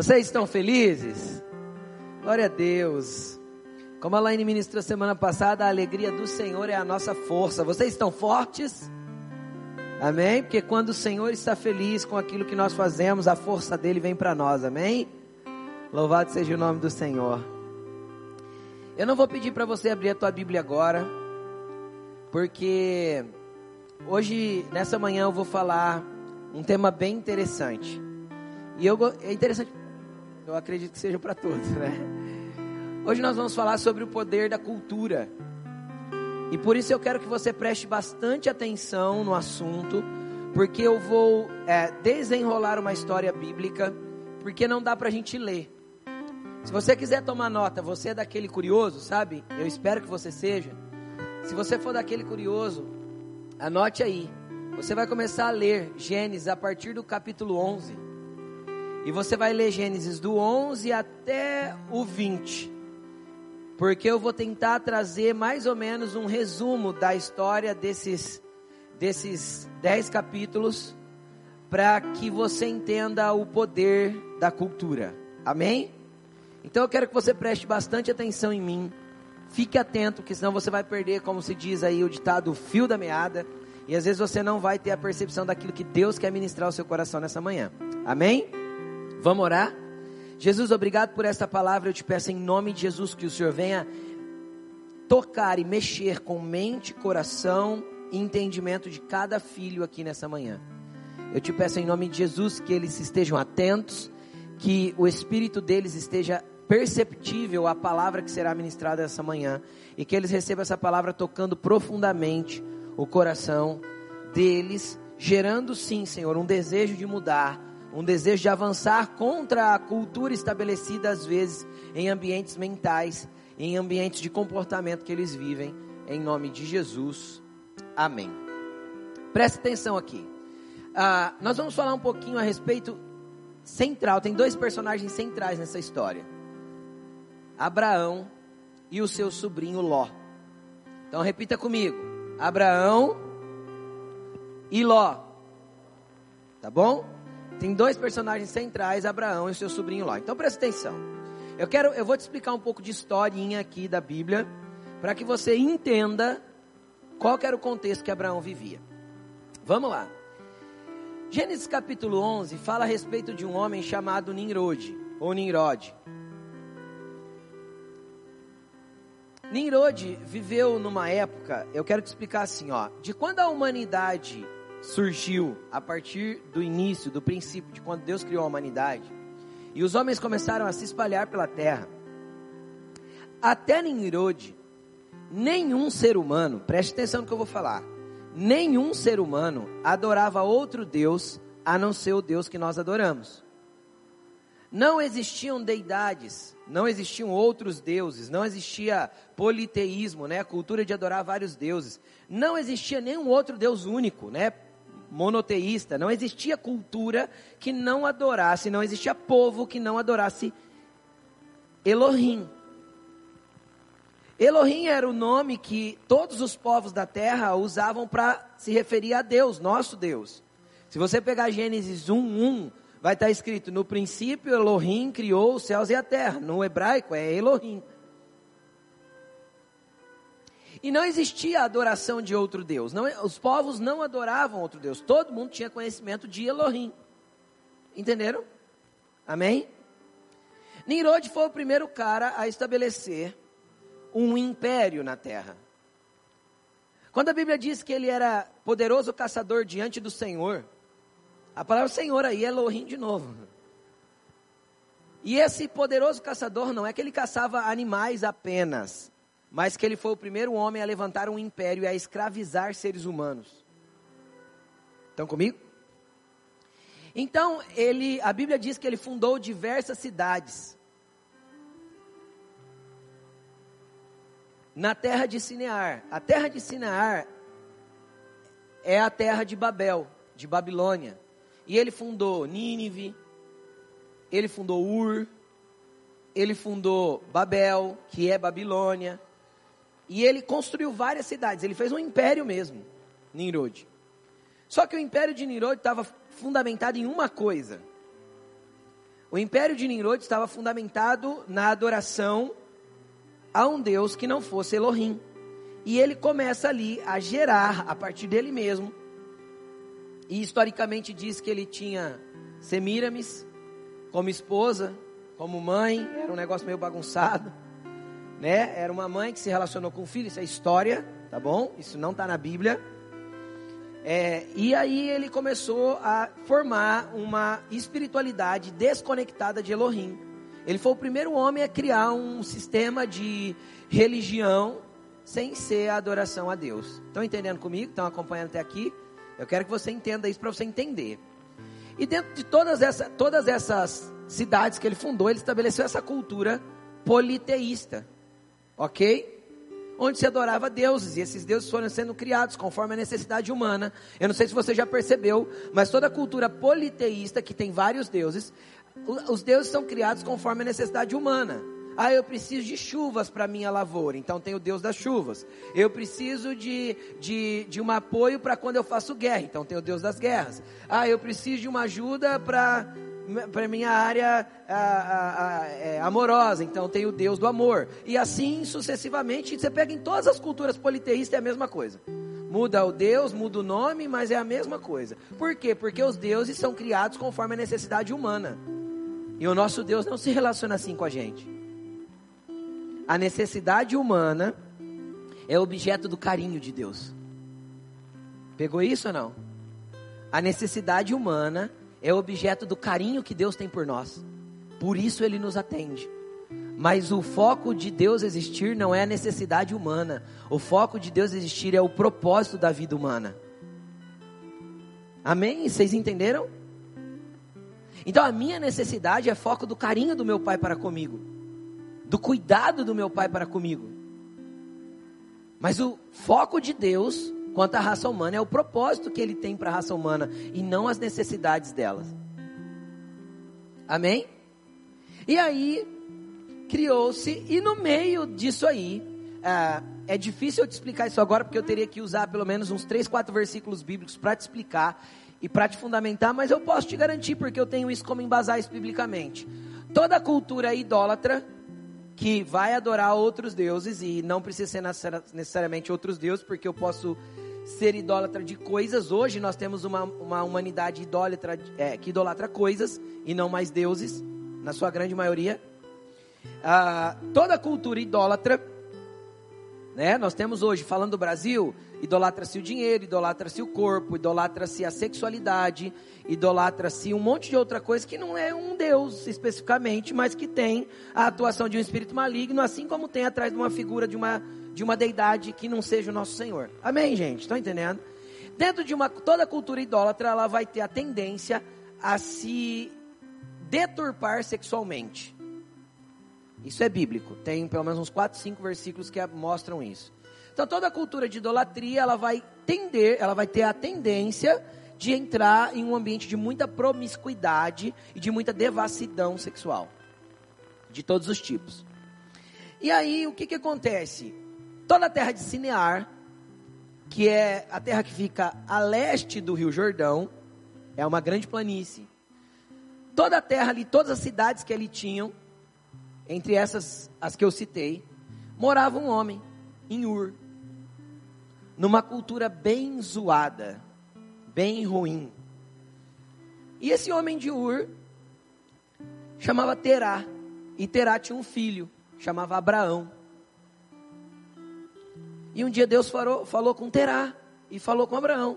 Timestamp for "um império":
244.14-245.04, 261.28-261.82, 291.92-292.44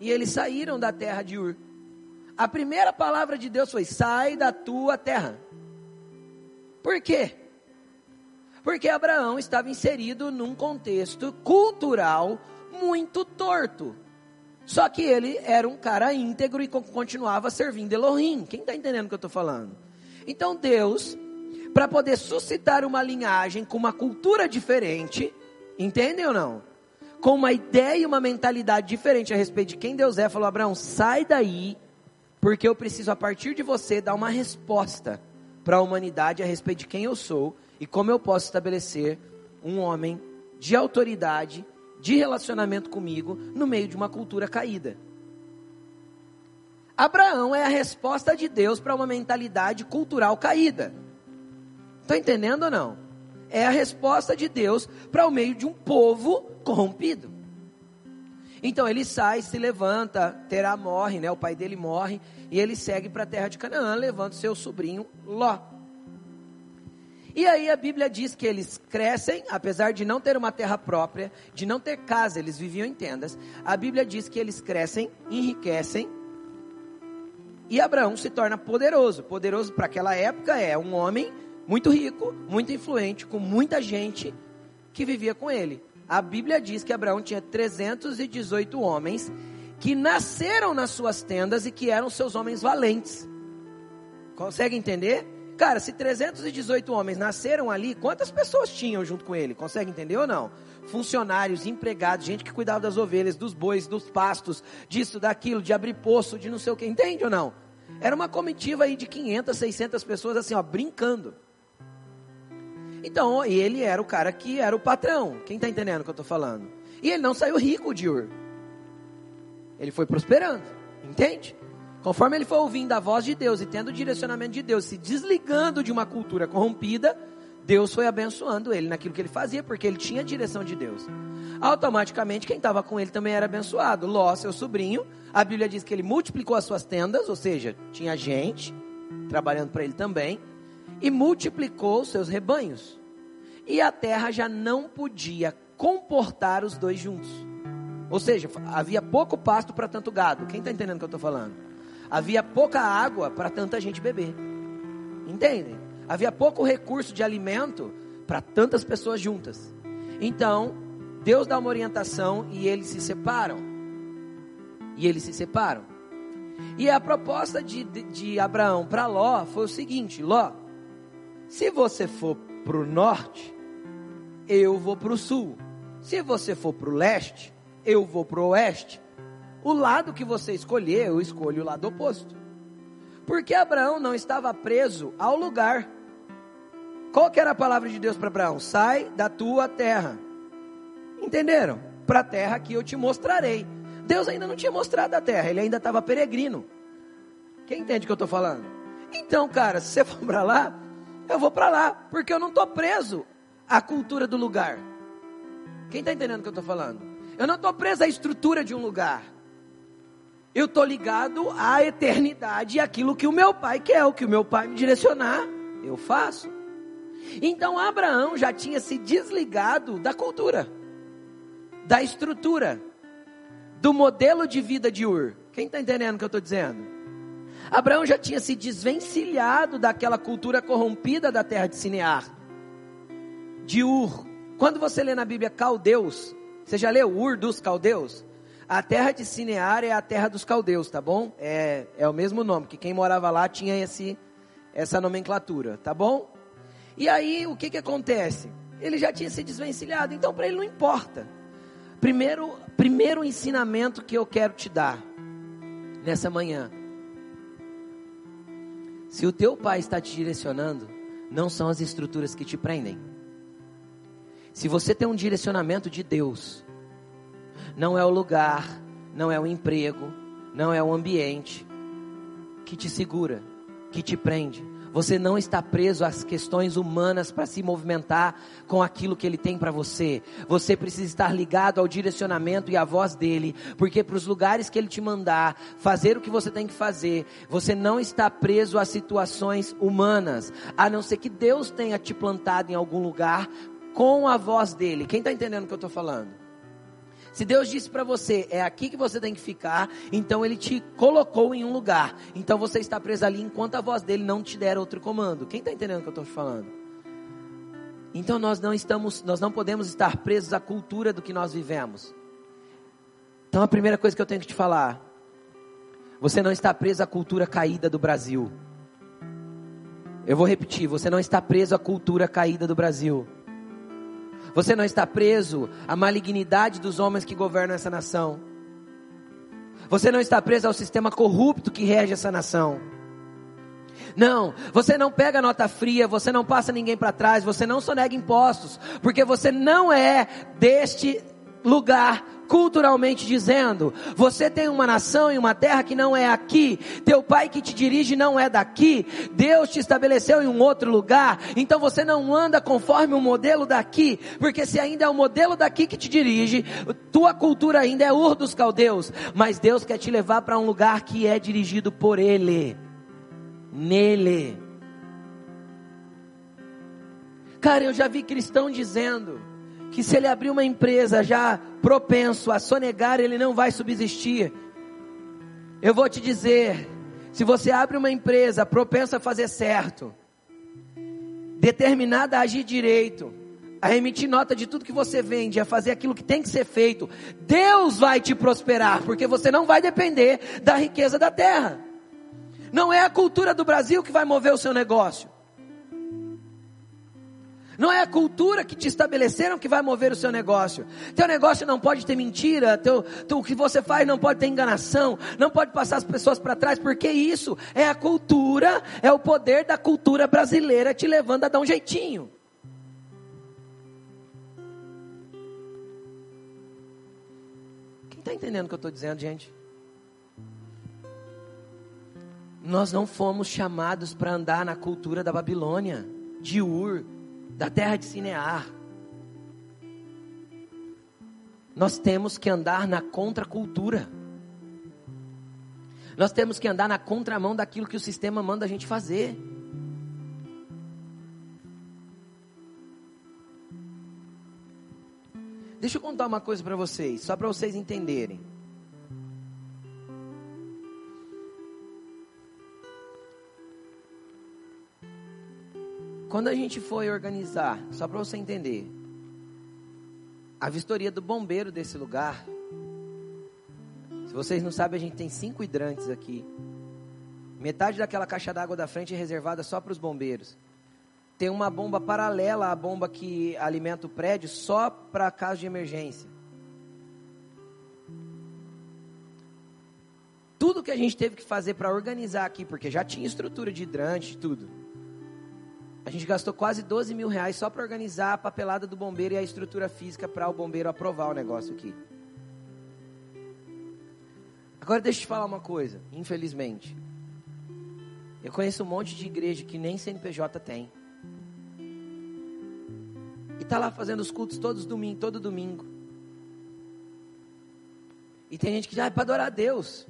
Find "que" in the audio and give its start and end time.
14.88-15.02, 19.08-19.14, 68.34-68.46, 74.28-74.38, 84.92-85.06, 86.84-86.92, 89.78-89.94, 91.70-91.90, 102.42-102.52, 106.76-106.86, 114.32-114.60, 116.04-116.10, 129.14-129.20, 135.84-135.94, 150.98-151.04, 180.14-180.24, 187.30-187.38, 192.60-192.72, 198.08-198.12, 206.42-206.48, 213.16-213.26, 214.12-214.24, 226.18-226.24, 242.66-242.76, 247.56-247.70, 247.70-247.78, 254.04-254.16, 262.34-262.46, 272.64-272.74, 273.90-274.00, 279.16-279.26, 284.68-284.78, 286.20-286.30, 286.66-286.74, 291.16-291.28, 295.66-295.72, 298.90-298.96, 299.32-299.40, 306.02-306.08, 311.22-311.32, 314.14-314.20, 314.40-314.46, 327.24-327.34, 331.70-331.84, 345.82-345.94, 347.48-347.62, 355.86-355.96, 361.00-361.26, 369.92-370.02, 384.84-384.92, 386.14-386.22, 386.40-386.48, 394.04-394.12, 398.64-398.76, 399.58-399.66, 403.42-403.56, 418.68-418.74, 432.36-432.50, 436.58-436.66, 437.86-437.94, 473.10-473.54, 480.82-480.90, 481.36-481.44, 499.64-499.78, 508.88-508.96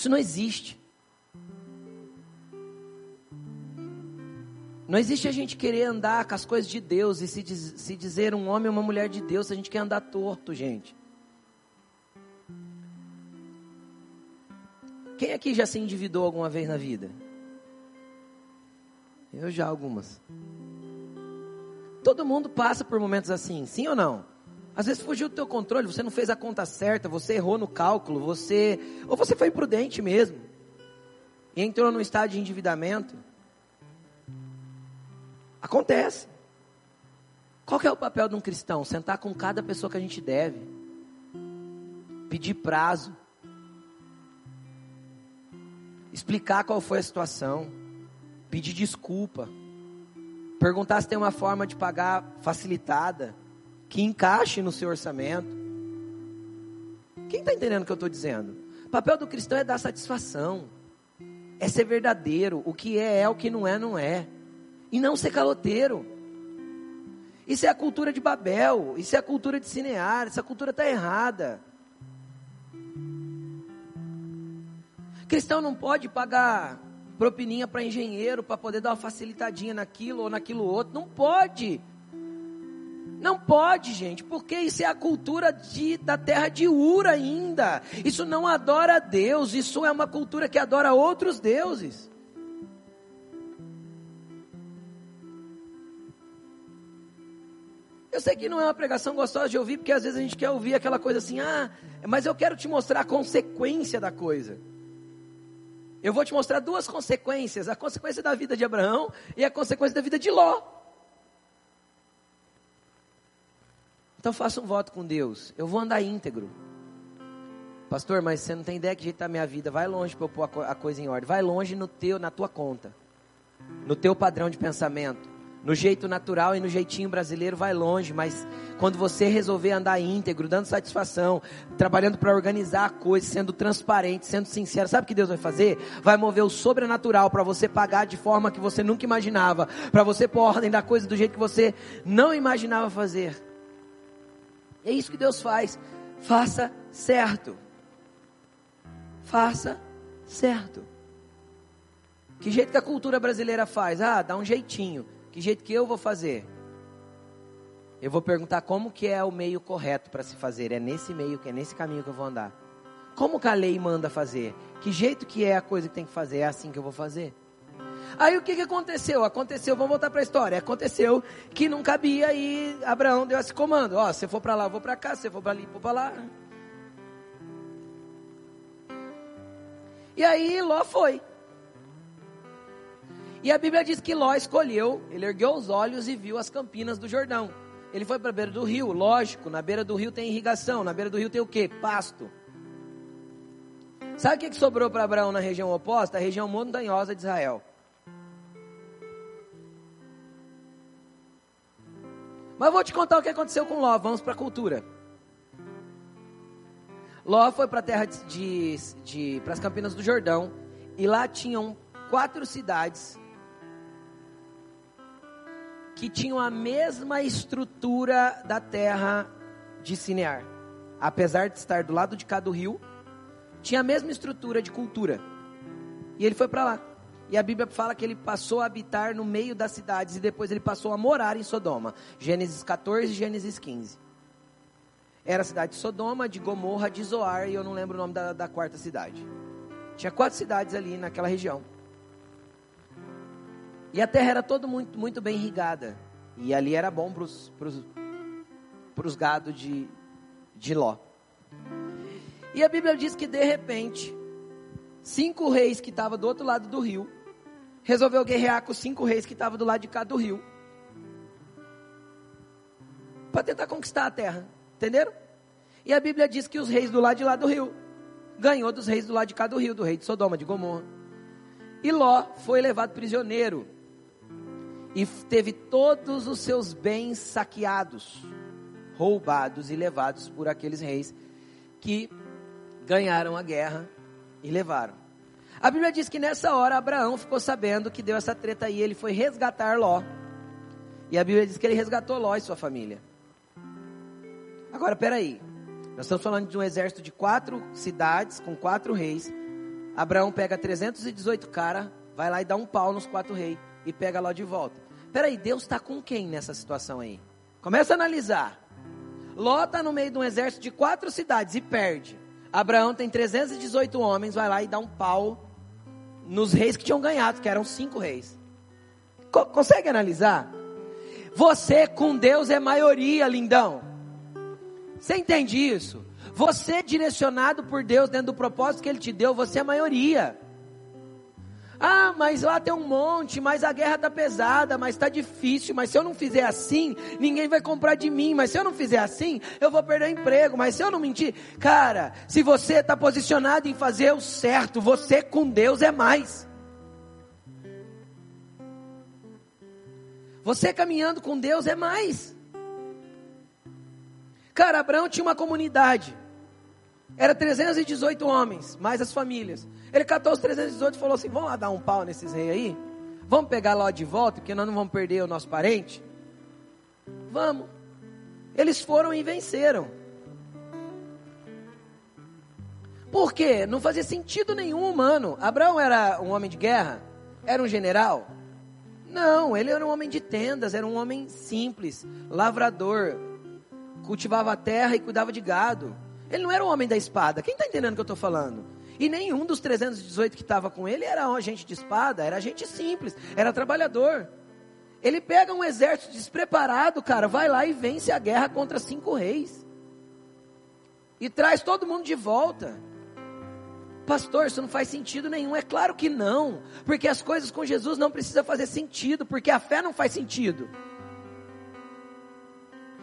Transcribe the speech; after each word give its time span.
Isso 0.00 0.08
não 0.08 0.16
existe. 0.16 0.80
Não 4.88 4.98
existe 4.98 5.28
a 5.28 5.30
gente 5.30 5.58
querer 5.58 5.84
andar 5.84 6.24
com 6.24 6.34
as 6.34 6.46
coisas 6.46 6.70
de 6.70 6.80
Deus 6.80 7.20
e 7.20 7.28
se, 7.28 7.42
diz, 7.42 7.74
se 7.76 7.94
dizer 7.96 8.34
um 8.34 8.48
homem 8.48 8.68
ou 8.68 8.72
uma 8.72 8.82
mulher 8.82 9.10
de 9.10 9.20
Deus 9.20 9.48
se 9.48 9.52
a 9.52 9.56
gente 9.56 9.68
quer 9.68 9.80
andar 9.80 10.00
torto, 10.00 10.54
gente. 10.54 10.96
Quem 15.18 15.34
aqui 15.34 15.52
já 15.52 15.66
se 15.66 15.78
endividou 15.78 16.24
alguma 16.24 16.48
vez 16.48 16.66
na 16.66 16.78
vida? 16.78 17.10
Eu 19.34 19.50
já 19.50 19.66
algumas. 19.66 20.18
Todo 22.02 22.24
mundo 22.24 22.48
passa 22.48 22.86
por 22.86 22.98
momentos 22.98 23.30
assim, 23.30 23.66
sim 23.66 23.86
ou 23.86 23.94
não? 23.94 24.24
Às 24.80 24.86
vezes 24.86 25.02
fugiu 25.02 25.28
do 25.28 25.34
teu 25.34 25.46
controle, 25.46 25.86
você 25.86 26.02
não 26.02 26.10
fez 26.10 26.30
a 26.30 26.34
conta 26.34 26.64
certa, 26.64 27.06
você 27.06 27.34
errou 27.34 27.58
no 27.58 27.68
cálculo, 27.68 28.18
você 28.18 28.80
ou 29.06 29.14
você 29.14 29.36
foi 29.36 29.48
imprudente 29.48 30.00
mesmo. 30.00 30.40
E 31.54 31.60
entrou 31.60 31.92
num 31.92 32.00
estado 32.00 32.30
de 32.30 32.40
endividamento. 32.40 33.14
Acontece. 35.60 36.26
Qual 37.66 37.78
é 37.84 37.92
o 37.92 37.96
papel 37.96 38.26
de 38.26 38.34
um 38.34 38.40
cristão? 38.40 38.82
Sentar 38.82 39.18
com 39.18 39.34
cada 39.34 39.62
pessoa 39.62 39.90
que 39.90 39.98
a 39.98 40.00
gente 40.00 40.18
deve. 40.18 40.58
Pedir 42.30 42.54
prazo. 42.54 43.14
Explicar 46.10 46.64
qual 46.64 46.80
foi 46.80 47.00
a 47.00 47.02
situação. 47.02 47.70
Pedir 48.48 48.72
desculpa. 48.72 49.46
Perguntar 50.58 51.02
se 51.02 51.08
tem 51.08 51.18
uma 51.18 51.30
forma 51.30 51.66
de 51.66 51.76
pagar 51.76 52.24
facilitada 52.40 53.34
que 53.90 54.00
encaixe 54.00 54.62
no 54.62 54.70
seu 54.70 54.88
orçamento. 54.88 55.48
Quem 57.28 57.40
está 57.40 57.52
entendendo 57.52 57.82
o 57.82 57.84
que 57.84 57.92
eu 57.92 57.94
estou 57.94 58.08
dizendo? 58.08 58.56
O 58.86 58.88
papel 58.88 59.18
do 59.18 59.26
cristão 59.26 59.58
é 59.58 59.64
dar 59.64 59.78
satisfação, 59.78 60.68
é 61.58 61.68
ser 61.68 61.84
verdadeiro. 61.84 62.62
O 62.64 62.72
que 62.72 62.98
é, 62.98 63.22
é, 63.22 63.28
o 63.28 63.34
que 63.34 63.50
não 63.50 63.66
é, 63.66 63.78
não 63.78 63.98
é. 63.98 64.28
E 64.92 65.00
não 65.00 65.16
ser 65.16 65.32
caloteiro. 65.32 66.06
Isso 67.46 67.66
é 67.66 67.68
a 67.68 67.74
cultura 67.74 68.12
de 68.12 68.20
Babel, 68.20 68.94
isso 68.96 69.16
é 69.16 69.18
a 69.18 69.22
cultura 69.22 69.58
de 69.58 69.66
Cinear, 69.66 70.28
essa 70.28 70.42
cultura 70.42 70.70
está 70.70 70.88
errada. 70.88 71.60
Cristão 75.26 75.60
não 75.60 75.74
pode 75.74 76.08
pagar 76.08 76.80
propininha 77.18 77.66
para 77.66 77.82
engenheiro 77.82 78.42
para 78.42 78.56
poder 78.56 78.80
dar 78.80 78.90
uma 78.90 78.96
facilitadinha 78.96 79.74
naquilo 79.74 80.22
ou 80.22 80.30
naquilo 80.30 80.62
outro. 80.64 80.94
Não 80.94 81.08
pode. 81.08 81.80
Não 83.20 83.38
pode, 83.38 83.92
gente, 83.92 84.24
porque 84.24 84.56
isso 84.56 84.82
é 84.82 84.86
a 84.86 84.94
cultura 84.94 85.52
de, 85.52 85.98
da 85.98 86.16
terra 86.16 86.48
de 86.48 86.66
Ur 86.66 87.06
ainda. 87.06 87.82
Isso 88.02 88.24
não 88.24 88.46
adora 88.46 88.96
a 88.96 88.98
Deus, 88.98 89.52
isso 89.52 89.84
é 89.84 89.92
uma 89.92 90.06
cultura 90.06 90.48
que 90.48 90.58
adora 90.58 90.94
outros 90.94 91.38
deuses. 91.38 92.10
Eu 98.10 98.22
sei 98.22 98.34
que 98.34 98.48
não 98.48 98.58
é 98.58 98.64
uma 98.64 98.74
pregação 98.74 99.14
gostosa 99.14 99.50
de 99.50 99.58
ouvir, 99.58 99.76
porque 99.76 99.92
às 99.92 100.02
vezes 100.02 100.18
a 100.18 100.22
gente 100.22 100.36
quer 100.36 100.48
ouvir 100.48 100.74
aquela 100.74 100.98
coisa 100.98 101.18
assim, 101.18 101.40
ah, 101.40 101.70
mas 102.08 102.24
eu 102.24 102.34
quero 102.34 102.56
te 102.56 102.66
mostrar 102.66 103.00
a 103.00 103.04
consequência 103.04 104.00
da 104.00 104.10
coisa. 104.10 104.58
Eu 106.02 106.14
vou 106.14 106.24
te 106.24 106.32
mostrar 106.32 106.60
duas 106.60 106.88
consequências: 106.88 107.68
a 107.68 107.76
consequência 107.76 108.22
da 108.22 108.34
vida 108.34 108.56
de 108.56 108.64
Abraão 108.64 109.12
e 109.36 109.44
a 109.44 109.50
consequência 109.50 109.94
da 109.94 110.00
vida 110.00 110.18
de 110.18 110.30
Ló. 110.30 110.79
Então 114.20 114.34
faça 114.34 114.60
um 114.60 114.66
voto 114.66 114.92
com 114.92 115.02
Deus. 115.02 115.54
Eu 115.56 115.66
vou 115.66 115.80
andar 115.80 116.02
íntegro. 116.02 116.50
Pastor, 117.88 118.20
mas 118.20 118.40
você 118.40 118.54
não 118.54 118.62
tem 118.62 118.76
ideia 118.76 118.94
que 118.94 119.02
jeito 119.02 119.16
tá 119.16 119.24
a 119.24 119.28
minha 119.28 119.46
vida. 119.46 119.70
Vai 119.70 119.88
longe 119.88 120.14
para 120.14 120.26
eu 120.26 120.28
pôr 120.28 120.62
a 120.62 120.74
coisa 120.74 121.00
em 121.00 121.08
ordem. 121.08 121.26
Vai 121.26 121.40
longe 121.40 121.74
no 121.74 121.88
teu, 121.88 122.18
na 122.18 122.30
tua 122.30 122.46
conta. 122.46 122.94
No 123.86 123.96
teu 123.96 124.14
padrão 124.14 124.50
de 124.50 124.58
pensamento. 124.58 125.26
no 125.62 125.74
jeito 125.74 126.08
natural 126.08 126.56
e 126.56 126.60
no 126.60 126.68
jeitinho 126.68 127.08
brasileiro 127.08 127.56
vai 127.56 127.74
longe, 127.74 128.12
mas 128.12 128.46
quando 128.78 128.96
você 128.96 129.26
resolver 129.26 129.72
andar 129.72 130.00
íntegro, 130.00 130.48
dando 130.48 130.64
satisfação, 130.64 131.42
trabalhando 131.76 132.16
para 132.16 132.34
organizar 132.34 132.86
a 132.86 132.90
coisa, 132.90 133.26
sendo 133.26 133.52
transparente, 133.52 134.26
sendo 134.26 134.46
sincero, 134.46 134.88
sabe 134.88 135.04
o 135.04 135.06
que 135.06 135.14
Deus 135.14 135.28
vai 135.28 135.38
fazer? 135.38 135.78
Vai 136.02 136.16
mover 136.16 136.44
o 136.44 136.50
sobrenatural 136.50 137.30
para 137.30 137.42
você 137.42 137.68
pagar 137.68 138.06
de 138.06 138.16
forma 138.16 138.50
que 138.50 138.60
você 138.60 138.82
nunca 138.82 139.04
imaginava, 139.04 139.68
para 139.92 140.02
você 140.02 140.26
pôr 140.26 140.40
ordem 140.40 140.70
da 140.70 140.82
coisa 140.82 141.06
do 141.06 141.16
jeito 141.16 141.32
que 141.32 141.38
você 141.38 141.74
não 142.04 142.34
imaginava 142.34 142.88
fazer. 142.88 143.49
É 144.84 144.90
isso 144.90 145.10
que 145.10 145.16
Deus 145.16 145.40
faz. 145.40 145.78
Faça 146.20 146.72
certo. 146.90 147.56
Faça 149.24 149.80
certo. 150.24 150.84
Que 152.38 152.50
jeito 152.50 152.70
que 152.70 152.76
a 152.76 152.82
cultura 152.82 153.20
brasileira 153.20 153.66
faz? 153.66 154.00
Ah, 154.00 154.22
dá 154.22 154.36
um 154.36 154.44
jeitinho. 154.44 155.06
Que 155.30 155.40
jeito 155.40 155.62
que 155.62 155.72
eu 155.72 155.86
vou 155.86 155.98
fazer? 155.98 156.46
Eu 158.00 158.10
vou 158.10 158.22
perguntar 158.22 158.62
como 158.62 158.90
que 158.90 159.06
é 159.06 159.22
o 159.22 159.30
meio 159.30 159.60
correto 159.60 160.10
para 160.10 160.22
se 160.22 160.34
fazer. 160.34 160.72
É 160.72 160.80
nesse 160.80 161.12
meio, 161.12 161.38
que 161.38 161.50
é 161.50 161.52
nesse 161.52 161.74
caminho 161.74 162.02
que 162.02 162.08
eu 162.08 162.14
vou 162.14 162.24
andar. 162.24 162.52
Como 163.14 163.38
que 163.38 163.46
a 163.46 163.54
lei 163.54 163.78
manda 163.78 164.08
fazer? 164.08 164.54
Que 164.80 164.90
jeito 164.90 165.26
que 165.26 165.44
é 165.44 165.56
a 165.56 165.60
coisa 165.60 165.88
que 165.88 165.94
tem 165.94 166.06
que 166.06 166.12
fazer? 166.12 166.38
É 166.38 166.46
assim 166.46 166.72
que 166.72 166.78
eu 166.78 166.82
vou 166.82 166.92
fazer. 166.92 167.34
Aí 168.18 168.36
o 168.36 168.42
que, 168.42 168.54
que 168.54 168.62
aconteceu? 168.62 169.24
Aconteceu, 169.24 169.74
vamos 169.76 169.90
voltar 169.90 170.10
para 170.10 170.20
a 170.20 170.22
história. 170.22 170.58
Aconteceu 170.58 171.22
que 171.54 171.68
não 171.68 171.82
cabia 171.82 172.32
e 172.32 172.76
Abraão 172.84 173.26
deu 173.26 173.38
esse 173.38 173.52
comando: 173.52 173.96
ó, 173.96 174.12
se 174.12 174.26
for 174.26 174.40
para 174.40 174.54
lá, 174.54 174.64
eu 174.64 174.70
vou 174.70 174.80
para 174.80 174.96
cá, 174.96 175.14
se 175.14 175.30
for 175.30 175.42
para 175.42 175.52
ali, 175.52 175.66
vou 175.72 175.80
para 175.80 175.92
lá. 175.92 176.12
E 180.16 180.24
aí 180.24 180.60
Ló 180.60 180.84
foi. 180.84 181.20
E 183.42 183.50
a 183.50 183.56
Bíblia 183.56 183.82
diz 183.82 184.00
que 184.00 184.14
Ló 184.14 184.34
escolheu, 184.34 185.00
ele 185.10 185.24
ergueu 185.24 185.54
os 185.54 185.70
olhos 185.70 186.08
e 186.08 186.14
viu 186.14 186.36
as 186.36 186.50
campinas 186.50 186.98
do 186.98 187.08
Jordão. 187.08 187.50
Ele 187.92 188.04
foi 188.04 188.18
para 188.18 188.28
a 188.28 188.32
beira 188.32 188.50
do 188.50 188.62
rio, 188.62 188.92
lógico, 188.92 189.48
na 189.48 189.62
beira 189.62 189.82
do 189.82 189.96
rio 189.96 190.12
tem 190.12 190.28
irrigação, 190.28 190.84
na 190.84 190.92
beira 190.92 191.10
do 191.10 191.16
rio 191.16 191.30
tem 191.30 191.40
o 191.40 191.46
quê? 191.46 191.68
Pasto. 191.80 192.30
Sabe 194.18 194.36
o 194.36 194.50
que 194.50 194.54
sobrou 194.54 194.90
para 194.90 195.02
Abraão 195.04 195.32
na 195.32 195.40
região 195.40 195.72
oposta? 195.72 196.18
A 196.18 196.20
região 196.20 196.46
montanhosa 196.46 197.14
de 197.14 197.22
Israel. 197.22 197.62
Mas 202.60 202.70
vou 202.70 202.84
te 202.84 202.92
contar 202.92 203.16
o 203.16 203.22
que 203.22 203.30
aconteceu 203.30 203.64
com 203.64 203.80
Ló, 203.80 203.96
vamos 203.96 204.20
para 204.20 204.34
a 204.34 204.36
cultura. 204.36 204.84
Ló 207.24 207.50
foi 207.50 207.66
para 207.66 207.78
a 207.78 207.82
terra 207.82 208.04
de, 208.04 208.76
de, 209.02 209.40
para 209.42 209.54
as 209.54 209.58
campinas 209.58 209.94
do 209.94 210.02
Jordão, 210.02 210.52
e 210.98 211.06
lá 211.06 211.26
tinham 211.26 211.74
quatro 212.10 212.44
cidades 212.44 213.18
que 215.96 216.10
tinham 216.10 216.38
a 216.38 216.50
mesma 216.50 217.22
estrutura 217.22 218.42
da 218.44 218.60
terra 218.60 219.26
de 219.82 219.96
Sinear. 219.96 220.44
Apesar 221.00 221.48
de 221.48 221.56
estar 221.56 221.82
do 221.82 221.94
lado 221.94 222.14
de 222.14 222.26
cá 222.26 222.40
do 222.40 222.50
rio, 222.50 222.78
tinha 223.62 223.80
a 223.80 223.84
mesma 223.84 224.10
estrutura 224.10 224.60
de 224.60 224.70
cultura. 224.70 225.18
E 226.18 226.26
ele 226.26 226.34
foi 226.34 226.46
para 226.46 226.64
lá. 226.64 226.89
E 227.30 227.38
a 227.38 227.42
Bíblia 227.44 227.68
fala 227.68 227.94
que 227.94 228.04
ele 228.04 228.16
passou 228.16 228.60
a 228.60 228.66
habitar 228.66 229.14
no 229.14 229.24
meio 229.24 229.54
das 229.54 229.70
cidades 229.70 230.16
e 230.16 230.20
depois 230.20 230.50
ele 230.50 230.58
passou 230.58 230.92
a 230.92 230.96
morar 230.96 231.36
em 231.36 231.44
Sodoma. 231.44 231.94
Gênesis 232.18 232.64
14 232.64 233.12
e 233.12 233.14
Gênesis 233.14 233.56
15. 233.56 233.96
Era 235.24 235.42
a 235.42 235.44
cidade 235.44 235.72
de 235.72 235.78
Sodoma, 235.78 236.28
de 236.28 236.40
Gomorra, 236.40 236.90
de 236.90 237.04
Zoar 237.04 237.48
e 237.48 237.54
eu 237.54 237.62
não 237.62 237.72
lembro 237.72 237.96
o 237.96 238.00
nome 238.00 238.12
da, 238.12 238.32
da 238.32 238.48
quarta 238.48 238.76
cidade. 238.76 239.24
Tinha 239.96 240.10
quatro 240.10 240.36
cidades 240.36 240.74
ali 240.74 240.96
naquela 240.96 241.28
região. 241.28 241.62
E 243.92 244.02
a 244.02 244.08
terra 244.08 244.30
era 244.30 244.42
toda 244.42 244.66
muito, 244.66 244.98
muito 244.98 245.20
bem 245.20 245.36
irrigada. 245.36 245.96
E 246.36 246.52
ali 246.52 246.74
era 246.74 246.90
bom 246.90 247.12
para 247.12 249.06
os 249.06 249.14
gados 249.14 249.54
de, 249.54 249.88
de 250.56 250.74
Ló. 250.74 250.96
E 252.54 252.64
a 252.64 252.68
Bíblia 252.68 252.96
diz 252.96 253.14
que 253.14 253.28
de 253.28 253.44
repente, 253.44 254.12
cinco 255.00 255.48
reis 255.48 255.80
que 255.80 255.90
estavam 255.90 256.18
do 256.18 256.26
outro 256.26 256.44
lado 256.44 256.68
do 256.68 256.80
rio, 256.80 257.08
resolveu 257.82 258.24
guerrear 258.24 258.62
com 258.62 258.72
os 258.72 258.78
cinco 258.78 259.04
reis 259.04 259.26
que 259.26 259.32
estavam 259.32 259.58
do 259.58 259.64
lado 259.64 259.80
de 259.80 259.88
cá 259.88 260.04
do 260.04 260.16
rio. 260.16 260.42
Para 263.32 263.42
tentar 263.42 263.66
conquistar 263.66 264.06
a 264.06 264.10
terra. 264.10 264.46
Entenderam? 264.76 265.12
E 265.84 265.92
a 265.92 266.00
Bíblia 266.00 266.28
diz 266.28 266.46
que 266.46 266.58
os 266.58 266.68
reis 266.68 266.90
do 266.90 267.00
lado 267.00 267.16
de 267.16 267.24
lá 267.24 267.36
do 267.36 267.46
rio 267.46 267.72
ganhou 268.38 268.72
dos 268.72 268.86
reis 268.86 269.06
do 269.06 269.12
lado 269.12 269.28
de 269.28 269.34
cá 269.34 269.46
do 269.46 269.58
rio, 269.58 269.74
do 269.74 269.82
rei 269.82 269.96
de 269.96 270.04
Sodoma, 270.04 270.36
de 270.36 270.44
Gomorra. 270.44 270.82
E 271.82 271.90
Ló 271.92 272.26
foi 272.36 272.60
levado 272.60 272.92
prisioneiro 272.92 273.66
e 274.94 275.06
teve 275.06 275.52
todos 275.52 276.26
os 276.26 276.40
seus 276.40 276.72
bens 276.72 277.18
saqueados, 277.18 278.22
roubados 278.96 279.70
e 279.70 279.76
levados 279.76 280.28
por 280.28 280.48
aqueles 280.48 280.80
reis 280.80 281.14
que 281.80 282.10
ganharam 282.86 283.36
a 283.36 283.42
guerra 283.42 283.88
e 284.42 284.50
levaram. 284.50 284.99
A 285.62 285.70
Bíblia 285.70 285.92
diz 285.92 286.08
que 286.08 286.18
nessa 286.18 286.54
hora 286.54 286.78
Abraão 286.78 287.18
ficou 287.18 287.38
sabendo 287.38 287.90
que 287.90 288.02
deu 288.02 288.16
essa 288.16 288.34
treta 288.34 288.64
aí, 288.64 288.80
ele 288.80 288.94
foi 288.94 289.12
resgatar 289.12 289.78
Ló. 289.78 290.02
E 291.10 291.18
a 291.18 291.24
Bíblia 291.24 291.46
diz 291.46 291.58
que 291.58 291.66
ele 291.66 291.74
resgatou 291.74 292.18
Ló 292.18 292.34
e 292.34 292.40
sua 292.40 292.56
família. 292.56 292.98
Agora, 294.72 294.96
peraí. 294.96 295.38
Nós 295.96 296.06
estamos 296.06 296.22
falando 296.22 296.48
de 296.48 296.56
um 296.56 296.62
exército 296.62 297.02
de 297.02 297.12
quatro 297.12 297.62
cidades, 297.74 298.40
com 298.40 298.56
quatro 298.56 298.94
reis. 298.94 299.30
Abraão 299.94 300.32
pega 300.32 300.56
318 300.56 301.48
caras, 301.50 301.90
vai 302.16 302.30
lá 302.30 302.40
e 302.40 302.44
dá 302.44 302.56
um 302.56 302.64
pau 302.64 302.90
nos 302.90 303.06
quatro 303.06 303.34
reis 303.34 303.58
e 303.84 303.92
pega 303.92 304.18
Ló 304.18 304.32
de 304.32 304.44
volta. 304.44 304.80
Peraí, 305.12 305.36
Deus 305.36 305.62
está 305.62 305.78
com 305.78 306.00
quem 306.00 306.26
nessa 306.26 306.54
situação 306.54 307.00
aí? 307.00 307.20
Começa 307.60 307.92
a 307.92 307.96
analisar. 307.96 308.58
Ló 309.36 309.64
está 309.64 309.82
no 309.82 309.92
meio 309.92 310.10
de 310.10 310.16
um 310.16 310.24
exército 310.24 310.62
de 310.62 310.70
quatro 310.70 311.10
cidades 311.10 311.54
e 311.54 311.60
perde. 311.60 312.18
Abraão 312.50 312.94
tem 312.94 313.10
318 313.10 314.00
homens, 314.00 314.34
vai 314.34 314.48
lá 314.48 314.62
e 314.62 314.66
dá 314.66 314.78
um 314.78 314.86
pau 314.86 315.49
nos 316.26 316.52
reis 316.52 316.76
que 316.76 316.84
tinham 316.84 317.00
ganhado, 317.00 317.40
que 317.40 317.48
eram 317.48 317.64
cinco 317.64 317.98
reis. 317.98 318.38
Co 319.30 319.46
consegue 319.46 319.88
analisar? 319.88 320.52
Você 321.34 321.86
com 321.86 322.16
Deus 322.16 322.50
é 322.50 322.58
maioria, 322.58 323.28
lindão. 323.28 323.82
Você 324.98 325.16
entende 325.16 325.56
isso? 325.56 326.04
Você 326.34 326.82
direcionado 326.82 327.64
por 327.64 327.82
Deus 327.82 328.08
dentro 328.08 328.26
do 328.26 328.34
propósito 328.34 328.82
que 328.82 328.88
Ele 328.88 328.98
te 328.98 329.12
deu, 329.12 329.34
você 329.34 329.60
é 329.60 329.62
maioria. 329.62 330.38
Ah, 331.82 332.12
mas 332.14 332.42
lá 332.42 332.60
tem 332.60 332.74
um 332.74 332.86
monte, 332.86 333.40
mas 333.40 333.64
a 333.64 333.72
guerra 333.72 333.94
está 333.94 334.10
pesada, 334.10 334.76
mas 334.76 334.94
está 334.94 335.08
difícil, 335.08 335.74
mas 335.74 335.88
se 335.88 335.96
eu 335.96 336.04
não 336.04 336.12
fizer 336.12 336.44
assim, 336.44 336.94
ninguém 337.18 337.48
vai 337.48 337.62
comprar 337.62 337.94
de 337.94 338.10
mim, 338.10 338.34
mas 338.34 338.50
se 338.50 338.58
eu 338.58 338.64
não 338.64 338.74
fizer 338.74 338.98
assim, 338.98 339.40
eu 339.58 339.70
vou 339.70 339.82
perder 339.82 340.10
emprego, 340.10 340.58
mas 340.58 340.74
se 340.74 340.82
eu 340.82 340.90
não 340.90 341.00
mentir, 341.00 341.34
cara, 341.58 342.12
se 342.28 342.42
você 342.42 342.74
está 342.74 342.94
posicionado 342.94 343.66
em 343.66 343.72
fazer 343.72 344.12
o 344.12 344.20
certo, 344.20 344.78
você 344.78 345.22
com 345.22 345.48
Deus 345.48 345.80
é 345.80 345.90
mais. 345.90 346.46
Você 350.44 350.74
caminhando 350.74 351.22
com 351.22 351.38
Deus 351.38 351.66
é 351.66 351.74
mais. 351.74 352.36
Cara, 354.52 354.80
Abraão 354.80 355.08
tinha 355.08 355.24
uma 355.24 355.34
comunidade. 355.34 356.14
Era 357.16 357.34
318 357.34 358.26
homens, 358.26 358.76
mais 358.80 359.00
as 359.00 359.12
famílias. 359.12 359.68
Ele 359.92 360.04
catou 360.04 360.32
os 360.32 360.38
318 360.38 360.94
e 360.94 360.98
falou 360.98 361.14
assim: 361.14 361.28
vamos 361.28 361.50
lá 361.50 361.56
dar 361.56 361.70
um 361.70 361.80
pau 361.80 362.04
nesses 362.04 362.32
reis 362.32 362.50
aí? 362.50 362.76
Vamos 363.28 363.48
pegar 363.48 363.74
lá 363.74 363.90
de 363.90 364.04
volta, 364.04 364.40
porque 364.40 364.54
nós 364.54 364.66
não 364.66 364.74
vamos 364.74 364.92
perder 364.92 365.22
o 365.22 365.26
nosso 365.26 365.48
parente? 365.48 366.02
Vamos. 367.30 367.66
Eles 368.54 368.80
foram 368.80 369.14
e 369.14 369.22
venceram. 369.22 369.88
Por 373.10 373.32
quê? 373.32 373.66
Não 373.66 373.80
fazia 373.80 374.04
sentido 374.04 374.54
nenhum, 374.54 374.94
mano. 374.94 375.36
Abraão 375.40 375.78
era 375.78 376.20
um 376.20 376.30
homem 376.30 376.48
de 376.48 376.56
guerra? 376.56 377.02
Era 377.44 377.62
um 377.62 377.68
general? 377.68 378.28
Não, 379.08 379.56
ele 379.56 379.70
era 379.70 379.84
um 379.84 379.90
homem 379.90 380.08
de 380.08 380.20
tendas, 380.20 380.72
era 380.72 380.86
um 380.86 380.94
homem 380.94 381.28
simples, 381.28 382.06
lavrador, 382.28 383.16
cultivava 384.06 384.52
a 384.52 384.56
terra 384.56 384.94
e 384.94 385.00
cuidava 385.00 385.32
de 385.32 385.40
gado. 385.40 385.96
Ele 386.30 386.42
não 386.42 386.50
era 386.50 386.64
um 386.64 386.68
homem 386.68 386.86
da 386.86 386.96
espada. 386.96 387.42
Quem 387.42 387.52
está 387.52 387.66
entendendo 387.66 387.92
o 387.92 387.96
que 387.96 388.00
eu 388.00 388.02
estou 388.02 388.16
falando? 388.16 388.64
E 388.98 389.08
nenhum 389.08 389.44
dos 389.44 389.60
318 389.60 390.36
que 390.36 390.42
estava 390.42 390.70
com 390.70 390.86
ele 390.86 391.04
era 391.04 391.26
agente 391.26 391.64
de 391.64 391.72
espada, 391.72 392.22
era 392.22 392.40
gente 392.40 392.66
simples, 392.66 393.16
era 393.34 393.52
trabalhador. 393.52 394.28
Ele 395.02 395.20
pega 395.20 395.54
um 395.54 395.64
exército 395.64 396.12
despreparado, 396.12 397.02
cara, 397.02 397.26
vai 397.26 397.48
lá 397.48 397.64
e 397.64 397.72
vence 397.72 398.12
a 398.12 398.18
guerra 398.18 398.48
contra 398.48 398.78
cinco 398.78 399.14
reis. 399.14 399.66
E 401.18 401.30
traz 401.30 401.62
todo 401.62 401.86
mundo 401.86 402.04
de 402.04 402.14
volta. 402.14 402.78
Pastor, 404.06 404.46
isso 404.46 404.60
não 404.60 404.68
faz 404.68 404.88
sentido 404.88 405.30
nenhum. 405.30 405.56
É 405.56 405.62
claro 405.62 405.94
que 405.94 406.08
não. 406.08 406.62
Porque 406.84 407.08
as 407.08 407.22
coisas 407.22 407.50
com 407.50 407.64
Jesus 407.64 407.96
não 407.96 408.10
precisam 408.10 408.44
fazer 408.44 408.66
sentido, 408.66 409.24
porque 409.24 409.50
a 409.50 409.60
fé 409.60 409.80
não 409.80 409.92
faz 409.92 410.12
sentido. 410.12 410.68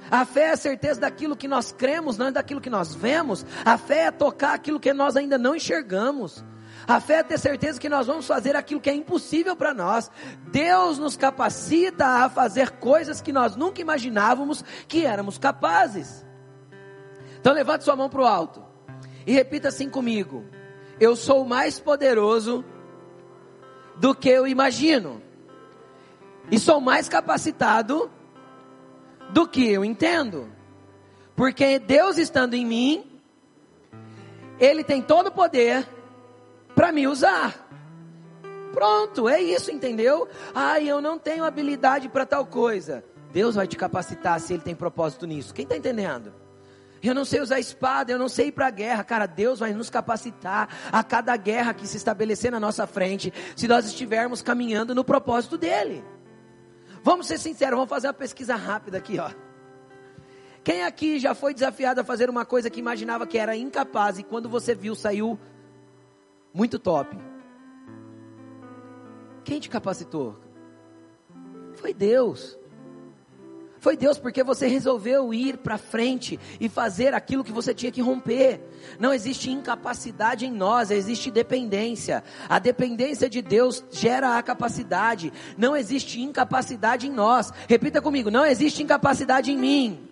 A 0.10 0.26
fé 0.26 0.43
é 0.43 0.52
a 0.52 0.58
certeza 0.58 1.02
daquilo 1.02 1.36
que 1.36 1.48
nós 1.48 1.72
cremos, 1.72 2.17
não 2.17 2.28
é 2.28 2.32
daquilo 2.32 2.62
que 2.62 2.70
nós 2.70 2.96
vemos. 2.96 3.46
A 3.65 3.78
fé 3.78 4.06
é 4.06 4.12
tocar 4.12 4.54
aquilo 4.54 4.80
que 4.80 4.93
nós 4.93 5.15
ainda 5.15 5.38
não 5.38 5.56
enxergamos. 5.56 6.43
A 6.88 7.02
fé 7.02 7.15
é 7.15 7.24
ter 7.24 7.38
certeza 7.38 7.80
que 7.80 7.89
nós 7.89 8.08
vamos 8.08 8.26
fazer 8.26 8.56
aquilo 8.56 8.80
que 8.80 8.89
é 8.89 8.93
impossível 8.93 9.56
para 9.56 9.74
nós. 9.74 10.10
Deus 10.52 10.98
nos 10.98 11.17
capacita 11.17 12.06
a 12.06 12.30
fazer 12.30 12.72
coisas 12.72 13.22
que 13.22 13.34
nós 13.34 13.56
nunca 13.56 13.82
imaginávamos 13.82 14.63
que 14.88 15.06
éramos 15.06 15.38
capazes. 15.38 16.26
Então 17.39 17.54
levante 17.54 17.84
sua 17.84 17.96
mão 17.96 18.10
para 18.10 18.22
o 18.22 18.26
alto 18.26 18.63
e 19.26 19.34
repita 19.34 19.67
assim 19.67 19.89
comigo: 19.89 20.46
Eu 21.00 21.15
sou 21.15 21.46
mais 21.46 21.80
poderoso 21.80 22.63
do 23.98 24.15
que 24.15 24.30
eu 24.30 24.48
imagino, 24.48 25.22
e 26.50 26.58
sou 26.58 26.80
mais 26.80 27.10
capacitado 27.10 28.10
do 29.31 29.47
que 29.47 29.67
eu 29.67 29.83
entendo, 29.83 30.49
porque 31.35 31.79
Deus 31.79 32.17
estando 32.17 32.53
em 32.53 32.65
mim, 32.65 33.21
Ele 34.59 34.83
tem 34.83 35.01
todo 35.01 35.27
o 35.27 35.31
poder 35.31 35.87
para 36.75 36.91
me 36.91 37.07
usar. 37.07 37.67
Pronto, 38.73 39.27
é 39.27 39.41
isso, 39.41 39.71
entendeu? 39.71 40.27
Ah, 40.53 40.79
eu 40.79 41.01
não 41.01 41.17
tenho 41.17 41.43
habilidade 41.43 42.09
para 42.09 42.25
tal 42.25 42.45
coisa. 42.45 43.03
Deus 43.31 43.55
vai 43.55 43.67
te 43.67 43.75
capacitar 43.75 44.39
se 44.39 44.53
Ele 44.53 44.61
tem 44.61 44.75
propósito 44.75 45.25
nisso. 45.25 45.53
Quem 45.53 45.63
está 45.63 45.75
entendendo? 45.75 46.33
Eu 47.01 47.13
não 47.13 47.25
sei 47.25 47.41
usar 47.41 47.59
espada, 47.59 48.11
eu 48.11 48.19
não 48.19 48.29
sei 48.29 48.47
ir 48.47 48.51
para 48.51 48.67
a 48.67 48.71
guerra. 48.71 49.03
Cara, 49.03 49.25
Deus 49.25 49.59
vai 49.59 49.73
nos 49.73 49.89
capacitar 49.89 50.69
a 50.91 51.03
cada 51.03 51.35
guerra 51.37 51.73
que 51.73 51.87
se 51.87 51.97
estabelecer 51.97 52.51
na 52.51 52.59
nossa 52.59 52.87
frente, 52.87 53.33
se 53.55 53.67
nós 53.67 53.85
estivermos 53.85 54.41
caminhando 54.41 54.95
no 54.95 55.03
propósito 55.03 55.57
dEle. 55.57 56.03
Vamos 57.08 57.26
ser 57.28 57.38
sinceros, 57.39 57.76
vamos 57.76 57.89
fazer 57.89 58.08
uma 58.08 58.13
pesquisa 58.13 58.58
rápida 58.58 58.98
aqui, 58.98 59.17
ó. 59.17 59.32
Quem 60.62 60.84
aqui 60.84 61.20
já 61.20 61.34
foi 61.34 61.54
desafiado 61.54 62.02
a 62.02 62.04
fazer 62.04 62.30
uma 62.30 62.46
coisa 62.46 62.70
que 62.70 62.82
imaginava 62.82 63.26
que 63.26 63.38
era 63.38 63.56
incapaz 63.56 64.20
e 64.20 64.24
quando 64.24 64.50
você 64.50 64.76
viu 64.76 64.93
saiu 64.93 65.39
muito 66.54 66.78
top. 66.78 67.17
Quem 69.46 69.58
te 69.58 69.70
capacitou? 69.70 70.38
Foi 71.76 71.93
Deus. 71.93 72.60
Foi 73.79 73.95
Deus 73.95 74.17
porque 74.17 74.43
você 74.43 74.67
resolveu 74.67 75.33
ir 75.33 75.57
para 75.57 75.77
frente 75.77 76.39
e 76.59 76.67
fazer 76.67 77.13
aquilo 77.13 77.43
que 77.43 77.51
você 77.51 77.73
tinha 77.73 77.91
que 77.91 78.01
romper. 78.01 78.61
Não 78.99 79.13
existe 79.13 79.51
incapacidade 79.51 80.45
em 80.45 80.51
nós, 80.51 80.89
existe 80.89 81.29
dependência. 81.29 82.23
A 82.49 82.59
dependência 82.59 83.29
de 83.29 83.41
Deus 83.41 83.83
gera 83.91 84.37
a 84.37 84.43
capacidade. 84.43 85.31
Não 85.57 85.75
existe 85.75 86.21
incapacidade 86.21 87.07
em 87.07 87.11
nós. 87.11 87.51
Repita 87.67 88.01
comigo: 88.01 88.31
não 88.31 88.45
existe 88.45 88.81
incapacidade 88.81 89.51
em 89.51 89.57
mim. 89.57 90.09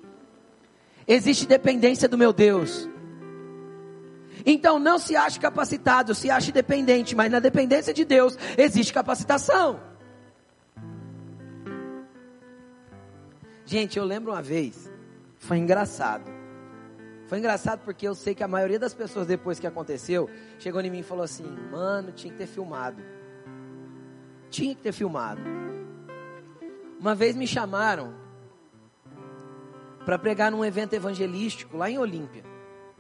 Existe 1.08 1.46
dependência 1.46 2.08
do 2.08 2.18
meu 2.18 2.34
Deus. 2.34 2.90
Então 4.46 4.78
não 4.78 5.00
se 5.00 5.16
ache 5.16 5.40
capacitado, 5.40 6.14
se 6.14 6.30
ache 6.30 6.52
dependente, 6.52 7.16
mas 7.16 7.32
na 7.32 7.40
dependência 7.40 7.94
de 7.94 8.06
Deus 8.06 8.38
existe 8.58 8.94
capacitação. 8.94 9.80
Gente, 13.66 13.98
eu 13.98 14.06
lembro 14.06 14.32
uma 14.32 14.42
vez, 14.42 14.92
foi 15.38 15.58
engraçado. 15.58 16.32
Foi 17.28 17.40
engraçado 17.40 17.82
porque 17.84 18.08
eu 18.08 18.14
sei 18.14 18.36
que 18.36 18.44
a 18.44 18.48
maioria 18.48 18.78
das 18.78 18.94
pessoas 18.94 19.26
depois 19.26 19.60
que 19.60 19.66
aconteceu, 19.66 20.30
chegou 20.60 20.80
em 20.82 20.92
mim 20.92 21.00
e 21.00 21.04
falou 21.04 21.24
assim: 21.24 21.46
"Mano, 21.72 22.12
tinha 22.12 22.32
que 22.32 22.38
ter 22.38 22.46
filmado". 22.46 23.02
Tinha 24.52 24.76
que 24.76 24.82
ter 24.82 24.92
filmado. 24.92 25.42
Uma 27.00 27.16
vez 27.16 27.36
me 27.36 27.48
chamaram 27.48 28.14
para 30.06 30.20
pregar 30.20 30.52
num 30.52 30.64
evento 30.64 30.94
evangelístico 30.94 31.76
lá 31.76 31.90
em 31.90 31.98
Olímpia. 31.98 32.44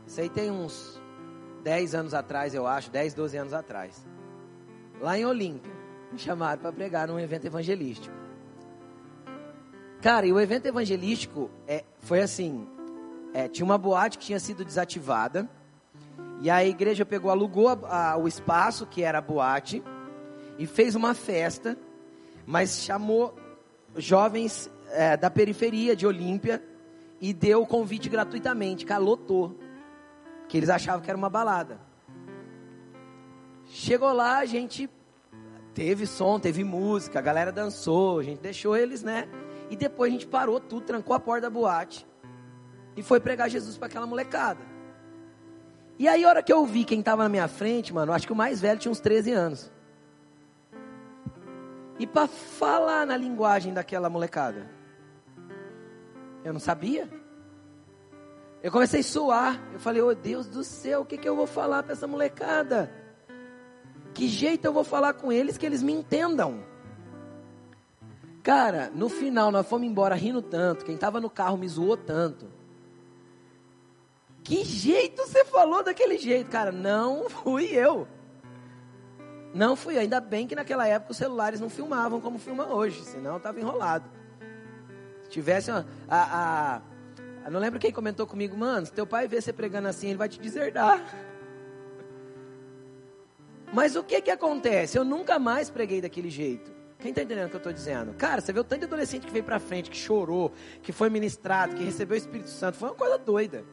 Isso 0.07 0.19
aí 0.19 0.29
tem 0.29 0.49
uns 0.49 0.99
10 1.63 1.93
anos 1.93 2.13
atrás, 2.13 2.55
eu 2.55 2.65
acho, 2.65 2.89
10, 2.89 3.13
12 3.13 3.37
anos 3.37 3.53
atrás. 3.53 4.05
Lá 4.99 5.17
em 5.17 5.25
Olímpia, 5.25 5.71
me 6.11 6.17
chamaram 6.17 6.59
para 6.59 6.71
pregar 6.71 7.07
num 7.07 7.19
evento 7.19 7.45
evangelístico. 7.45 8.24
Cara, 10.05 10.27
e 10.27 10.31
o 10.31 10.39
evento 10.39 10.67
evangelístico 10.67 11.49
é, 11.67 11.83
foi 12.01 12.21
assim: 12.21 12.67
é, 13.33 13.47
tinha 13.47 13.65
uma 13.65 13.75
boate 13.75 14.19
que 14.19 14.25
tinha 14.25 14.39
sido 14.39 14.63
desativada, 14.63 15.49
e 16.43 16.47
a 16.47 16.63
igreja 16.63 17.03
pegou, 17.03 17.31
alugou 17.31 17.69
a, 17.69 18.11
a, 18.11 18.15
o 18.15 18.27
espaço, 18.27 18.85
que 18.85 19.01
era 19.01 19.17
a 19.17 19.21
boate, 19.21 19.81
e 20.59 20.67
fez 20.67 20.93
uma 20.93 21.15
festa, 21.15 21.75
mas 22.45 22.83
chamou 22.83 23.33
jovens 23.95 24.69
é, 24.91 25.17
da 25.17 25.31
periferia 25.31 25.95
de 25.95 26.05
Olímpia 26.05 26.63
e 27.19 27.33
deu 27.33 27.63
o 27.63 27.65
convite 27.65 28.07
gratuitamente, 28.07 28.85
calotou 28.85 29.57
que 30.47 30.55
eles 30.55 30.69
achavam 30.69 31.01
que 31.01 31.09
era 31.09 31.17
uma 31.17 31.31
balada. 31.31 31.79
Chegou 33.65 34.13
lá, 34.13 34.37
a 34.37 34.45
gente 34.45 34.87
teve 35.73 36.05
som, 36.05 36.39
teve 36.39 36.63
música, 36.63 37.17
a 37.17 37.23
galera 37.23 37.51
dançou, 37.51 38.19
a 38.19 38.23
gente 38.23 38.39
deixou 38.39 38.77
eles, 38.77 39.01
né? 39.01 39.27
E 39.69 39.75
depois 39.75 40.09
a 40.09 40.13
gente 40.13 40.27
parou 40.27 40.59
tudo, 40.59 40.85
trancou 40.85 41.15
a 41.15 41.19
porta 41.19 41.41
da 41.41 41.49
boate 41.49 42.05
e 42.95 43.03
foi 43.03 43.19
pregar 43.19 43.49
Jesus 43.49 43.77
para 43.77 43.87
aquela 43.87 44.05
molecada. 44.05 44.61
E 45.97 46.07
aí, 46.07 46.25
a 46.25 46.29
hora 46.29 46.43
que 46.43 46.51
eu 46.51 46.65
vi 46.65 46.83
quem 46.83 46.99
estava 46.99 47.23
na 47.23 47.29
minha 47.29 47.47
frente, 47.47 47.93
mano, 47.93 48.11
acho 48.11 48.27
que 48.27 48.33
o 48.33 48.35
mais 48.35 48.59
velho 48.59 48.79
tinha 48.79 48.91
uns 48.91 48.99
13 48.99 49.31
anos. 49.31 49.71
E 51.97 52.05
para 52.05 52.27
falar 52.27 53.05
na 53.05 53.15
linguagem 53.15 53.73
daquela 53.73 54.09
molecada, 54.09 54.69
eu 56.43 56.51
não 56.51 56.59
sabia. 56.59 57.09
Eu 58.61 58.71
comecei 58.71 58.99
a 58.99 59.03
suar. 59.03 59.61
Eu 59.71 59.79
falei, 59.79 60.01
oh 60.01 60.13
Deus 60.13 60.47
do 60.47 60.63
céu, 60.63 61.01
o 61.01 61.05
que, 61.05 61.17
que 61.17 61.27
eu 61.27 61.35
vou 61.35 61.47
falar 61.47 61.83
para 61.83 61.93
essa 61.93 62.07
molecada? 62.07 62.91
Que 64.13 64.27
jeito 64.27 64.65
eu 64.65 64.73
vou 64.73 64.83
falar 64.83 65.13
com 65.13 65.31
eles 65.31 65.57
que 65.57 65.65
eles 65.65 65.81
me 65.81 65.93
entendam? 65.93 66.63
Cara, 68.45 68.91
no 68.93 69.09
final 69.09 69.49
nós 69.49 69.67
fomos 69.67 69.87
embora 69.87 70.13
rindo 70.13 70.39
tanto. 70.39 70.85
Quem 70.85 70.93
estava 70.93 71.19
no 71.19 71.31
carro 71.31 71.57
me 71.57 71.67
zoou 71.67 71.97
tanto. 71.97 72.45
Que 74.43 74.63
jeito 74.63 75.25
você 75.25 75.43
falou 75.43 75.83
daquele 75.83 76.15
jeito? 76.19 76.51
Cara, 76.51 76.71
não 76.71 77.25
fui 77.27 77.65
eu. 77.71 78.07
Não 79.51 79.75
fui 79.75 79.95
eu. 79.95 80.01
Ainda 80.01 80.21
bem 80.21 80.45
que 80.45 80.53
naquela 80.53 80.87
época 80.87 81.11
os 81.11 81.17
celulares 81.17 81.59
não 81.59 81.71
filmavam 81.71 82.21
como 82.21 82.37
filma 82.37 82.71
hoje. 82.71 83.03
Senão 83.03 83.37
estava 83.37 83.59
enrolado. 83.59 84.07
Se 85.23 85.31
tivesse 85.31 85.71
a, 85.71 85.83
a, 86.07 86.75
a 86.75 86.81
eu 87.45 87.51
não 87.51 87.59
lembro 87.59 87.79
quem 87.79 87.91
comentou 87.91 88.27
comigo, 88.27 88.55
mano, 88.55 88.85
se 88.85 88.93
teu 88.93 89.07
pai 89.07 89.27
vê 89.27 89.41
você 89.41 89.51
pregando 89.51 89.87
assim, 89.87 90.09
ele 90.09 90.17
vai 90.19 90.29
te 90.29 90.39
deserdar. 90.39 91.03
Mas 93.73 93.95
o 93.95 94.03
que 94.03 94.21
que 94.21 94.29
acontece? 94.29 94.99
Eu 94.99 95.03
nunca 95.03 95.39
mais 95.39 95.67
preguei 95.67 95.99
daquele 95.99 96.29
jeito. 96.29 96.74
Quem 97.05 97.11
está 97.11 97.21
entendendo 97.21 97.45
o 97.45 97.49
que 97.51 97.55
eu 97.55 97.59
estou 97.59 97.71
dizendo? 97.71 98.15
Cara, 98.15 98.41
você 98.41 98.51
vê 98.51 98.59
o 98.59 98.63
tanto 98.63 98.79
de 98.79 98.85
adolescente 98.87 99.27
que 99.27 99.31
veio 99.31 99.45
para 99.45 99.59
frente, 99.59 99.91
que 99.91 99.95
chorou, 99.95 100.51
que 100.81 100.91
foi 100.91 101.07
ministrado, 101.07 101.75
que 101.75 101.83
recebeu 101.83 102.15
o 102.15 102.17
Espírito 102.17 102.49
Santo. 102.49 102.79
Foi 102.79 102.89
uma 102.89 102.95
coisa 102.95 103.19
doida. 103.19 103.63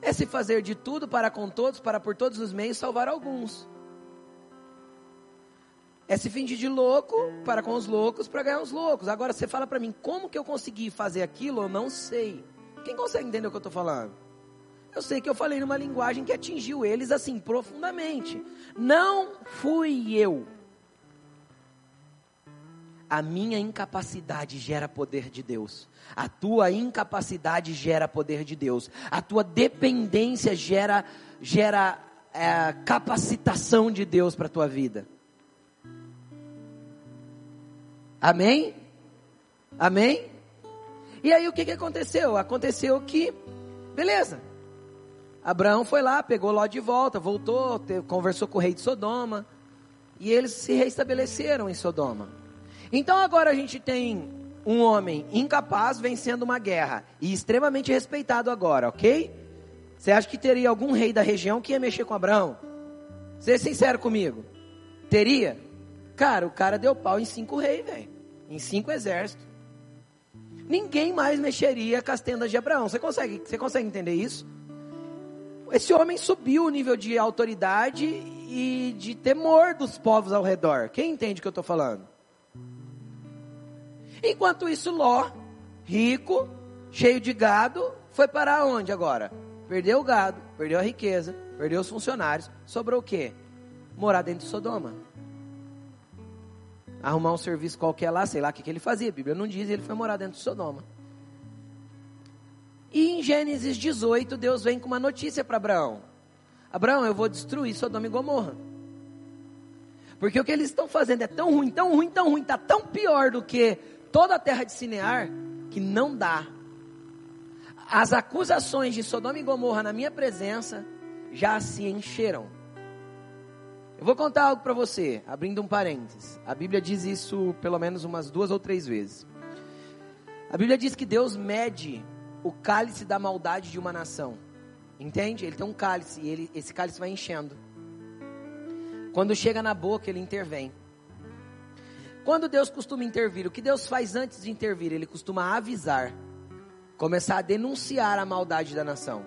É 0.00 0.14
se 0.14 0.24
fazer 0.24 0.62
de 0.62 0.74
tudo 0.74 1.06
para 1.06 1.30
com 1.30 1.50
todos, 1.50 1.78
para 1.78 2.00
por 2.00 2.16
todos 2.16 2.38
os 2.38 2.54
meios 2.54 2.78
salvar 2.78 3.06
alguns. 3.06 3.68
É 6.08 6.16
se 6.16 6.30
fingir 6.30 6.56
de 6.56 6.68
louco 6.68 7.14
para 7.44 7.62
com 7.62 7.74
os 7.74 7.86
loucos 7.86 8.26
para 8.26 8.42
ganhar 8.42 8.62
os 8.62 8.70
loucos. 8.70 9.08
Agora 9.08 9.34
você 9.34 9.46
fala 9.46 9.66
para 9.66 9.78
mim, 9.78 9.94
como 10.00 10.26
que 10.26 10.38
eu 10.38 10.44
consegui 10.44 10.88
fazer 10.88 11.20
aquilo? 11.20 11.60
Eu 11.60 11.68
não 11.68 11.90
sei. 11.90 12.42
Quem 12.82 12.96
consegue 12.96 13.28
entender 13.28 13.46
o 13.46 13.50
que 13.50 13.56
eu 13.56 13.58
estou 13.58 13.70
falando? 13.70 14.12
Eu 14.96 15.02
sei 15.02 15.20
que 15.20 15.28
eu 15.28 15.34
falei 15.34 15.60
numa 15.60 15.76
linguagem 15.76 16.24
que 16.24 16.32
atingiu 16.32 16.82
eles 16.82 17.10
assim 17.10 17.38
profundamente. 17.38 18.42
Não 18.74 19.34
fui 19.44 20.14
eu. 20.14 20.56
A 23.08 23.22
minha 23.22 23.58
incapacidade 23.58 24.58
gera 24.58 24.88
poder 24.88 25.30
de 25.30 25.42
Deus. 25.42 25.88
A 26.14 26.28
tua 26.28 26.70
incapacidade 26.70 27.72
gera 27.72 28.06
poder 28.06 28.44
de 28.44 28.54
Deus. 28.54 28.90
A 29.10 29.22
tua 29.22 29.42
dependência 29.42 30.54
gera, 30.54 31.04
gera 31.40 31.98
é, 32.34 32.72
capacitação 32.84 33.90
de 33.90 34.04
Deus 34.04 34.34
para 34.34 34.46
a 34.46 34.50
tua 34.50 34.68
vida. 34.68 35.06
Amém? 38.20 38.74
Amém? 39.78 40.28
E 41.22 41.32
aí 41.32 41.48
o 41.48 41.52
que, 41.52 41.64
que 41.64 41.72
aconteceu? 41.72 42.36
Aconteceu 42.36 43.00
que, 43.00 43.32
beleza. 43.94 44.40
Abraão 45.42 45.84
foi 45.84 46.02
lá, 46.02 46.22
pegou 46.22 46.52
Ló 46.52 46.66
de 46.66 46.80
volta, 46.80 47.18
voltou, 47.18 47.80
conversou 48.06 48.46
com 48.46 48.58
o 48.58 48.60
rei 48.60 48.74
de 48.74 48.80
Sodoma. 48.80 49.46
E 50.20 50.32
eles 50.32 50.52
se 50.52 50.74
restabeleceram 50.74 51.70
em 51.70 51.74
Sodoma. 51.74 52.28
Então 52.92 53.16
agora 53.16 53.50
a 53.50 53.54
gente 53.54 53.78
tem 53.78 54.30
um 54.64 54.80
homem 54.80 55.26
incapaz 55.32 55.98
vencendo 55.98 56.42
uma 56.42 56.58
guerra 56.58 57.04
e 57.20 57.32
extremamente 57.32 57.92
respeitado 57.92 58.50
agora, 58.50 58.88
ok? 58.88 59.34
Você 59.96 60.12
acha 60.12 60.28
que 60.28 60.38
teria 60.38 60.68
algum 60.68 60.92
rei 60.92 61.12
da 61.12 61.22
região 61.22 61.60
que 61.60 61.72
ia 61.72 61.80
mexer 61.80 62.04
com 62.04 62.14
Abraão? 62.14 62.56
Seja 63.40 63.62
sincero 63.64 63.98
comigo. 63.98 64.44
Teria? 65.08 65.58
Cara, 66.16 66.46
o 66.46 66.50
cara 66.50 66.78
deu 66.78 66.94
pau 66.94 67.18
em 67.18 67.24
cinco 67.24 67.56
reis, 67.56 67.84
velho. 67.84 68.08
Em 68.48 68.58
cinco 68.58 68.90
exércitos. 68.90 69.46
Ninguém 70.68 71.12
mais 71.12 71.38
mexeria 71.40 72.02
com 72.02 72.12
as 72.12 72.20
tendas 72.20 72.50
de 72.50 72.56
Abraão. 72.56 72.88
Você 72.88 72.98
consegue, 72.98 73.42
você 73.44 73.56
consegue 73.56 73.86
entender 73.86 74.14
isso? 74.14 74.46
esse 75.72 75.92
homem 75.92 76.16
subiu 76.16 76.64
o 76.64 76.70
nível 76.70 76.96
de 76.96 77.18
autoridade 77.18 78.04
e 78.06 78.94
de 78.98 79.14
temor 79.14 79.74
dos 79.74 79.98
povos 79.98 80.32
ao 80.32 80.42
redor. 80.42 80.88
Quem 80.88 81.10
entende 81.10 81.40
o 81.40 81.42
que 81.42 81.48
eu 81.48 81.50
estou 81.50 81.64
falando? 81.64 82.08
Enquanto 84.22 84.68
isso, 84.68 84.90
Ló, 84.90 85.30
rico, 85.84 86.48
cheio 86.90 87.20
de 87.20 87.32
gado, 87.32 87.92
foi 88.10 88.26
parar 88.26 88.64
onde 88.64 88.92
agora? 88.92 89.30
Perdeu 89.68 90.00
o 90.00 90.04
gado, 90.04 90.40
perdeu 90.56 90.78
a 90.78 90.82
riqueza, 90.82 91.34
perdeu 91.56 91.80
os 91.80 91.88
funcionários. 91.88 92.50
Sobrou 92.66 93.00
o 93.00 93.02
quê? 93.02 93.32
Morar 93.96 94.22
dentro 94.22 94.44
de 94.44 94.50
Sodoma. 94.50 94.94
Arrumar 97.02 97.32
um 97.32 97.38
serviço 97.38 97.78
qualquer 97.78 98.10
lá, 98.10 98.26
sei 98.26 98.40
lá 98.40 98.48
o 98.48 98.52
que, 98.52 98.62
que 98.62 98.70
ele 98.70 98.80
fazia. 98.80 99.08
A 99.08 99.12
Bíblia 99.12 99.34
não 99.34 99.46
diz, 99.46 99.68
ele 99.68 99.82
foi 99.82 99.94
morar 99.94 100.16
dentro 100.16 100.36
de 100.36 100.42
Sodoma. 100.42 100.82
E 102.92 103.10
em 103.10 103.22
Gênesis 103.22 103.76
18, 103.76 104.36
Deus 104.36 104.64
vem 104.64 104.78
com 104.78 104.86
uma 104.86 104.98
notícia 104.98 105.44
para 105.44 105.58
Abraão: 105.58 106.00
Abraão, 106.72 107.04
eu 107.04 107.14
vou 107.14 107.28
destruir 107.28 107.74
Sodoma 107.74 108.06
e 108.06 108.10
Gomorra. 108.10 108.56
Porque 110.18 110.40
o 110.40 110.44
que 110.44 110.50
eles 110.50 110.70
estão 110.70 110.88
fazendo 110.88 111.22
é 111.22 111.26
tão 111.26 111.52
ruim, 111.52 111.70
tão 111.70 111.94
ruim, 111.94 112.10
tão 112.10 112.30
ruim, 112.30 112.42
está 112.42 112.58
tão 112.58 112.80
pior 112.80 113.30
do 113.30 113.42
que 113.42 113.78
toda 114.10 114.34
a 114.34 114.38
terra 114.38 114.64
de 114.64 114.72
Sinear, 114.72 115.28
que 115.70 115.80
não 115.80 116.16
dá. 116.16 116.46
As 117.90 118.12
acusações 118.12 118.94
de 118.94 119.02
Sodoma 119.02 119.38
e 119.38 119.42
Gomorra 119.42 119.82
na 119.82 119.92
minha 119.92 120.10
presença 120.10 120.84
já 121.32 121.58
se 121.60 121.86
encheram. 121.86 122.46
Eu 123.98 124.04
vou 124.04 124.14
contar 124.14 124.44
algo 124.44 124.62
para 124.62 124.72
você, 124.72 125.22
abrindo 125.26 125.60
um 125.60 125.66
parênteses. 125.66 126.40
A 126.46 126.54
Bíblia 126.54 126.80
diz 126.80 127.04
isso 127.04 127.54
pelo 127.60 127.78
menos 127.78 128.04
umas 128.04 128.30
duas 128.30 128.50
ou 128.50 128.58
três 128.58 128.86
vezes. 128.86 129.26
A 130.50 130.56
Bíblia 130.56 130.78
diz 130.78 130.94
que 130.94 131.04
Deus 131.04 131.36
mede 131.36 132.04
o 132.44 132.52
cálice 132.52 133.04
da 133.04 133.18
maldade 133.18 133.70
de 133.70 133.78
uma 133.78 133.92
nação. 133.92 134.38
Entende? 135.00 135.44
Ele 135.44 135.56
tem 135.56 135.66
um 135.66 135.72
cálice 135.72 136.20
e 136.20 136.28
ele, 136.28 136.50
esse 136.54 136.72
cálice 136.72 136.98
vai 137.00 137.10
enchendo. 137.10 137.56
Quando 139.12 139.34
chega 139.34 139.62
na 139.62 139.74
boca, 139.74 140.08
ele 140.08 140.20
intervém. 140.20 140.72
Quando 142.28 142.46
Deus 142.46 142.68
costuma 142.68 143.04
intervir, 143.04 143.46
o 143.46 143.50
que 143.50 143.62
Deus 143.62 143.86
faz 143.86 144.14
antes 144.14 144.42
de 144.42 144.50
intervir? 144.50 144.92
Ele 144.92 145.06
costuma 145.06 145.56
avisar, 145.56 146.12
começar 146.98 147.38
a 147.38 147.40
denunciar 147.40 148.18
a 148.18 148.26
maldade 148.26 148.74
da 148.74 148.84
nação. 148.84 149.24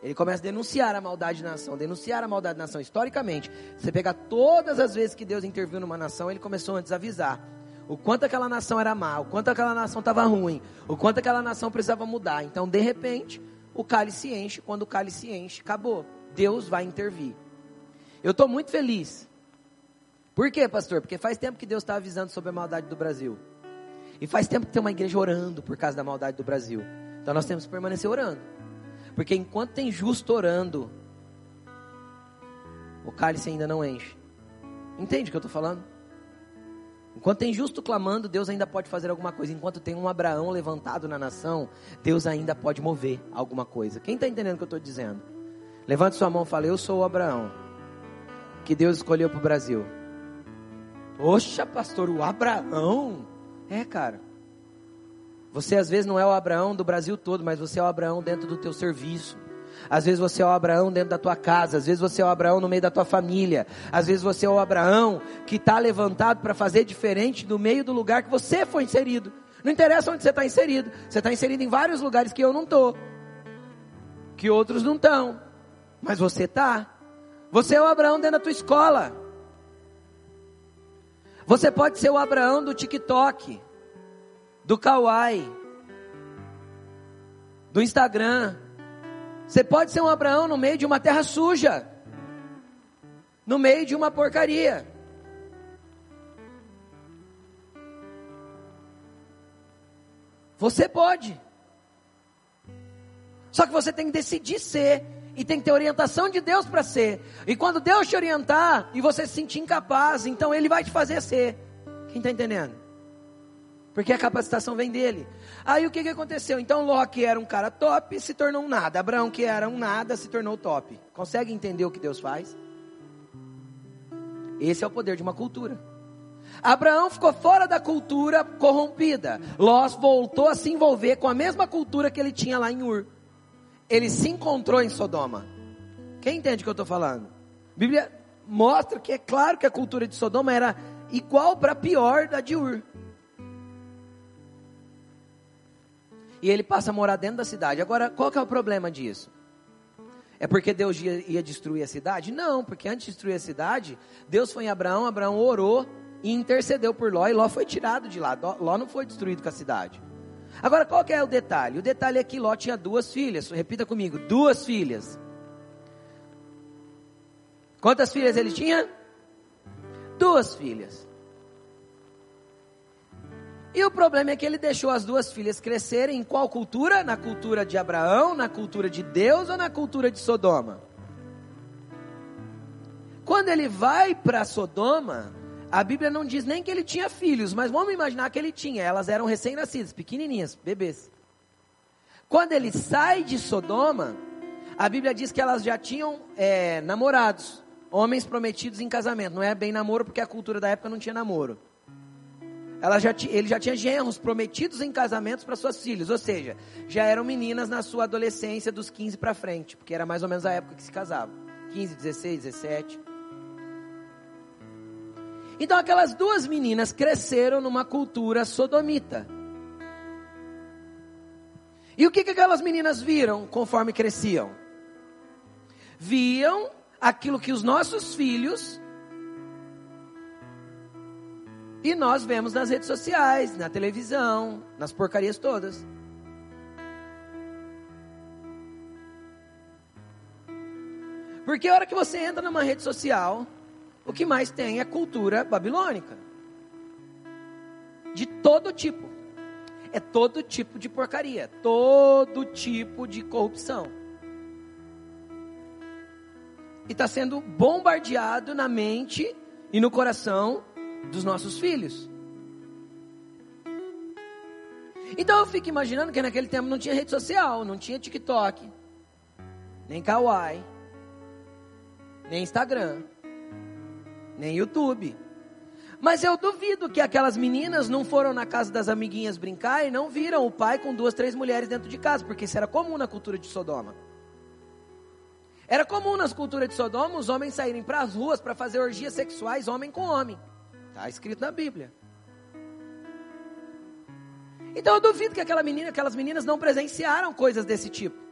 Ele 0.00 0.14
começa 0.14 0.40
a 0.40 0.44
denunciar 0.44 0.94
a 0.94 1.00
maldade 1.00 1.42
da 1.42 1.50
nação, 1.50 1.76
denunciar 1.76 2.22
a 2.22 2.28
maldade 2.28 2.58
da 2.58 2.62
nação. 2.62 2.80
Historicamente, 2.80 3.50
você 3.76 3.90
pegar 3.90 4.14
todas 4.14 4.78
as 4.78 4.94
vezes 4.94 5.16
que 5.16 5.24
Deus 5.24 5.42
interviu 5.42 5.80
numa 5.80 5.98
nação, 5.98 6.30
ele 6.30 6.38
começou 6.38 6.76
antes 6.76 6.92
a 6.92 6.94
avisar 6.94 7.44
o 7.88 7.96
quanto 7.96 8.22
aquela 8.22 8.48
nação 8.48 8.78
era 8.78 8.94
má, 8.94 9.18
o 9.18 9.24
quanto 9.24 9.48
aquela 9.48 9.74
nação 9.74 9.98
estava 9.98 10.22
ruim, 10.22 10.62
o 10.86 10.96
quanto 10.96 11.18
aquela 11.18 11.42
nação 11.42 11.72
precisava 11.72 12.06
mudar. 12.06 12.44
Então, 12.44 12.68
de 12.68 12.78
repente, 12.78 13.42
o 13.74 13.82
cálice 13.82 14.32
enche, 14.32 14.60
quando 14.60 14.82
o 14.82 14.86
cálice 14.86 15.28
enche, 15.28 15.60
acabou. 15.60 16.06
Deus 16.36 16.68
vai 16.68 16.84
intervir. 16.84 17.34
Eu 18.22 18.30
estou 18.30 18.46
muito 18.46 18.70
feliz. 18.70 19.28
Por 20.34 20.50
quê, 20.50 20.68
pastor? 20.68 21.00
Porque 21.00 21.16
faz 21.16 21.38
tempo 21.38 21.58
que 21.58 21.66
Deus 21.66 21.82
está 21.82 21.94
avisando 21.94 22.30
sobre 22.30 22.50
a 22.50 22.52
maldade 22.52 22.88
do 22.88 22.96
Brasil. 22.96 23.38
E 24.20 24.26
faz 24.26 24.48
tempo 24.48 24.66
que 24.66 24.72
tem 24.72 24.80
uma 24.80 24.90
igreja 24.90 25.18
orando 25.18 25.62
por 25.62 25.76
causa 25.76 25.96
da 25.96 26.02
maldade 26.02 26.36
do 26.36 26.44
Brasil. 26.44 26.82
Então 27.22 27.32
nós 27.32 27.44
temos 27.44 27.64
que 27.64 27.70
permanecer 27.70 28.10
orando. 28.10 28.40
Porque 29.14 29.34
enquanto 29.34 29.70
tem 29.70 29.92
justo 29.92 30.32
orando, 30.32 30.90
o 33.04 33.12
cálice 33.12 33.48
ainda 33.48 33.66
não 33.66 33.84
enche. 33.84 34.16
Entende 34.98 35.28
o 35.28 35.30
que 35.30 35.36
eu 35.36 35.38
estou 35.38 35.50
falando? 35.50 35.84
Enquanto 37.16 37.38
tem 37.38 37.54
justo 37.54 37.80
clamando, 37.80 38.28
Deus 38.28 38.48
ainda 38.48 38.66
pode 38.66 38.88
fazer 38.88 39.10
alguma 39.10 39.30
coisa. 39.30 39.52
Enquanto 39.52 39.78
tem 39.78 39.94
um 39.94 40.08
Abraão 40.08 40.50
levantado 40.50 41.08
na 41.08 41.18
nação, 41.18 41.68
Deus 42.02 42.26
ainda 42.26 42.56
pode 42.56 42.82
mover 42.82 43.20
alguma 43.32 43.64
coisa. 43.64 44.00
Quem 44.00 44.16
está 44.16 44.26
entendendo 44.26 44.54
o 44.54 44.56
que 44.56 44.64
eu 44.64 44.66
estou 44.66 44.80
dizendo? 44.80 45.22
Levante 45.86 46.16
sua 46.16 46.28
mão 46.28 46.42
e 46.42 46.46
fale: 46.46 46.66
Eu 46.66 46.76
sou 46.76 47.00
o 47.00 47.04
Abraão, 47.04 47.52
que 48.64 48.74
Deus 48.74 48.96
escolheu 48.96 49.30
para 49.30 49.38
o 49.38 49.42
Brasil. 49.42 49.84
Poxa, 51.16 51.64
pastor, 51.64 52.10
o 52.10 52.22
Abraão? 52.22 53.26
É, 53.70 53.84
cara. 53.84 54.20
Você 55.52 55.76
às 55.76 55.88
vezes 55.88 56.04
não 56.04 56.18
é 56.18 56.26
o 56.26 56.32
Abraão 56.32 56.74
do 56.74 56.82
Brasil 56.82 57.16
todo, 57.16 57.44
mas 57.44 57.60
você 57.60 57.78
é 57.78 57.82
o 57.82 57.86
Abraão 57.86 58.20
dentro 58.20 58.46
do 58.48 58.56
teu 58.56 58.72
serviço. 58.72 59.38
Às 59.88 60.04
vezes 60.04 60.18
você 60.18 60.42
é 60.42 60.46
o 60.46 60.48
Abraão 60.48 60.92
dentro 60.92 61.10
da 61.10 61.18
tua 61.18 61.36
casa, 61.36 61.76
às 61.78 61.86
vezes 61.86 62.00
você 62.00 62.22
é 62.22 62.24
o 62.24 62.28
Abraão 62.28 62.60
no 62.60 62.68
meio 62.68 62.82
da 62.82 62.90
tua 62.90 63.04
família, 63.04 63.66
às 63.92 64.06
vezes 64.06 64.22
você 64.22 64.46
é 64.46 64.48
o 64.48 64.58
Abraão 64.58 65.20
que 65.46 65.56
está 65.56 65.78
levantado 65.78 66.40
para 66.40 66.54
fazer 66.54 66.84
diferente 66.84 67.46
do 67.46 67.58
meio 67.58 67.84
do 67.84 67.92
lugar 67.92 68.22
que 68.22 68.30
você 68.30 68.66
foi 68.66 68.84
inserido. 68.84 69.32
Não 69.62 69.70
interessa 69.70 70.10
onde 70.10 70.22
você 70.22 70.30
está 70.30 70.44
inserido, 70.44 70.90
você 71.08 71.18
está 71.18 71.32
inserido 71.32 71.62
em 71.62 71.68
vários 71.68 72.00
lugares 72.00 72.32
que 72.32 72.42
eu 72.42 72.52
não 72.52 72.64
estou, 72.64 72.96
que 74.36 74.50
outros 74.50 74.82
não 74.82 74.96
estão, 74.96 75.40
mas 76.02 76.18
você 76.18 76.44
está. 76.44 76.90
Você 77.50 77.76
é 77.76 77.80
o 77.80 77.86
Abraão 77.86 78.18
dentro 78.18 78.38
da 78.38 78.40
tua 78.40 78.52
escola. 78.52 79.23
Você 81.46 81.70
pode 81.70 81.98
ser 81.98 82.10
o 82.10 82.16
Abraão 82.16 82.64
do 82.64 82.74
TikTok, 82.74 83.60
do 84.64 84.78
Kawaii, 84.78 85.50
do 87.72 87.82
Instagram, 87.82 88.56
você 89.46 89.62
pode 89.62 89.90
ser 89.90 90.00
um 90.00 90.08
Abraão 90.08 90.48
no 90.48 90.56
meio 90.56 90.78
de 90.78 90.86
uma 90.86 90.98
terra 90.98 91.22
suja, 91.22 91.86
no 93.46 93.58
meio 93.58 93.84
de 93.84 93.94
uma 93.94 94.10
porcaria. 94.10 94.86
Você 100.56 100.88
pode. 100.88 101.38
Só 103.52 103.66
que 103.66 103.72
você 103.72 103.92
tem 103.92 104.06
que 104.06 104.12
decidir 104.12 104.58
ser 104.58 105.04
e 105.36 105.44
tem 105.44 105.58
que 105.58 105.64
ter 105.64 105.72
orientação 105.72 106.28
de 106.28 106.40
Deus 106.40 106.66
para 106.66 106.82
ser. 106.82 107.20
E 107.46 107.56
quando 107.56 107.80
Deus 107.80 108.08
te 108.08 108.16
orientar 108.16 108.90
e 108.94 109.00
você 109.00 109.26
se 109.26 109.34
sentir 109.34 109.60
incapaz, 109.60 110.26
então 110.26 110.54
Ele 110.54 110.68
vai 110.68 110.84
te 110.84 110.90
fazer 110.90 111.20
ser. 111.20 111.56
Quem 112.08 112.18
está 112.18 112.30
entendendo? 112.30 112.74
Porque 113.92 114.12
a 114.12 114.18
capacitação 114.18 114.74
vem 114.74 114.90
dele. 114.90 115.26
Aí 115.64 115.86
o 115.86 115.90
que, 115.90 116.02
que 116.02 116.08
aconteceu? 116.08 116.58
Então 116.58 116.84
Ló, 116.84 117.04
que 117.06 117.24
era 117.24 117.38
um 117.38 117.44
cara 117.44 117.70
top, 117.70 118.18
se 118.20 118.34
tornou 118.34 118.62
um 118.62 118.68
nada. 118.68 118.98
Abraão, 118.98 119.30
que 119.30 119.44
era 119.44 119.68
um 119.68 119.78
nada, 119.78 120.16
se 120.16 120.28
tornou 120.28 120.56
top. 120.56 120.98
Consegue 121.12 121.52
entender 121.52 121.84
o 121.84 121.90
que 121.90 122.00
Deus 122.00 122.18
faz? 122.18 122.56
Esse 124.60 124.82
é 124.82 124.86
o 124.86 124.90
poder 124.90 125.16
de 125.16 125.22
uma 125.22 125.32
cultura. 125.32 125.78
Abraão 126.62 127.08
ficou 127.08 127.32
fora 127.32 127.66
da 127.66 127.78
cultura 127.78 128.44
corrompida. 128.44 129.40
Ló 129.58 129.86
voltou 129.88 130.48
a 130.48 130.54
se 130.54 130.70
envolver 130.70 131.16
com 131.16 131.28
a 131.28 131.34
mesma 131.34 131.66
cultura 131.66 132.10
que 132.10 132.18
ele 132.18 132.32
tinha 132.32 132.58
lá 132.58 132.70
em 132.72 132.82
Ur. 132.82 133.06
Ele 133.88 134.08
se 134.08 134.28
encontrou 134.28 134.80
em 134.82 134.88
Sodoma. 134.88 135.46
Quem 136.20 136.38
entende 136.38 136.62
o 136.62 136.64
que 136.64 136.68
eu 136.68 136.72
estou 136.72 136.86
falando? 136.86 137.26
A 137.26 137.78
Bíblia 137.78 138.12
mostra 138.46 138.98
que 138.98 139.12
é 139.12 139.18
claro 139.18 139.58
que 139.58 139.66
a 139.66 139.70
cultura 139.70 140.06
de 140.06 140.14
Sodoma 140.14 140.52
era 140.52 140.76
igual 141.10 141.56
para 141.56 141.74
pior 141.74 142.28
da 142.28 142.40
de 142.40 142.56
Ur. 142.56 142.82
e 146.44 146.50
ele 146.50 146.62
passa 146.62 146.90
a 146.90 146.92
morar 146.92 147.16
dentro 147.16 147.38
da 147.38 147.44
cidade. 147.44 147.80
Agora, 147.80 148.10
qual 148.10 148.30
que 148.30 148.36
é 148.36 148.42
o 148.42 148.46
problema 148.46 148.90
disso? 148.90 149.30
É 150.38 150.46
porque 150.46 150.74
Deus 150.74 151.00
ia, 151.00 151.24
ia, 151.26 151.42
destruir 151.42 151.82
a 151.82 151.86
cidade? 151.86 152.30
Não, 152.30 152.62
porque 152.62 152.86
antes 152.86 153.06
de 153.06 153.12
destruir 153.12 153.32
a 153.32 153.38
cidade, 153.38 153.98
Deus 154.28 154.52
foi 154.52 154.64
em 154.64 154.68
Abraão, 154.68 155.06
Abraão 155.06 155.38
orou 155.38 155.86
e 156.22 156.30
intercedeu 156.30 156.92
por 156.92 157.10
Ló, 157.14 157.26
e 157.26 157.32
Ló 157.32 157.48
foi 157.48 157.64
tirado 157.64 158.10
de 158.10 158.20
lá. 158.20 158.38
Ló 158.60 158.76
não 158.76 158.86
foi 158.86 159.06
destruído 159.06 159.42
com 159.42 159.48
a 159.48 159.52
cidade. 159.52 160.02
Agora, 160.64 160.86
qual 160.86 161.04
é 161.10 161.22
o 161.22 161.26
detalhe? 161.26 161.78
O 161.78 161.82
detalhe 161.82 162.18
é 162.18 162.24
que 162.24 162.40
Ló 162.40 162.56
tinha 162.56 162.74
duas 162.74 163.12
filhas. 163.12 163.50
Repita 163.50 163.84
comigo, 163.84 164.18
duas 164.18 164.64
filhas. 164.64 165.20
Quantas 167.82 168.10
filhas 168.10 168.34
ele 168.34 168.50
tinha? 168.50 168.88
Duas 170.18 170.54
filhas. 170.54 171.06
E 173.74 173.84
o 173.84 173.90
problema 173.90 174.30
é 174.30 174.36
que 174.36 174.46
ele 174.46 174.56
deixou 174.56 174.88
as 174.88 175.04
duas 175.04 175.30
filhas 175.30 175.60
crescerem 175.60 176.20
em 176.20 176.24
qual 176.24 176.48
cultura? 176.48 177.04
Na 177.04 177.18
cultura 177.18 177.66
de 177.66 177.76
Abraão, 177.76 178.34
na 178.34 178.48
cultura 178.48 178.88
de 178.88 179.02
Deus 179.02 179.50
ou 179.50 179.58
na 179.58 179.68
cultura 179.68 180.10
de 180.10 180.18
Sodoma? 180.18 180.80
Quando 183.22 183.50
ele 183.50 183.68
vai 183.68 184.14
para 184.14 184.46
Sodoma, 184.46 185.30
a 185.70 185.82
Bíblia 185.82 186.10
não 186.10 186.24
diz 186.24 186.44
nem 186.44 186.62
que 186.62 186.70
ele 186.70 186.84
tinha 186.84 187.08
filhos, 187.08 187.52
mas 187.52 187.70
vamos 187.70 187.92
imaginar 187.92 188.30
que 188.30 188.38
ele 188.38 188.52
tinha. 188.52 188.82
Elas 188.82 189.08
eram 189.08 189.24
recém-nascidas, 189.24 189.92
pequenininhas, 189.92 190.54
bebês. 190.54 191.10
Quando 192.28 192.52
ele 192.52 192.70
sai 192.72 193.24
de 193.24 193.38
Sodoma, 193.38 194.16
a 194.78 194.88
Bíblia 194.88 195.14
diz 195.14 195.32
que 195.32 195.40
elas 195.40 195.62
já 195.62 195.76
tinham 195.76 196.20
é, 196.36 196.80
namorados, 196.80 197.62
homens 197.90 198.24
prometidos 198.24 198.80
em 198.80 198.88
casamento. 198.88 199.34
Não 199.34 199.42
é 199.42 199.54
bem 199.54 199.72
namoro, 199.72 200.04
porque 200.04 200.20
a 200.20 200.26
cultura 200.26 200.60
da 200.60 200.68
época 200.68 200.88
não 200.88 200.98
tinha 200.98 201.14
namoro 201.14 201.58
ela 202.84 202.98
já 202.98 203.14
ele 203.30 203.48
já 203.48 203.58
tinha 203.58 203.74
genros 203.74 204.18
prometidos 204.18 204.82
em 204.82 204.92
casamentos 204.92 205.42
para 205.42 205.56
suas 205.56 205.82
filhas, 205.82 206.10
ou 206.10 206.18
seja, 206.18 206.54
já 206.86 207.04
eram 207.04 207.24
meninas 207.24 207.66
na 207.66 207.80
sua 207.80 208.04
adolescência 208.04 208.70
dos 208.70 208.90
15 208.90 209.16
para 209.16 209.32
frente, 209.32 209.74
porque 209.74 209.94
era 209.94 210.04
mais 210.04 210.22
ou 210.22 210.28
menos 210.28 210.44
a 210.44 210.52
época 210.52 210.74
que 210.74 210.82
se 210.82 210.92
casavam. 210.92 211.34
15, 211.72 211.94
16, 211.96 212.42
17. 212.42 213.00
Então 215.58 215.78
aquelas 215.78 216.14
duas 216.14 216.46
meninas 216.46 216.92
cresceram 216.92 217.60
numa 217.60 217.84
cultura 217.84 218.44
sodomita. 218.44 219.26
E 221.96 222.06
o 222.06 222.10
que, 222.10 222.24
que 222.24 222.30
aquelas 222.30 222.60
meninas 222.60 223.00
viram 223.00 223.46
conforme 223.46 223.92
cresciam? 223.92 224.64
viam 226.04 226.70
aquilo 227.00 227.40
que 227.40 227.52
os 227.52 227.62
nossos 227.62 228.14
filhos 228.14 228.80
e 231.82 231.94
nós 231.94 232.24
vemos 232.24 232.52
nas 232.52 232.70
redes 232.70 232.86
sociais, 232.86 233.56
na 233.56 233.68
televisão, 233.68 234.62
nas 234.78 234.92
porcarias 234.92 235.38
todas. 235.38 235.84
Porque 241.44 241.68
a 241.68 241.74
hora 241.74 241.86
que 241.86 241.94
você 241.94 242.18
entra 242.18 242.42
numa 242.42 242.62
rede 242.62 242.82
social, 242.82 243.46
o 244.06 244.12
que 244.12 244.26
mais 244.26 244.50
tem 244.50 244.80
é 244.80 244.84
cultura 244.84 245.44
babilônica. 245.44 246.16
De 248.14 248.26
todo 248.26 248.72
tipo. 248.72 249.08
É 249.92 250.00
todo 250.00 250.42
tipo 250.42 250.78
de 250.78 250.88
porcaria, 250.88 251.48
todo 251.62 252.44
tipo 252.44 253.06
de 253.06 253.22
corrupção. 253.22 253.86
E 256.88 256.92
está 256.92 257.06
sendo 257.06 257.40
bombardeado 257.40 258.54
na 258.54 258.68
mente 258.68 259.34
e 259.72 259.80
no 259.80 259.90
coração 259.90 260.64
dos 261.10 261.24
nossos 261.24 261.58
filhos. 261.58 262.10
Então 265.16 265.38
eu 265.38 265.46
fico 265.46 265.68
imaginando 265.68 266.12
que 266.12 266.20
naquele 266.20 266.48
tempo 266.48 266.68
não 266.68 266.78
tinha 266.78 266.94
rede 266.94 267.10
social, 267.10 267.64
não 267.64 267.78
tinha 267.78 267.98
TikTok, 267.98 268.68
nem 269.88 270.02
Kawaii, 270.02 270.64
nem 272.28 272.42
Instagram, 272.42 273.04
nem 274.38 274.56
YouTube. 274.56 275.16
Mas 276.00 276.22
eu 276.22 276.36
duvido 276.36 276.88
que 276.88 277.00
aquelas 277.00 277.36
meninas 277.36 277.88
não 277.88 278.04
foram 278.04 278.34
na 278.34 278.44
casa 278.44 278.70
das 278.70 278.88
amiguinhas 278.88 279.38
brincar 279.38 279.86
e 279.86 279.90
não 279.90 280.10
viram 280.10 280.44
o 280.44 280.50
pai 280.50 280.78
com 280.78 280.94
duas, 280.94 281.14
três 281.14 281.34
mulheres 281.34 281.68
dentro 281.68 281.88
de 281.88 281.96
casa, 281.96 282.24
porque 282.24 282.44
isso 282.44 282.56
era 282.56 282.66
comum 282.66 282.98
na 282.98 283.06
cultura 283.06 283.38
de 283.38 283.46
Sodoma. 283.46 283.94
Era 285.66 285.84
comum 285.84 286.16
nas 286.16 286.32
culturas 286.32 286.68
de 286.68 286.74
Sodoma 286.74 287.18
os 287.18 287.28
homens 287.28 287.54
saírem 287.54 287.82
para 287.82 288.00
as 288.00 288.14
ruas 288.14 288.40
para 288.40 288.54
fazer 288.54 288.78
orgias 288.80 289.14
sexuais, 289.14 289.66
homem 289.66 289.90
com 289.90 290.02
homem. 290.02 290.38
Está 290.88 291.08
escrito 291.08 291.40
na 291.40 291.50
Bíblia. 291.50 291.92
Então 294.76 294.94
eu 294.94 295.00
duvido 295.00 295.34
que 295.34 295.40
aquela 295.40 295.62
menina, 295.62 295.88
aquelas 295.88 296.14
meninas 296.14 296.44
não 296.44 296.58
presenciaram 296.58 297.32
coisas 297.32 297.64
desse 297.64 297.88
tipo. 297.88 298.23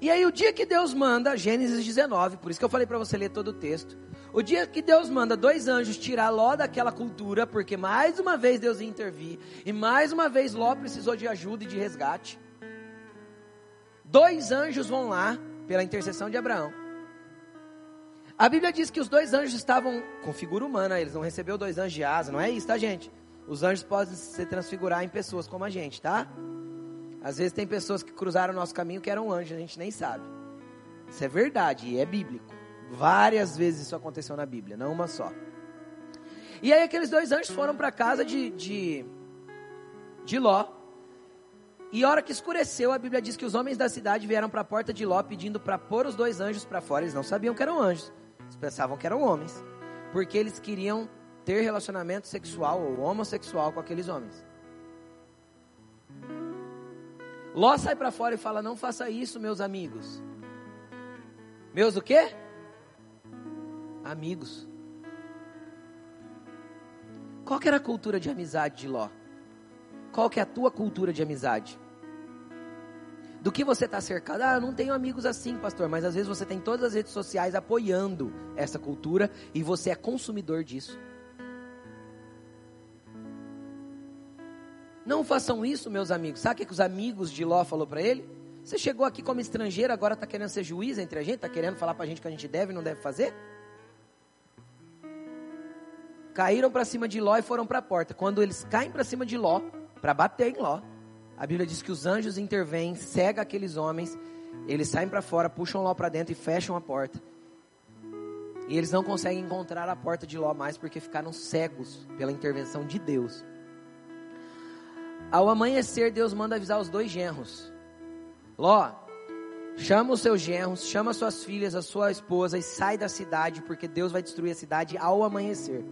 E 0.00 0.10
aí 0.10 0.24
o 0.24 0.30
dia 0.30 0.52
que 0.52 0.64
Deus 0.64 0.94
manda, 0.94 1.36
Gênesis 1.36 1.84
19, 1.84 2.36
por 2.36 2.50
isso 2.50 2.60
que 2.60 2.64
eu 2.64 2.68
falei 2.68 2.86
para 2.86 2.98
você 2.98 3.16
ler 3.16 3.30
todo 3.30 3.48
o 3.48 3.52
texto. 3.52 3.98
O 4.32 4.42
dia 4.42 4.66
que 4.66 4.80
Deus 4.80 5.10
manda 5.10 5.36
dois 5.36 5.66
anjos 5.66 5.98
tirar 5.98 6.30
Ló 6.30 6.54
daquela 6.54 6.92
cultura, 6.92 7.46
porque 7.46 7.76
mais 7.76 8.20
uma 8.20 8.36
vez 8.36 8.60
Deus 8.60 8.80
ia 8.80 8.86
intervir, 8.86 9.38
e 9.66 9.72
mais 9.72 10.12
uma 10.12 10.28
vez 10.28 10.54
Ló 10.54 10.74
precisou 10.76 11.16
de 11.16 11.26
ajuda 11.26 11.64
e 11.64 11.66
de 11.66 11.76
resgate. 11.76 12.38
Dois 14.04 14.52
anjos 14.52 14.86
vão 14.86 15.08
lá, 15.08 15.36
pela 15.66 15.82
intercessão 15.82 16.30
de 16.30 16.36
Abraão. 16.36 16.72
A 18.38 18.48
Bíblia 18.48 18.72
diz 18.72 18.88
que 18.88 19.00
os 19.00 19.08
dois 19.08 19.34
anjos 19.34 19.54
estavam 19.54 20.00
com 20.24 20.32
figura 20.32 20.64
humana, 20.64 21.00
eles 21.00 21.14
não 21.14 21.22
receberam 21.22 21.58
dois 21.58 21.76
anjos 21.76 21.92
de 21.92 22.04
asa, 22.04 22.30
não 22.30 22.40
é 22.40 22.48
isso, 22.48 22.68
tá 22.68 22.78
gente? 22.78 23.10
Os 23.48 23.64
anjos 23.64 23.82
podem 23.82 24.14
se 24.14 24.46
transfigurar 24.46 25.02
em 25.02 25.08
pessoas 25.08 25.48
como 25.48 25.64
a 25.64 25.70
gente, 25.70 26.00
tá? 26.00 26.28
Às 27.28 27.36
vezes 27.36 27.52
tem 27.52 27.66
pessoas 27.66 28.02
que 28.02 28.10
cruzaram 28.10 28.54
o 28.54 28.56
nosso 28.56 28.74
caminho 28.74 29.02
que 29.02 29.10
eram 29.10 29.30
anjos, 29.30 29.54
a 29.54 29.60
gente 29.60 29.78
nem 29.78 29.90
sabe. 29.90 30.24
Isso 31.06 31.22
é 31.22 31.28
verdade 31.28 31.86
e 31.86 32.00
é 32.00 32.06
bíblico. 32.06 32.54
Várias 32.90 33.54
vezes 33.54 33.82
isso 33.82 33.94
aconteceu 33.94 34.34
na 34.34 34.46
Bíblia, 34.46 34.78
não 34.78 34.90
uma 34.90 35.06
só. 35.06 35.30
E 36.62 36.72
aí 36.72 36.82
aqueles 36.82 37.10
dois 37.10 37.30
anjos 37.30 37.50
foram 37.50 37.76
para 37.76 37.88
a 37.88 37.92
casa 37.92 38.24
de, 38.24 38.48
de, 38.48 39.04
de 40.24 40.38
Ló. 40.38 40.68
E 41.92 42.02
a 42.02 42.08
hora 42.08 42.22
que 42.22 42.32
escureceu, 42.32 42.92
a 42.92 42.98
Bíblia 42.98 43.20
diz 43.20 43.36
que 43.36 43.44
os 43.44 43.54
homens 43.54 43.76
da 43.76 43.90
cidade 43.90 44.26
vieram 44.26 44.48
para 44.48 44.62
a 44.62 44.64
porta 44.64 44.90
de 44.90 45.04
Ló 45.04 45.22
pedindo 45.22 45.60
para 45.60 45.76
pôr 45.76 46.06
os 46.06 46.14
dois 46.14 46.40
anjos 46.40 46.64
para 46.64 46.80
fora. 46.80 47.04
Eles 47.04 47.12
não 47.12 47.22
sabiam 47.22 47.54
que 47.54 47.62
eram 47.62 47.78
anjos, 47.78 48.10
eles 48.40 48.56
pensavam 48.56 48.96
que 48.96 49.06
eram 49.06 49.20
homens, 49.20 49.62
porque 50.12 50.38
eles 50.38 50.58
queriam 50.58 51.06
ter 51.44 51.60
relacionamento 51.60 52.26
sexual 52.26 52.80
ou 52.80 53.00
homossexual 53.00 53.70
com 53.70 53.80
aqueles 53.80 54.08
homens. 54.08 54.47
Ló 57.58 57.76
sai 57.76 57.96
para 57.96 58.12
fora 58.12 58.36
e 58.36 58.38
fala: 58.38 58.62
Não 58.62 58.76
faça 58.76 59.10
isso, 59.10 59.40
meus 59.40 59.60
amigos. 59.60 60.22
Meus 61.74 61.96
o 61.96 62.00
quê? 62.00 62.32
Amigos. 64.04 64.68
Qual 67.44 67.58
que 67.58 67.66
era 67.66 67.78
a 67.78 67.80
cultura 67.80 68.20
de 68.20 68.30
amizade 68.30 68.76
de 68.76 68.86
Ló? 68.86 69.08
Qual 70.12 70.30
que 70.30 70.38
é 70.38 70.42
a 70.44 70.46
tua 70.46 70.70
cultura 70.70 71.12
de 71.12 71.20
amizade? 71.20 71.76
Do 73.40 73.50
que 73.50 73.64
você 73.64 73.86
está 73.86 74.00
cercado? 74.00 74.42
Ah, 74.42 74.54
eu 74.54 74.60
não 74.60 74.72
tenho 74.72 74.94
amigos 74.94 75.26
assim, 75.26 75.58
pastor, 75.58 75.88
mas 75.88 76.04
às 76.04 76.14
vezes 76.14 76.28
você 76.28 76.44
tem 76.44 76.60
todas 76.60 76.86
as 76.86 76.94
redes 76.94 77.10
sociais 77.10 77.56
apoiando 77.56 78.32
essa 78.54 78.78
cultura 78.78 79.32
e 79.52 79.64
você 79.64 79.90
é 79.90 79.96
consumidor 79.96 80.62
disso. 80.62 80.96
Não 85.08 85.24
façam 85.24 85.64
isso, 85.64 85.90
meus 85.90 86.10
amigos. 86.10 86.38
Sabe 86.38 86.62
o 86.62 86.66
que 86.66 86.70
os 86.70 86.80
amigos 86.80 87.32
de 87.32 87.42
Ló 87.42 87.64
falou 87.64 87.86
para 87.86 88.02
ele? 88.02 88.28
Você 88.62 88.76
chegou 88.76 89.06
aqui 89.06 89.22
como 89.22 89.40
estrangeiro, 89.40 89.90
agora 89.90 90.12
está 90.12 90.26
querendo 90.26 90.50
ser 90.50 90.62
juiz 90.62 90.98
entre 90.98 91.18
a 91.18 91.22
gente? 91.22 91.36
Está 91.36 91.48
querendo 91.48 91.76
falar 91.76 91.94
para 91.94 92.04
a 92.04 92.06
gente 92.06 92.20
que 92.20 92.28
a 92.28 92.30
gente 92.30 92.46
deve 92.46 92.72
e 92.72 92.74
não 92.74 92.82
deve 92.82 93.00
fazer? 93.00 93.34
Caíram 96.34 96.70
para 96.70 96.84
cima 96.84 97.08
de 97.08 97.22
Ló 97.22 97.38
e 97.38 97.40
foram 97.40 97.66
para 97.66 97.78
a 97.78 97.82
porta. 97.82 98.12
Quando 98.12 98.42
eles 98.42 98.64
caem 98.64 98.90
para 98.90 99.02
cima 99.02 99.24
de 99.24 99.38
Ló, 99.38 99.62
para 99.98 100.12
bater 100.12 100.54
em 100.54 100.60
Ló, 100.60 100.82
a 101.38 101.46
Bíblia 101.46 101.66
diz 101.66 101.80
que 101.80 101.90
os 101.90 102.04
anjos 102.04 102.36
intervêm, 102.36 102.94
cega 102.94 103.40
aqueles 103.40 103.78
homens, 103.78 104.14
eles 104.66 104.90
saem 104.90 105.08
para 105.08 105.22
fora, 105.22 105.48
puxam 105.48 105.82
Ló 105.82 105.94
para 105.94 106.10
dentro 106.10 106.32
e 106.32 106.36
fecham 106.36 106.76
a 106.76 106.82
porta. 106.82 107.18
E 108.68 108.76
eles 108.76 108.90
não 108.90 109.02
conseguem 109.02 109.42
encontrar 109.42 109.88
a 109.88 109.96
porta 109.96 110.26
de 110.26 110.36
Ló 110.36 110.52
mais 110.52 110.76
porque 110.76 111.00
ficaram 111.00 111.32
cegos 111.32 112.06
pela 112.18 112.30
intervenção 112.30 112.86
de 112.86 112.98
Deus. 112.98 113.42
Ao 115.30 115.48
amanhecer, 115.48 116.10
Deus 116.10 116.32
manda 116.32 116.56
avisar 116.56 116.80
os 116.80 116.88
dois 116.88 117.10
genros. 117.10 117.70
Ló, 118.56 118.90
chama 119.76 120.14
os 120.14 120.20
seus 120.20 120.40
genros, 120.40 120.86
chama 120.86 121.12
suas 121.12 121.44
filhas, 121.44 121.74
a 121.74 121.82
sua 121.82 122.10
esposa 122.10 122.56
e 122.56 122.62
sai 122.62 122.96
da 122.96 123.08
cidade, 123.08 123.60
porque 123.62 123.86
Deus 123.86 124.10
vai 124.10 124.22
destruir 124.22 124.52
a 124.52 124.54
cidade 124.54 124.96
ao 124.96 125.22
amanhecer. 125.22 125.84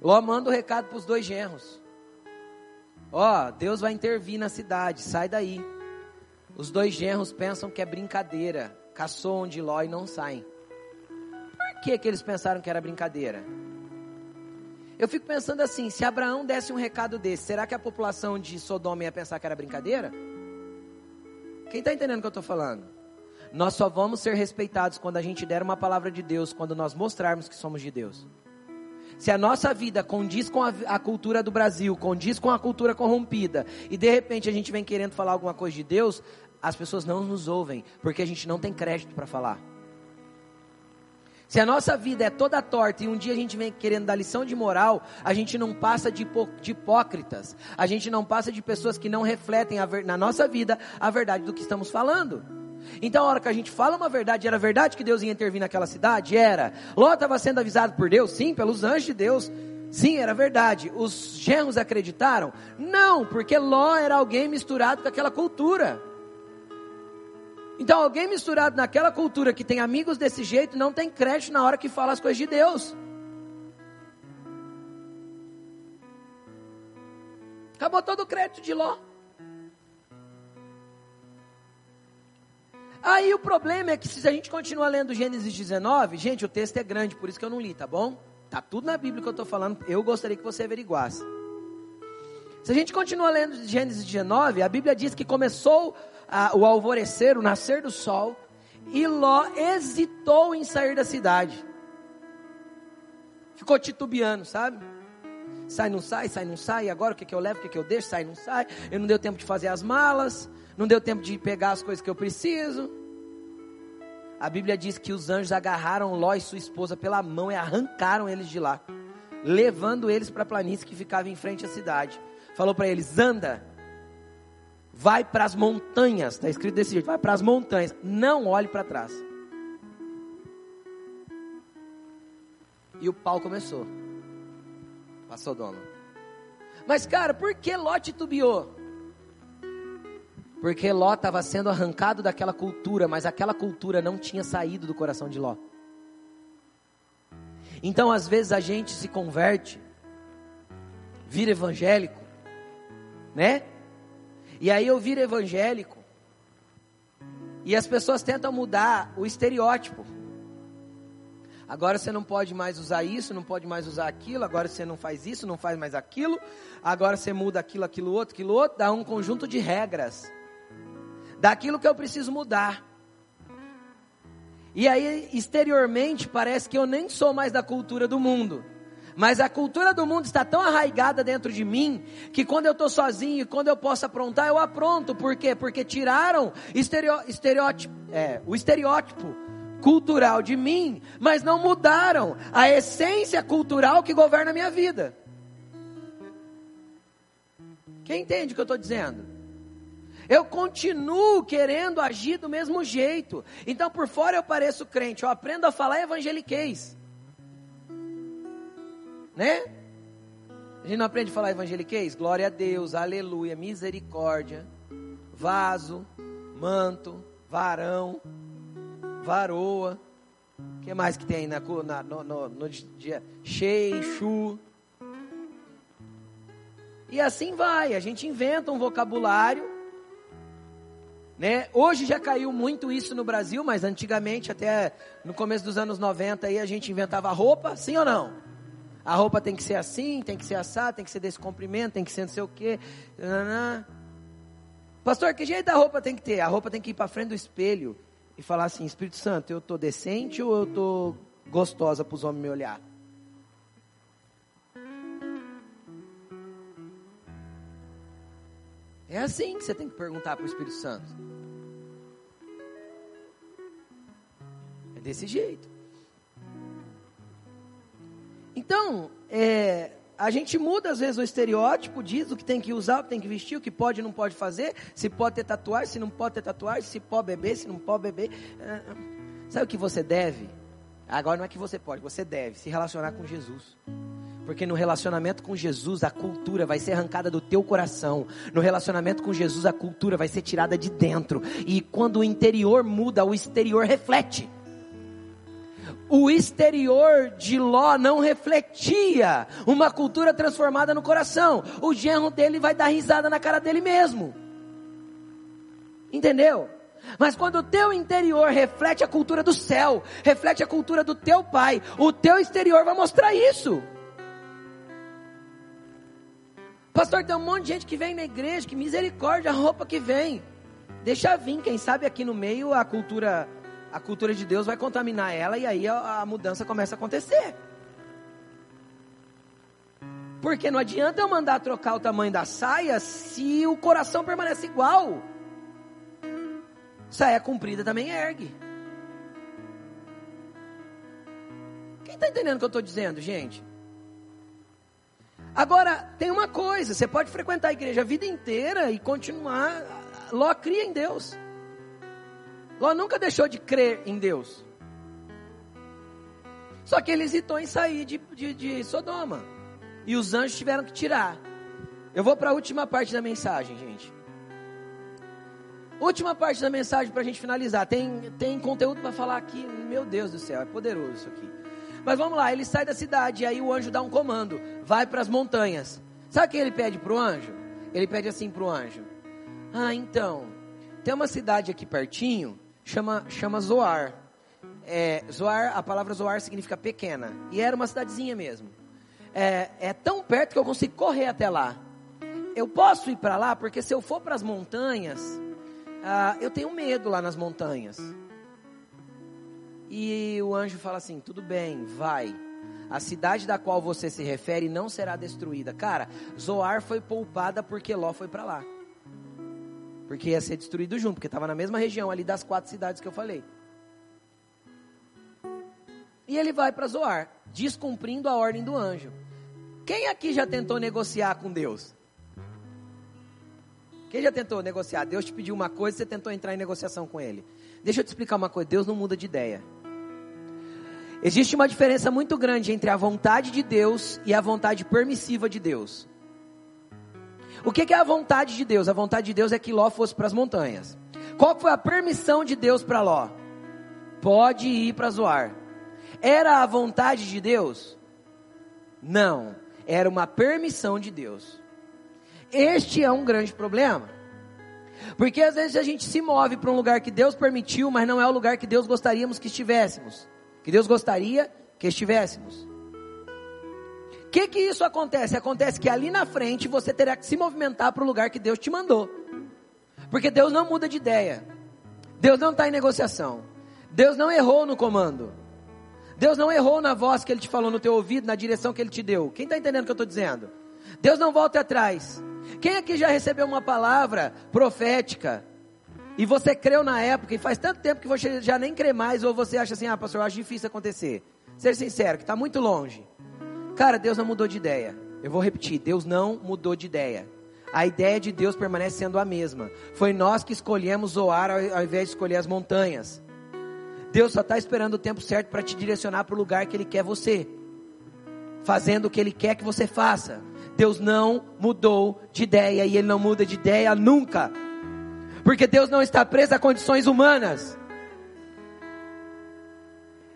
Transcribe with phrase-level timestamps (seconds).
[0.00, 1.82] Ló manda o um recado para os dois genros.
[3.12, 5.60] Ó, Deus vai intervir na cidade, sai daí.
[6.56, 10.44] Os dois genros pensam que é brincadeira, caçoam de Ló e não saem.
[11.06, 13.44] Por que, que eles pensaram que era brincadeira?
[14.98, 18.58] Eu fico pensando assim: se Abraão desse um recado desse, será que a população de
[18.58, 20.12] Sodoma ia pensar que era brincadeira?
[21.70, 22.84] Quem está entendendo o que eu estou falando?
[23.52, 26.94] Nós só vamos ser respeitados quando a gente der uma palavra de Deus, quando nós
[26.94, 28.26] mostrarmos que somos de Deus.
[29.18, 32.94] Se a nossa vida condiz com a, a, cultura do Brasil, condiz com a cultura
[32.94, 36.22] corrompida, e de repente a gente vem querendo falar alguma coisa de Deus,
[36.60, 39.73] as pessoas não nos ouvem, porque a gente não tem crédito para falar.
[41.54, 44.16] Se a nossa vida é toda torta e um dia a gente vem querendo dar
[44.16, 46.26] lição de moral, a gente não passa de,
[46.60, 51.10] de hipócritas, a gente não passa de pessoas que não refletem na nossa vida a
[51.10, 52.44] verdade do que estamos falando.
[53.00, 55.60] Então, a hora que a gente fala uma verdade, era verdade que Deus ia intervir
[55.60, 56.36] naquela cidade?
[56.36, 56.72] Era.
[56.96, 58.32] Ló estava sendo avisado por Deus?
[58.32, 59.52] Sim, pelos anjos de Deus.
[59.92, 60.90] Sim, era verdade.
[60.92, 62.52] Os genros acreditaram?
[62.76, 66.02] Não, porque Ló era alguém misturado com aquela cultura.
[67.78, 71.76] Então, alguém misturado naquela cultura que tem amigos desse jeito não tem crédito na hora
[71.76, 72.94] que fala as coisas de Deus.
[77.74, 78.96] Acabou todo o crédito de Ló.
[83.02, 86.78] Aí o problema é que se a gente continuar lendo Gênesis 19, gente, o texto
[86.78, 88.16] é grande, por isso que eu não li, tá bom?
[88.48, 91.22] Tá tudo na Bíblia que eu estou falando, eu gostaria que você averiguasse.
[92.62, 95.94] Se a gente continuar lendo Gênesis 19, a Bíblia diz que começou
[96.28, 98.36] a, o alvorecer, o nascer do sol,
[98.92, 101.64] e Ló hesitou em sair da cidade.
[103.56, 104.84] Ficou titubeando, sabe?
[105.68, 106.90] Sai, não sai, sai, não sai.
[106.90, 108.66] Agora o que, que eu levo, o que, que eu deixo, sai, não sai.
[108.90, 112.02] Eu não deu tempo de fazer as malas, não deu tempo de pegar as coisas
[112.02, 112.90] que eu preciso.
[114.38, 118.28] A Bíblia diz que os anjos agarraram Ló e sua esposa pela mão e arrancaram
[118.28, 118.80] eles de lá,
[119.42, 122.20] levando eles para a planície que ficava em frente à cidade.
[122.54, 123.64] Falou para eles: anda,
[124.96, 128.84] vai para as montanhas, está escrito desse jeito: vai para as montanhas, não olhe para
[128.84, 129.12] trás.
[133.00, 133.86] E o pau começou.
[135.28, 135.78] Passou dono.
[136.86, 138.72] Mas, cara, por que Ló titubeou?
[140.60, 145.28] Porque Ló estava sendo arrancado daquela cultura, mas aquela cultura não tinha saído do coração
[145.28, 145.56] de Ló.
[147.82, 149.78] Então, às vezes, a gente se converte,
[151.28, 152.18] vira evangélico,
[153.34, 153.64] né?
[154.60, 156.04] E aí eu viro evangélico,
[157.64, 160.04] e as pessoas tentam mudar o estereótipo.
[161.66, 164.98] Agora você não pode mais usar isso, não pode mais usar aquilo, agora você não
[164.98, 166.38] faz isso, não faz mais aquilo,
[166.82, 170.30] agora você muda aquilo, aquilo outro, aquilo outro, dá um conjunto de regras.
[171.40, 172.84] Daquilo que eu preciso mudar.
[174.74, 178.62] E aí, exteriormente, parece que eu nem sou mais da cultura do mundo.
[179.16, 182.88] Mas a cultura do mundo está tão arraigada dentro de mim que quando eu estou
[182.88, 185.14] sozinho e quando eu posso aprontar, eu apronto.
[185.14, 185.54] Por quê?
[185.54, 189.34] Porque tiraram estereótipo, é, o estereótipo
[189.80, 195.16] cultural de mim, mas não mudaram a essência cultural que governa a minha vida.
[198.04, 199.24] Quem entende o que eu estou dizendo?
[200.28, 203.44] Eu continuo querendo agir do mesmo jeito.
[203.66, 206.96] Então, por fora eu pareço crente, eu aprendo a falar evangeliquez.
[209.36, 209.64] Né?
[210.82, 212.14] A gente não aprende a falar evangeliquez?
[212.14, 214.66] Glória a Deus, aleluia, misericórdia,
[215.32, 216.06] vaso,
[216.60, 218.20] manto, varão
[219.24, 219.98] varoa.
[220.58, 223.22] O que mais que tem na, na no, no, no, dia?
[223.42, 224.58] Chu.
[227.10, 229.72] E assim vai, a gente inventa um vocabulário.
[231.36, 231.68] Né?
[231.72, 234.92] Hoje já caiu muito isso no Brasil, mas antigamente, até
[235.24, 238.43] no começo dos anos 90, aí a gente inventava roupa, sim ou não?
[239.04, 241.92] A roupa tem que ser assim, tem que ser assado, tem que ser desse comprimento,
[241.94, 242.80] tem que ser não sei o quê.
[245.04, 246.40] Pastor, que jeito a roupa tem que ter?
[246.40, 247.94] A roupa tem que ir para frente do espelho
[248.38, 251.16] e falar assim: Espírito Santo, eu estou decente ou eu estou
[251.48, 252.80] gostosa para os homens me olhar?
[259.06, 261.06] É assim que você tem que perguntar para o Espírito Santo.
[264.96, 265.73] É desse jeito.
[268.54, 273.00] Então, é, a gente muda às vezes o estereótipo, diz o que tem que usar,
[273.00, 275.44] o que tem que vestir, o que pode e não pode fazer, se pode ter
[275.44, 278.30] tatuagem, se não pode ter tatuagem, se pode beber, se não pode beber.
[278.60, 278.94] Ah,
[279.48, 280.48] sabe o que você deve?
[281.08, 283.76] Agora não é que você pode, você deve se relacionar com Jesus.
[284.46, 288.26] Porque no relacionamento com Jesus, a cultura vai ser arrancada do teu coração.
[288.52, 291.42] No relacionamento com Jesus, a cultura vai ser tirada de dentro.
[291.66, 294.48] E quando o interior muda, o exterior reflete
[296.08, 301.62] o exterior de Ló não refletia uma cultura transformada no coração.
[301.80, 304.34] O genro dele vai dar risada na cara dele mesmo.
[306.12, 306.68] Entendeu?
[307.18, 311.42] Mas quando o teu interior reflete a cultura do céu, reflete a cultura do teu
[311.44, 313.82] pai, o teu exterior vai mostrar isso.
[316.92, 319.98] Pastor, tem um monte de gente que vem na igreja, que misericórdia, a roupa que
[319.98, 320.42] vem.
[321.02, 323.48] Deixa vir, quem sabe aqui no meio a cultura
[323.94, 327.54] a cultura de Deus vai contaminar ela e aí a, a mudança começa a acontecer.
[330.42, 335.22] Porque não adianta eu mandar trocar o tamanho da saia se o coração permanece igual.
[337.08, 338.52] Saia comprida também ergue.
[342.04, 343.64] Quem está entendendo o que eu estou dizendo, gente?
[345.54, 349.84] Agora, tem uma coisa: você pode frequentar a igreja a vida inteira e continuar.
[350.32, 351.43] Ló cria em Deus.
[352.84, 354.62] Ló nunca deixou de crer em Deus.
[356.84, 359.42] Só que ele hesitou em sair de, de, de Sodoma.
[360.04, 361.38] E os anjos tiveram que tirar.
[362.14, 364.12] Eu vou para a última parte da mensagem, gente.
[365.98, 367.86] Última parte da mensagem para a gente finalizar.
[367.86, 369.66] Tem, tem conteúdo para falar aqui.
[369.88, 371.50] Meu Deus do céu, é poderoso isso aqui.
[372.04, 374.60] Mas vamos lá, ele sai da cidade e aí o anjo dá um comando.
[374.84, 376.02] Vai para as montanhas.
[376.28, 377.54] Sabe o que ele pede para o anjo?
[377.94, 379.06] Ele pede assim para o anjo.
[379.72, 380.52] Ah, então,
[381.02, 384.14] tem uma cidade aqui pertinho chama, chama Zoar.
[384.86, 387.32] É, Zoar, a palavra Zoar significa pequena.
[387.50, 388.68] E era uma cidadezinha mesmo.
[389.34, 391.76] É, é tão perto que eu consigo correr até lá.
[392.54, 395.20] Eu posso ir para lá porque se eu for para as montanhas,
[396.04, 397.98] ah, eu tenho medo lá nas montanhas.
[399.90, 402.34] E o anjo fala assim: tudo bem, vai.
[402.90, 405.72] A cidade da qual você se refere não será destruída.
[405.72, 406.08] Cara,
[406.38, 408.64] Zoar foi poupada porque Ló foi para lá.
[410.06, 413.08] Porque ia ser destruído junto, porque estava na mesma região ali das quatro cidades que
[413.08, 413.42] eu falei.
[416.26, 419.12] E ele vai para Zoar, descumprindo a ordem do anjo.
[419.84, 421.94] Quem aqui já tentou negociar com Deus?
[424.10, 425.04] Quem já tentou negociar?
[425.04, 427.44] Deus te pediu uma coisa, você tentou entrar em negociação com ele.
[427.82, 429.62] Deixa eu te explicar uma coisa: Deus não muda de ideia.
[431.22, 435.58] Existe uma diferença muito grande entre a vontade de Deus e a vontade permissiva de
[435.58, 436.08] Deus.
[437.64, 438.88] O que é a vontade de Deus?
[438.88, 440.98] A vontade de Deus é que Ló fosse para as montanhas.
[441.38, 443.28] Qual foi a permissão de Deus para Ló?
[444.20, 445.54] Pode ir para Zoar.
[446.20, 447.98] Era a vontade de Deus?
[449.02, 449.56] Não,
[449.86, 451.60] era uma permissão de Deus.
[452.52, 454.08] Este é um grande problema.
[455.16, 458.20] Porque às vezes a gente se move para um lugar que Deus permitiu, mas não
[458.20, 460.28] é o lugar que Deus gostaríamos que estivéssemos.
[460.62, 462.73] Que Deus gostaria que estivéssemos.
[464.34, 465.36] Que que isso acontece?
[465.36, 468.58] Acontece que ali na frente você terá que se movimentar para o lugar que Deus
[468.58, 469.08] te mandou.
[470.10, 471.46] Porque Deus não muda de ideia.
[472.18, 473.44] Deus não está em negociação.
[473.92, 475.32] Deus não errou no comando.
[476.18, 478.82] Deus não errou na voz que Ele te falou no teu ouvido, na direção que
[478.82, 479.30] Ele te deu.
[479.30, 480.50] Quem está entendendo o que eu estou dizendo?
[481.00, 482.20] Deus não volta atrás.
[482.60, 485.44] Quem aqui já recebeu uma palavra profética
[486.18, 489.22] e você creu na época e faz tanto tempo que você já nem crê mais
[489.22, 491.22] ou você acha assim, ah, pastor, eu acho difícil acontecer.
[491.56, 493.13] Ser sincero, que está muito longe.
[493.76, 494.96] Cara, Deus não mudou de ideia.
[495.22, 497.26] Eu vou repetir, Deus não mudou de ideia.
[497.72, 499.68] A ideia de Deus permanece sendo a mesma.
[499.94, 503.20] Foi nós que escolhemos Zoar ao invés de escolher as montanhas.
[504.12, 506.84] Deus só está esperando o tempo certo para te direcionar para o lugar que Ele
[506.84, 507.48] quer você,
[508.62, 510.40] fazendo o que Ele quer que você faça.
[510.76, 514.52] Deus não mudou de ideia e Ele não muda de ideia nunca,
[515.42, 517.76] porque Deus não está preso a condições humanas.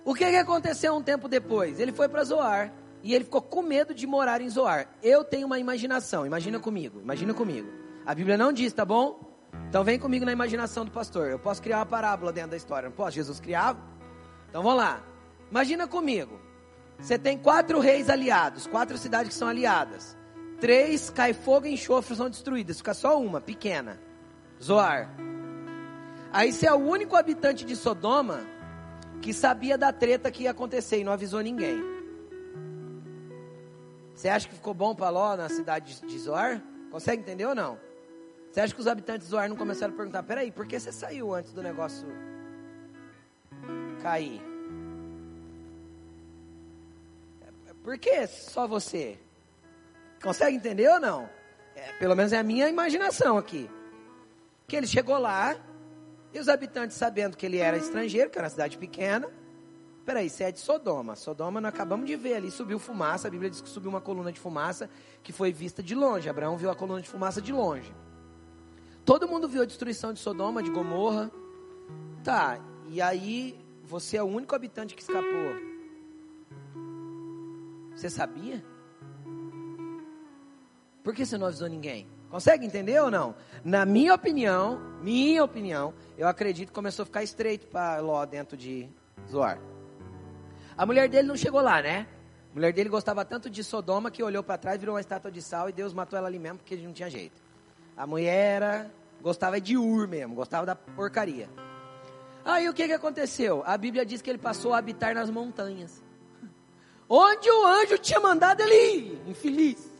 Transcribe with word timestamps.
O 0.04 0.12
que, 0.12 0.28
que 0.28 0.36
aconteceu 0.36 0.96
um 0.96 1.02
tempo 1.02 1.28
depois? 1.28 1.78
Ele 1.78 1.92
foi 1.92 2.08
para 2.08 2.24
Zoar 2.24 2.72
e 3.02 3.14
ele 3.14 3.24
ficou 3.24 3.40
com 3.40 3.62
medo 3.62 3.94
de 3.94 4.06
morar 4.06 4.40
em 4.40 4.48
Zoar. 4.48 4.88
Eu 5.02 5.24
tenho 5.24 5.46
uma 5.46 5.58
imaginação, 5.58 6.26
imagina 6.26 6.58
comigo, 6.58 7.00
imagina 7.00 7.32
comigo. 7.32 7.68
A 8.04 8.14
Bíblia 8.14 8.36
não 8.36 8.52
diz, 8.52 8.72
tá 8.72 8.84
bom? 8.84 9.20
Então 9.68 9.84
vem 9.84 9.98
comigo 9.98 10.24
na 10.24 10.32
imaginação 10.32 10.84
do 10.84 10.90
pastor. 10.90 11.28
Eu 11.28 11.38
posso 11.38 11.60
criar 11.62 11.78
uma 11.78 11.86
parábola 11.86 12.32
dentro 12.32 12.52
da 12.52 12.56
história, 12.56 12.88
não 12.88 12.96
posso? 12.96 13.12
Jesus 13.12 13.38
criava? 13.40 13.78
Então 14.48 14.62
vamos 14.62 14.78
lá. 14.78 15.02
Imagina 15.50 15.86
comigo. 15.86 16.40
Você 16.98 17.18
tem 17.18 17.38
quatro 17.38 17.78
reis 17.78 18.10
aliados, 18.10 18.66
quatro 18.66 18.98
cidades 18.98 19.28
que 19.28 19.34
são 19.34 19.48
aliadas. 19.48 20.16
Três 20.60 21.10
cai 21.10 21.32
fogo 21.32 21.66
e 21.66 21.72
enxofre 21.74 22.16
são 22.16 22.28
destruídas. 22.28 22.78
Fica 22.78 22.94
só 22.94 23.20
uma, 23.20 23.40
pequena. 23.40 24.00
Zoar. 24.60 25.08
Aí 26.32 26.52
você 26.52 26.66
é 26.66 26.72
o 26.72 26.76
único 26.76 27.14
habitante 27.14 27.64
de 27.64 27.76
Sodoma 27.76 28.40
que 29.22 29.32
sabia 29.32 29.78
da 29.78 29.92
treta 29.92 30.30
que 30.30 30.44
ia 30.44 30.50
acontecer 30.50 30.98
e 30.98 31.04
não 31.04 31.12
avisou 31.12 31.40
ninguém. 31.40 31.97
Você 34.18 34.28
acha 34.28 34.48
que 34.48 34.54
ficou 34.56 34.74
bom 34.74 34.96
para 34.96 35.10
Ló 35.10 35.36
na 35.36 35.48
cidade 35.48 36.00
de 36.00 36.18
Zoar? 36.18 36.60
Consegue 36.90 37.22
entender 37.22 37.46
ou 37.46 37.54
não? 37.54 37.78
Você 38.50 38.60
acha 38.60 38.74
que 38.74 38.80
os 38.80 38.88
habitantes 38.88 39.28
de 39.28 39.30
Zoar 39.30 39.48
não 39.48 39.54
começaram 39.54 39.94
a 39.94 39.96
perguntar: 39.96 40.24
peraí, 40.24 40.50
por 40.50 40.66
que 40.66 40.80
você 40.80 40.90
saiu 40.90 41.32
antes 41.32 41.52
do 41.52 41.62
negócio 41.62 42.04
cair? 44.02 44.42
Por 47.84 47.96
que 47.96 48.26
só 48.26 48.66
você? 48.66 49.16
Consegue 50.20 50.56
entender 50.56 50.88
ou 50.88 50.98
não? 50.98 51.30
É, 51.76 51.92
pelo 51.92 52.16
menos 52.16 52.32
é 52.32 52.38
a 52.38 52.42
minha 52.42 52.68
imaginação 52.68 53.38
aqui. 53.38 53.70
Que 54.66 54.74
ele 54.74 54.88
chegou 54.88 55.16
lá, 55.16 55.56
e 56.34 56.40
os 56.40 56.48
habitantes 56.48 56.96
sabendo 56.96 57.36
que 57.36 57.46
ele 57.46 57.58
era 57.58 57.76
estrangeiro, 57.76 58.30
que 58.30 58.36
era 58.36 58.46
uma 58.46 58.50
cidade 58.50 58.78
pequena. 58.78 59.30
Peraí, 60.08 60.30
você 60.30 60.44
é 60.44 60.50
de 60.50 60.58
Sodoma. 60.58 61.14
Sodoma 61.14 61.60
nós 61.60 61.68
acabamos 61.68 62.06
de 62.06 62.16
ver 62.16 62.32
ali, 62.32 62.50
subiu 62.50 62.78
fumaça. 62.78 63.28
A 63.28 63.30
Bíblia 63.30 63.50
diz 63.50 63.60
que 63.60 63.68
subiu 63.68 63.90
uma 63.90 64.00
coluna 64.00 64.32
de 64.32 64.40
fumaça 64.40 64.88
que 65.22 65.34
foi 65.34 65.52
vista 65.52 65.82
de 65.82 65.94
longe. 65.94 66.30
Abraão 66.30 66.56
viu 66.56 66.70
a 66.70 66.74
coluna 66.74 67.02
de 67.02 67.08
fumaça 67.10 67.42
de 67.42 67.52
longe. 67.52 67.94
Todo 69.04 69.28
mundo 69.28 69.46
viu 69.46 69.60
a 69.60 69.66
destruição 69.66 70.14
de 70.14 70.18
Sodoma, 70.18 70.62
de 70.62 70.70
Gomorra. 70.70 71.30
Tá, 72.24 72.58
e 72.88 73.02
aí 73.02 73.54
você 73.84 74.16
é 74.16 74.22
o 74.22 74.26
único 74.26 74.54
habitante 74.54 74.94
que 74.94 75.02
escapou. 75.02 75.60
Você 77.94 78.08
sabia? 78.08 78.64
Por 81.04 81.14
que 81.14 81.26
você 81.26 81.36
não 81.36 81.48
avisou 81.48 81.68
ninguém? 81.68 82.08
Consegue 82.30 82.64
entender 82.64 82.98
ou 83.02 83.10
não? 83.10 83.34
Na 83.62 83.84
minha 83.84 84.14
opinião, 84.14 84.80
minha 85.02 85.44
opinião, 85.44 85.92
eu 86.16 86.26
acredito 86.26 86.68
que 86.68 86.74
começou 86.74 87.02
a 87.02 87.06
ficar 87.06 87.22
estreito 87.22 87.66
para 87.66 88.00
Ló 88.00 88.24
dentro 88.24 88.56
de 88.56 88.88
Zoar. 89.30 89.60
A 90.78 90.86
mulher 90.86 91.08
dele 91.08 91.28
não 91.28 91.36
chegou 91.36 91.60
lá, 91.60 91.82
né? 91.82 92.06
A 92.52 92.54
mulher 92.54 92.72
dele 92.72 92.88
gostava 92.88 93.24
tanto 93.24 93.50
de 93.50 93.62
Sodoma 93.62 94.10
que 94.10 94.22
olhou 94.22 94.42
para 94.42 94.56
trás, 94.56 94.78
virou 94.78 94.94
uma 94.94 95.00
estátua 95.00 95.30
de 95.30 95.42
sal 95.42 95.68
e 95.68 95.72
Deus 95.72 95.92
matou 95.92 96.16
ela 96.16 96.28
ali 96.28 96.38
mesmo 96.38 96.58
porque 96.58 96.76
não 96.76 96.92
tinha 96.92 97.10
jeito. 97.10 97.42
A 97.96 98.06
mulher 98.06 98.62
era 98.62 98.90
Gostava 99.20 99.60
de 99.60 99.76
Ur 99.76 100.06
mesmo, 100.06 100.34
gostava 100.34 100.64
da 100.64 100.76
porcaria. 100.76 101.48
Aí 102.44 102.68
o 102.68 102.74
que, 102.74 102.86
que 102.86 102.92
aconteceu? 102.92 103.62
A 103.66 103.76
Bíblia 103.76 104.06
diz 104.06 104.22
que 104.22 104.30
ele 104.30 104.38
passou 104.38 104.72
a 104.72 104.78
habitar 104.78 105.14
nas 105.14 105.28
montanhas. 105.28 106.02
Onde 107.08 107.50
o 107.50 107.66
anjo 107.66 107.98
tinha 107.98 108.20
mandado 108.20 108.60
ele 108.60 108.74
ir, 108.74 109.22
infeliz. 109.26 109.90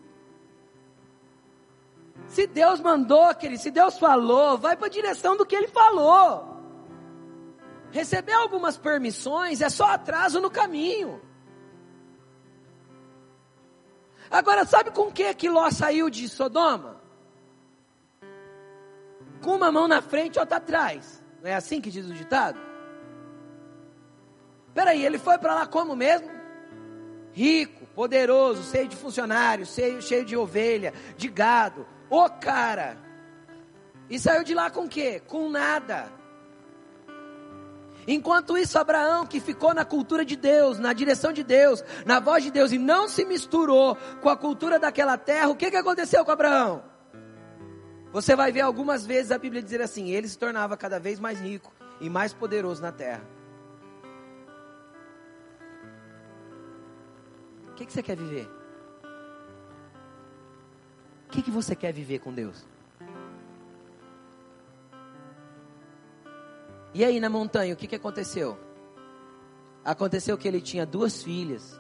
Se 2.29 2.47
Deus 2.47 2.81
mandou, 2.81 3.35
querido, 3.35 3.61
se 3.61 3.70
Deus 3.70 3.99
falou, 3.99 4.57
vai 4.57 4.76
para 4.76 4.87
a 4.87 4.91
direção 4.91 5.37
do 5.37 5.45
que 5.45 5.57
ele 5.57 5.68
falou. 5.68 6.47
Receber 7.91 8.32
algumas 8.32 8.76
permissões 8.76 9.61
é 9.61 9.68
só 9.68 9.86
atraso 9.86 10.41
no 10.41 10.51
caminho. 10.51 11.20
Agora, 14.30 14.66
sabe 14.66 14.91
com 14.91 15.11
que 15.11 15.32
que 15.34 15.49
Ló 15.49 15.70
saiu 15.70 16.11
de 16.11 16.28
Sodoma? 16.28 16.99
com 19.41 19.55
uma 19.55 19.70
mão 19.70 19.89
na 19.89 20.03
frente 20.03 20.36
e 20.36 20.41
outra 20.41 20.57
atrás. 20.59 21.22
Não 21.43 21.51
é 21.51 21.55
assim 21.55 21.80
que 21.80 21.91
diz 21.91 22.07
o 22.07 22.14
ditado? 22.14 22.61
Peraí, 24.74 25.05
ele 25.05 25.18
foi 25.18 25.39
para 25.39 25.55
lá 25.55 25.66
como 25.66 25.97
mesmo? 25.97 26.28
Rico, 27.32 27.86
poderoso, 27.95 28.70
cheio 28.70 28.89
de 28.89 28.97
funcionários, 28.97 29.74
cheio, 29.74 30.03
cheio 30.03 30.24
de 30.24 30.36
ovelha, 30.36 30.93
de 31.16 31.28
gado. 31.28 31.86
Ô 32.11 32.28
cara! 32.28 32.97
E 34.11 34.18
saiu 34.18 34.43
de 34.43 34.55
lá 34.55 34.70
com 34.70 34.84
o 34.84 34.89
quê? 34.89 35.20
Com 35.26 35.49
nada. 35.49 36.11
Enquanto 38.11 38.56
isso, 38.56 38.78
Abraão, 38.78 39.26
que 39.26 39.38
ficou 39.38 39.74
na 39.74 39.84
cultura 39.84 40.24
de 40.24 40.34
Deus, 40.34 40.78
na 40.78 40.94
direção 40.94 41.30
de 41.30 41.44
Deus, 41.44 41.84
na 42.06 42.18
voz 42.18 42.42
de 42.42 42.50
Deus, 42.50 42.72
e 42.72 42.78
não 42.78 43.06
se 43.06 43.22
misturou 43.22 43.98
com 44.22 44.30
a 44.30 44.36
cultura 44.36 44.78
daquela 44.78 45.18
terra, 45.18 45.50
o 45.50 45.54
que, 45.54 45.70
que 45.70 45.76
aconteceu 45.76 46.24
com 46.24 46.30
Abraão? 46.30 46.82
Você 48.11 48.34
vai 48.34 48.50
ver 48.50 48.62
algumas 48.62 49.04
vezes 49.04 49.30
a 49.30 49.36
Bíblia 49.36 49.62
dizer 49.62 49.82
assim: 49.82 50.09
ele 50.09 50.26
se 50.26 50.38
tornava 50.38 50.74
cada 50.74 50.98
vez 50.98 51.20
mais 51.20 51.38
rico 51.38 51.70
e 52.00 52.09
mais 52.09 52.32
poderoso 52.32 52.80
na 52.80 52.90
terra. 52.90 53.22
O 57.68 57.74
que, 57.74 57.84
que 57.84 57.92
você 57.92 58.02
quer 58.02 58.16
viver? 58.16 58.48
O 61.26 61.30
que, 61.30 61.42
que 61.42 61.50
você 61.50 61.76
quer 61.76 61.92
viver 61.92 62.20
com 62.20 62.32
Deus? 62.32 62.66
E 66.95 67.05
aí 67.05 67.20
na 67.20 67.28
montanha, 67.28 67.74
o 67.74 67.76
que, 67.76 67.86
que 67.86 67.97
aconteceu? 67.97 68.59
Aconteceu 69.84 70.36
que 70.36 70.49
ele 70.49 70.61
tinha 70.61 70.84
duas 70.84 71.22
filhas 71.22 71.78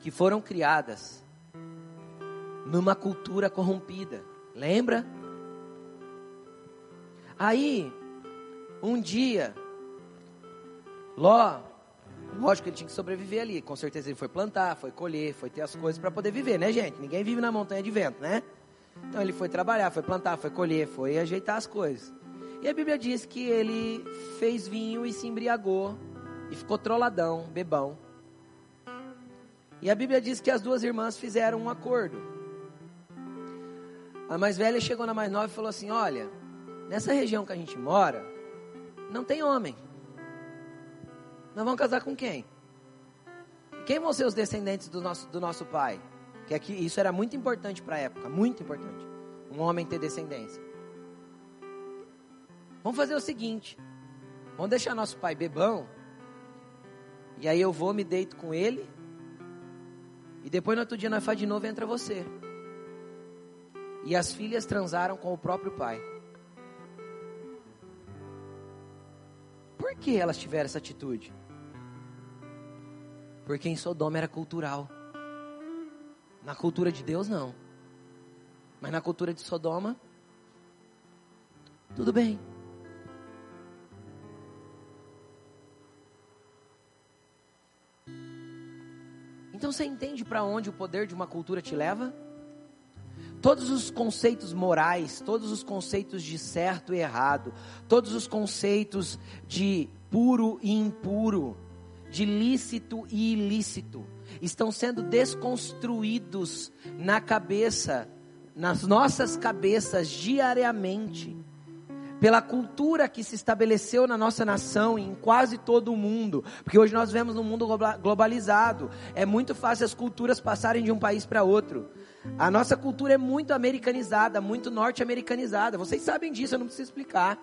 que 0.00 0.10
foram 0.10 0.40
criadas 0.40 1.24
numa 2.66 2.94
cultura 2.94 3.48
corrompida. 3.48 4.22
Lembra? 4.54 5.06
Aí, 7.38 7.92
um 8.82 9.00
dia, 9.00 9.54
Ló, 11.16 11.60
lógico 12.38 12.64
que 12.64 12.70
ele 12.70 12.76
tinha 12.76 12.86
que 12.86 12.92
sobreviver 12.92 13.42
ali. 13.42 13.60
Com 13.60 13.74
certeza 13.74 14.08
ele 14.08 14.14
foi 14.14 14.28
plantar, 14.28 14.76
foi 14.76 14.92
colher, 14.92 15.34
foi 15.34 15.50
ter 15.50 15.62
as 15.62 15.74
coisas 15.74 15.98
para 15.98 16.10
poder 16.10 16.30
viver, 16.30 16.58
né, 16.58 16.72
gente? 16.72 17.00
Ninguém 17.00 17.24
vive 17.24 17.40
na 17.40 17.50
montanha 17.50 17.82
de 17.82 17.90
vento, 17.90 18.20
né? 18.20 18.42
Então 19.08 19.20
ele 19.20 19.32
foi 19.32 19.48
trabalhar, 19.48 19.90
foi 19.90 20.02
plantar, 20.02 20.36
foi 20.36 20.50
colher, 20.50 20.86
foi 20.86 21.18
ajeitar 21.18 21.56
as 21.56 21.66
coisas. 21.66 22.12
E 22.60 22.68
a 22.68 22.74
Bíblia 22.74 22.98
diz 22.98 23.24
que 23.24 23.44
ele 23.48 24.04
fez 24.38 24.66
vinho 24.66 25.06
e 25.06 25.12
se 25.12 25.26
embriagou 25.26 25.96
e 26.50 26.56
ficou 26.56 26.76
trolladão, 26.76 27.44
bebão. 27.52 27.96
E 29.80 29.88
a 29.90 29.94
Bíblia 29.94 30.20
diz 30.20 30.40
que 30.40 30.50
as 30.50 30.60
duas 30.60 30.82
irmãs 30.82 31.16
fizeram 31.16 31.58
um 31.60 31.70
acordo. 31.70 32.20
A 34.28 34.36
mais 34.36 34.58
velha 34.58 34.80
chegou 34.80 35.06
na 35.06 35.14
mais 35.14 35.30
nova 35.30 35.46
e 35.46 35.50
falou 35.50 35.68
assim: 35.68 35.90
Olha, 35.90 36.28
nessa 36.88 37.12
região 37.12 37.46
que 37.46 37.52
a 37.52 37.56
gente 37.56 37.78
mora, 37.78 38.24
não 39.10 39.22
tem 39.22 39.42
homem. 39.42 39.76
Nós 41.54 41.64
vamos 41.64 41.78
casar 41.78 42.02
com 42.02 42.14
quem? 42.14 42.44
Quem 43.86 43.98
vão 43.98 44.12
ser 44.12 44.26
os 44.26 44.34
descendentes 44.34 44.88
do 44.88 45.00
nosso, 45.00 45.28
do 45.28 45.40
nosso 45.40 45.64
pai? 45.64 46.00
Que 46.46 46.54
aqui, 46.54 46.72
isso 46.72 46.98
era 46.98 47.12
muito 47.12 47.36
importante 47.36 47.82
para 47.82 47.96
a 47.96 47.98
época, 48.00 48.28
muito 48.28 48.62
importante. 48.62 49.06
Um 49.50 49.60
homem 49.60 49.86
ter 49.86 49.98
descendência. 49.98 50.67
Vamos 52.82 52.96
fazer 52.96 53.14
o 53.14 53.20
seguinte: 53.20 53.78
vamos 54.56 54.70
deixar 54.70 54.94
nosso 54.94 55.16
pai 55.18 55.34
bebão. 55.34 55.86
E 57.38 57.48
aí 57.48 57.60
eu 57.60 57.72
vou, 57.72 57.94
me 57.94 58.02
deito 58.04 58.36
com 58.36 58.52
ele. 58.52 58.88
E 60.44 60.50
depois 60.50 60.76
no 60.76 60.82
outro 60.82 60.96
dia 60.96 61.10
nós 61.10 61.24
faz 61.24 61.38
de 61.38 61.46
novo 61.46 61.66
entra 61.66 61.86
você. 61.86 62.24
E 64.04 64.16
as 64.16 64.32
filhas 64.32 64.64
transaram 64.64 65.16
com 65.16 65.32
o 65.32 65.38
próprio 65.38 65.72
pai. 65.72 66.00
Por 69.76 69.94
que 69.96 70.16
elas 70.16 70.38
tiveram 70.38 70.64
essa 70.64 70.78
atitude? 70.78 71.32
Porque 73.44 73.68
em 73.68 73.76
Sodoma 73.76 74.18
era 74.18 74.28
cultural. 74.28 74.88
Na 76.44 76.54
cultura 76.54 76.90
de 76.90 77.02
Deus, 77.02 77.28
não. 77.28 77.54
Mas 78.80 78.92
na 78.92 79.00
cultura 79.00 79.34
de 79.34 79.40
Sodoma, 79.40 79.96
tudo 81.94 82.12
bem. 82.12 82.38
Então 89.68 89.76
você 89.76 89.84
entende 89.84 90.24
para 90.24 90.42
onde 90.42 90.70
o 90.70 90.72
poder 90.72 91.06
de 91.06 91.12
uma 91.12 91.26
cultura 91.26 91.60
te 91.60 91.76
leva? 91.76 92.14
Todos 93.42 93.68
os 93.68 93.90
conceitos 93.90 94.54
morais, 94.54 95.20
todos 95.20 95.52
os 95.52 95.62
conceitos 95.62 96.22
de 96.22 96.38
certo 96.38 96.94
e 96.94 97.00
errado, 97.00 97.52
todos 97.86 98.14
os 98.14 98.26
conceitos 98.26 99.18
de 99.46 99.86
puro 100.10 100.58
e 100.62 100.72
impuro, 100.72 101.54
de 102.10 102.24
lícito 102.24 103.06
e 103.10 103.34
ilícito, 103.34 104.06
estão 104.40 104.72
sendo 104.72 105.02
desconstruídos 105.02 106.72
na 106.98 107.20
cabeça, 107.20 108.08
nas 108.56 108.84
nossas 108.84 109.36
cabeças 109.36 110.08
diariamente 110.08 111.36
pela 112.20 112.42
cultura 112.42 113.08
que 113.08 113.22
se 113.22 113.34
estabeleceu 113.34 114.06
na 114.06 114.16
nossa 114.16 114.44
nação 114.44 114.98
e 114.98 115.02
em 115.02 115.14
quase 115.14 115.58
todo 115.58 115.92
o 115.92 115.96
mundo, 115.96 116.44
porque 116.64 116.78
hoje 116.78 116.92
nós 116.92 117.10
vemos 117.10 117.36
um 117.36 117.44
mundo 117.44 117.66
globalizado, 118.00 118.90
é 119.14 119.24
muito 119.24 119.54
fácil 119.54 119.84
as 119.84 119.94
culturas 119.94 120.40
passarem 120.40 120.82
de 120.82 120.92
um 120.92 120.98
país 120.98 121.24
para 121.24 121.42
outro. 121.42 121.88
A 122.38 122.50
nossa 122.50 122.76
cultura 122.76 123.14
é 123.14 123.18
muito 123.18 123.52
americanizada, 123.52 124.40
muito 124.40 124.70
norte-americanizada. 124.70 125.78
Vocês 125.78 126.02
sabem 126.02 126.32
disso, 126.32 126.54
eu 126.54 126.58
não 126.58 126.66
preciso 126.66 126.90
explicar. 126.90 127.38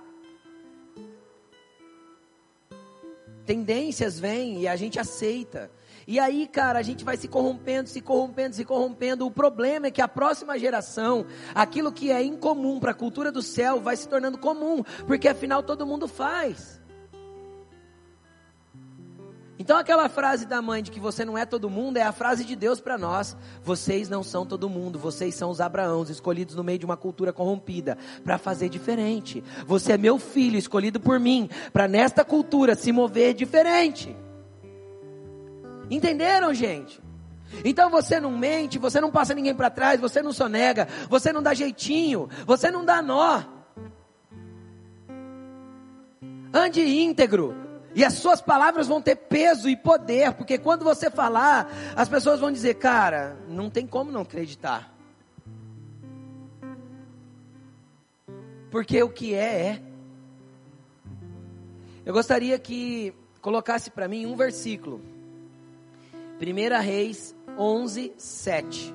Tendências 3.45 4.19
vêm 4.19 4.61
e 4.61 4.67
a 4.67 4.75
gente 4.75 4.99
aceita. 4.99 5.71
E 6.07 6.19
aí, 6.19 6.47
cara, 6.47 6.77
a 6.77 6.83
gente 6.83 7.03
vai 7.03 7.17
se 7.17 7.27
corrompendo, 7.27 7.89
se 7.89 7.99
corrompendo, 7.99 8.55
se 8.55 8.63
corrompendo. 8.63 9.25
O 9.25 9.31
problema 9.31 9.87
é 9.87 9.91
que 9.91 10.01
a 10.01 10.07
próxima 10.07 10.57
geração, 10.59 11.25
aquilo 11.53 11.91
que 11.91 12.11
é 12.11 12.23
incomum 12.23 12.79
para 12.79 12.91
a 12.91 12.95
cultura 12.95 13.31
do 13.31 13.41
céu, 13.41 13.79
vai 13.79 13.95
se 13.95 14.07
tornando 14.07 14.37
comum, 14.37 14.83
porque 15.07 15.27
afinal 15.27 15.63
todo 15.63 15.85
mundo 15.85 16.07
faz. 16.07 16.79
Então 19.57 19.77
aquela 19.77 20.09
frase 20.09 20.45
da 20.45 20.61
mãe 20.61 20.83
de 20.83 20.91
que 20.91 20.99
você 20.99 21.23
não 21.23 21.37
é 21.37 21.45
todo 21.45 21.69
mundo 21.69 21.97
é 21.97 22.03
a 22.03 22.11
frase 22.11 22.43
de 22.43 22.55
Deus 22.55 22.81
para 22.81 22.97
nós. 22.97 23.35
Vocês 23.63 24.09
não 24.09 24.21
são 24.21 24.45
todo 24.45 24.69
mundo, 24.69 24.99
vocês 24.99 25.33
são 25.33 25.49
os 25.49 25.61
Abraãos 25.61 26.09
escolhidos 26.09 26.55
no 26.55 26.63
meio 26.63 26.77
de 26.77 26.85
uma 26.85 26.97
cultura 26.97 27.31
corrompida 27.31 27.97
para 28.23 28.37
fazer 28.37 28.67
diferente. 28.67 29.43
Você 29.65 29.93
é 29.93 29.97
meu 29.97 30.19
filho 30.19 30.57
escolhido 30.57 30.99
por 30.99 31.19
mim 31.19 31.49
para 31.71 31.87
nesta 31.87 32.23
cultura 32.25 32.75
se 32.75 32.91
mover 32.91 33.33
diferente. 33.33 34.15
Entenderam, 35.89 36.53
gente? 36.53 37.01
Então 37.63 37.89
você 37.89 38.19
não 38.19 38.31
mente, 38.37 38.79
você 38.79 38.99
não 38.99 39.11
passa 39.11 39.33
ninguém 39.33 39.53
para 39.55 39.69
trás, 39.69 39.99
você 39.99 40.21
não 40.21 40.33
sonega, 40.33 40.87
você 41.09 41.31
não 41.31 41.41
dá 41.41 41.53
jeitinho, 41.53 42.29
você 42.45 42.71
não 42.71 42.83
dá 42.83 43.01
nó. 43.01 43.43
Ande 46.53 46.81
íntegro. 46.81 47.55
E 47.93 48.03
as 48.03 48.15
suas 48.15 48.41
palavras 48.41 48.87
vão 48.87 49.01
ter 49.01 49.15
peso 49.15 49.69
e 49.69 49.75
poder, 49.77 50.33
porque 50.33 50.57
quando 50.57 50.83
você 50.83 51.09
falar, 51.09 51.71
as 51.95 52.09
pessoas 52.09 52.41
vão 52.41 52.51
dizer, 52.51 52.73
cara, 52.73 53.37
não 53.47 53.69
tem 53.69 53.87
como 53.87 54.11
não 54.11 54.21
acreditar. 54.21 54.93
Porque 58.69 59.01
o 59.01 59.09
que 59.09 59.33
é, 59.33 59.67
é. 59.67 59.81
Eu 62.05 62.13
gostaria 62.13 62.59
que 62.59 63.13
colocasse 63.39 63.89
para 63.89 64.09
mim 64.09 64.25
um 64.25 64.35
versículo 64.35 65.14
1 66.39 66.81
Reis 66.81 67.33
11, 67.57 68.13
7. 68.17 68.93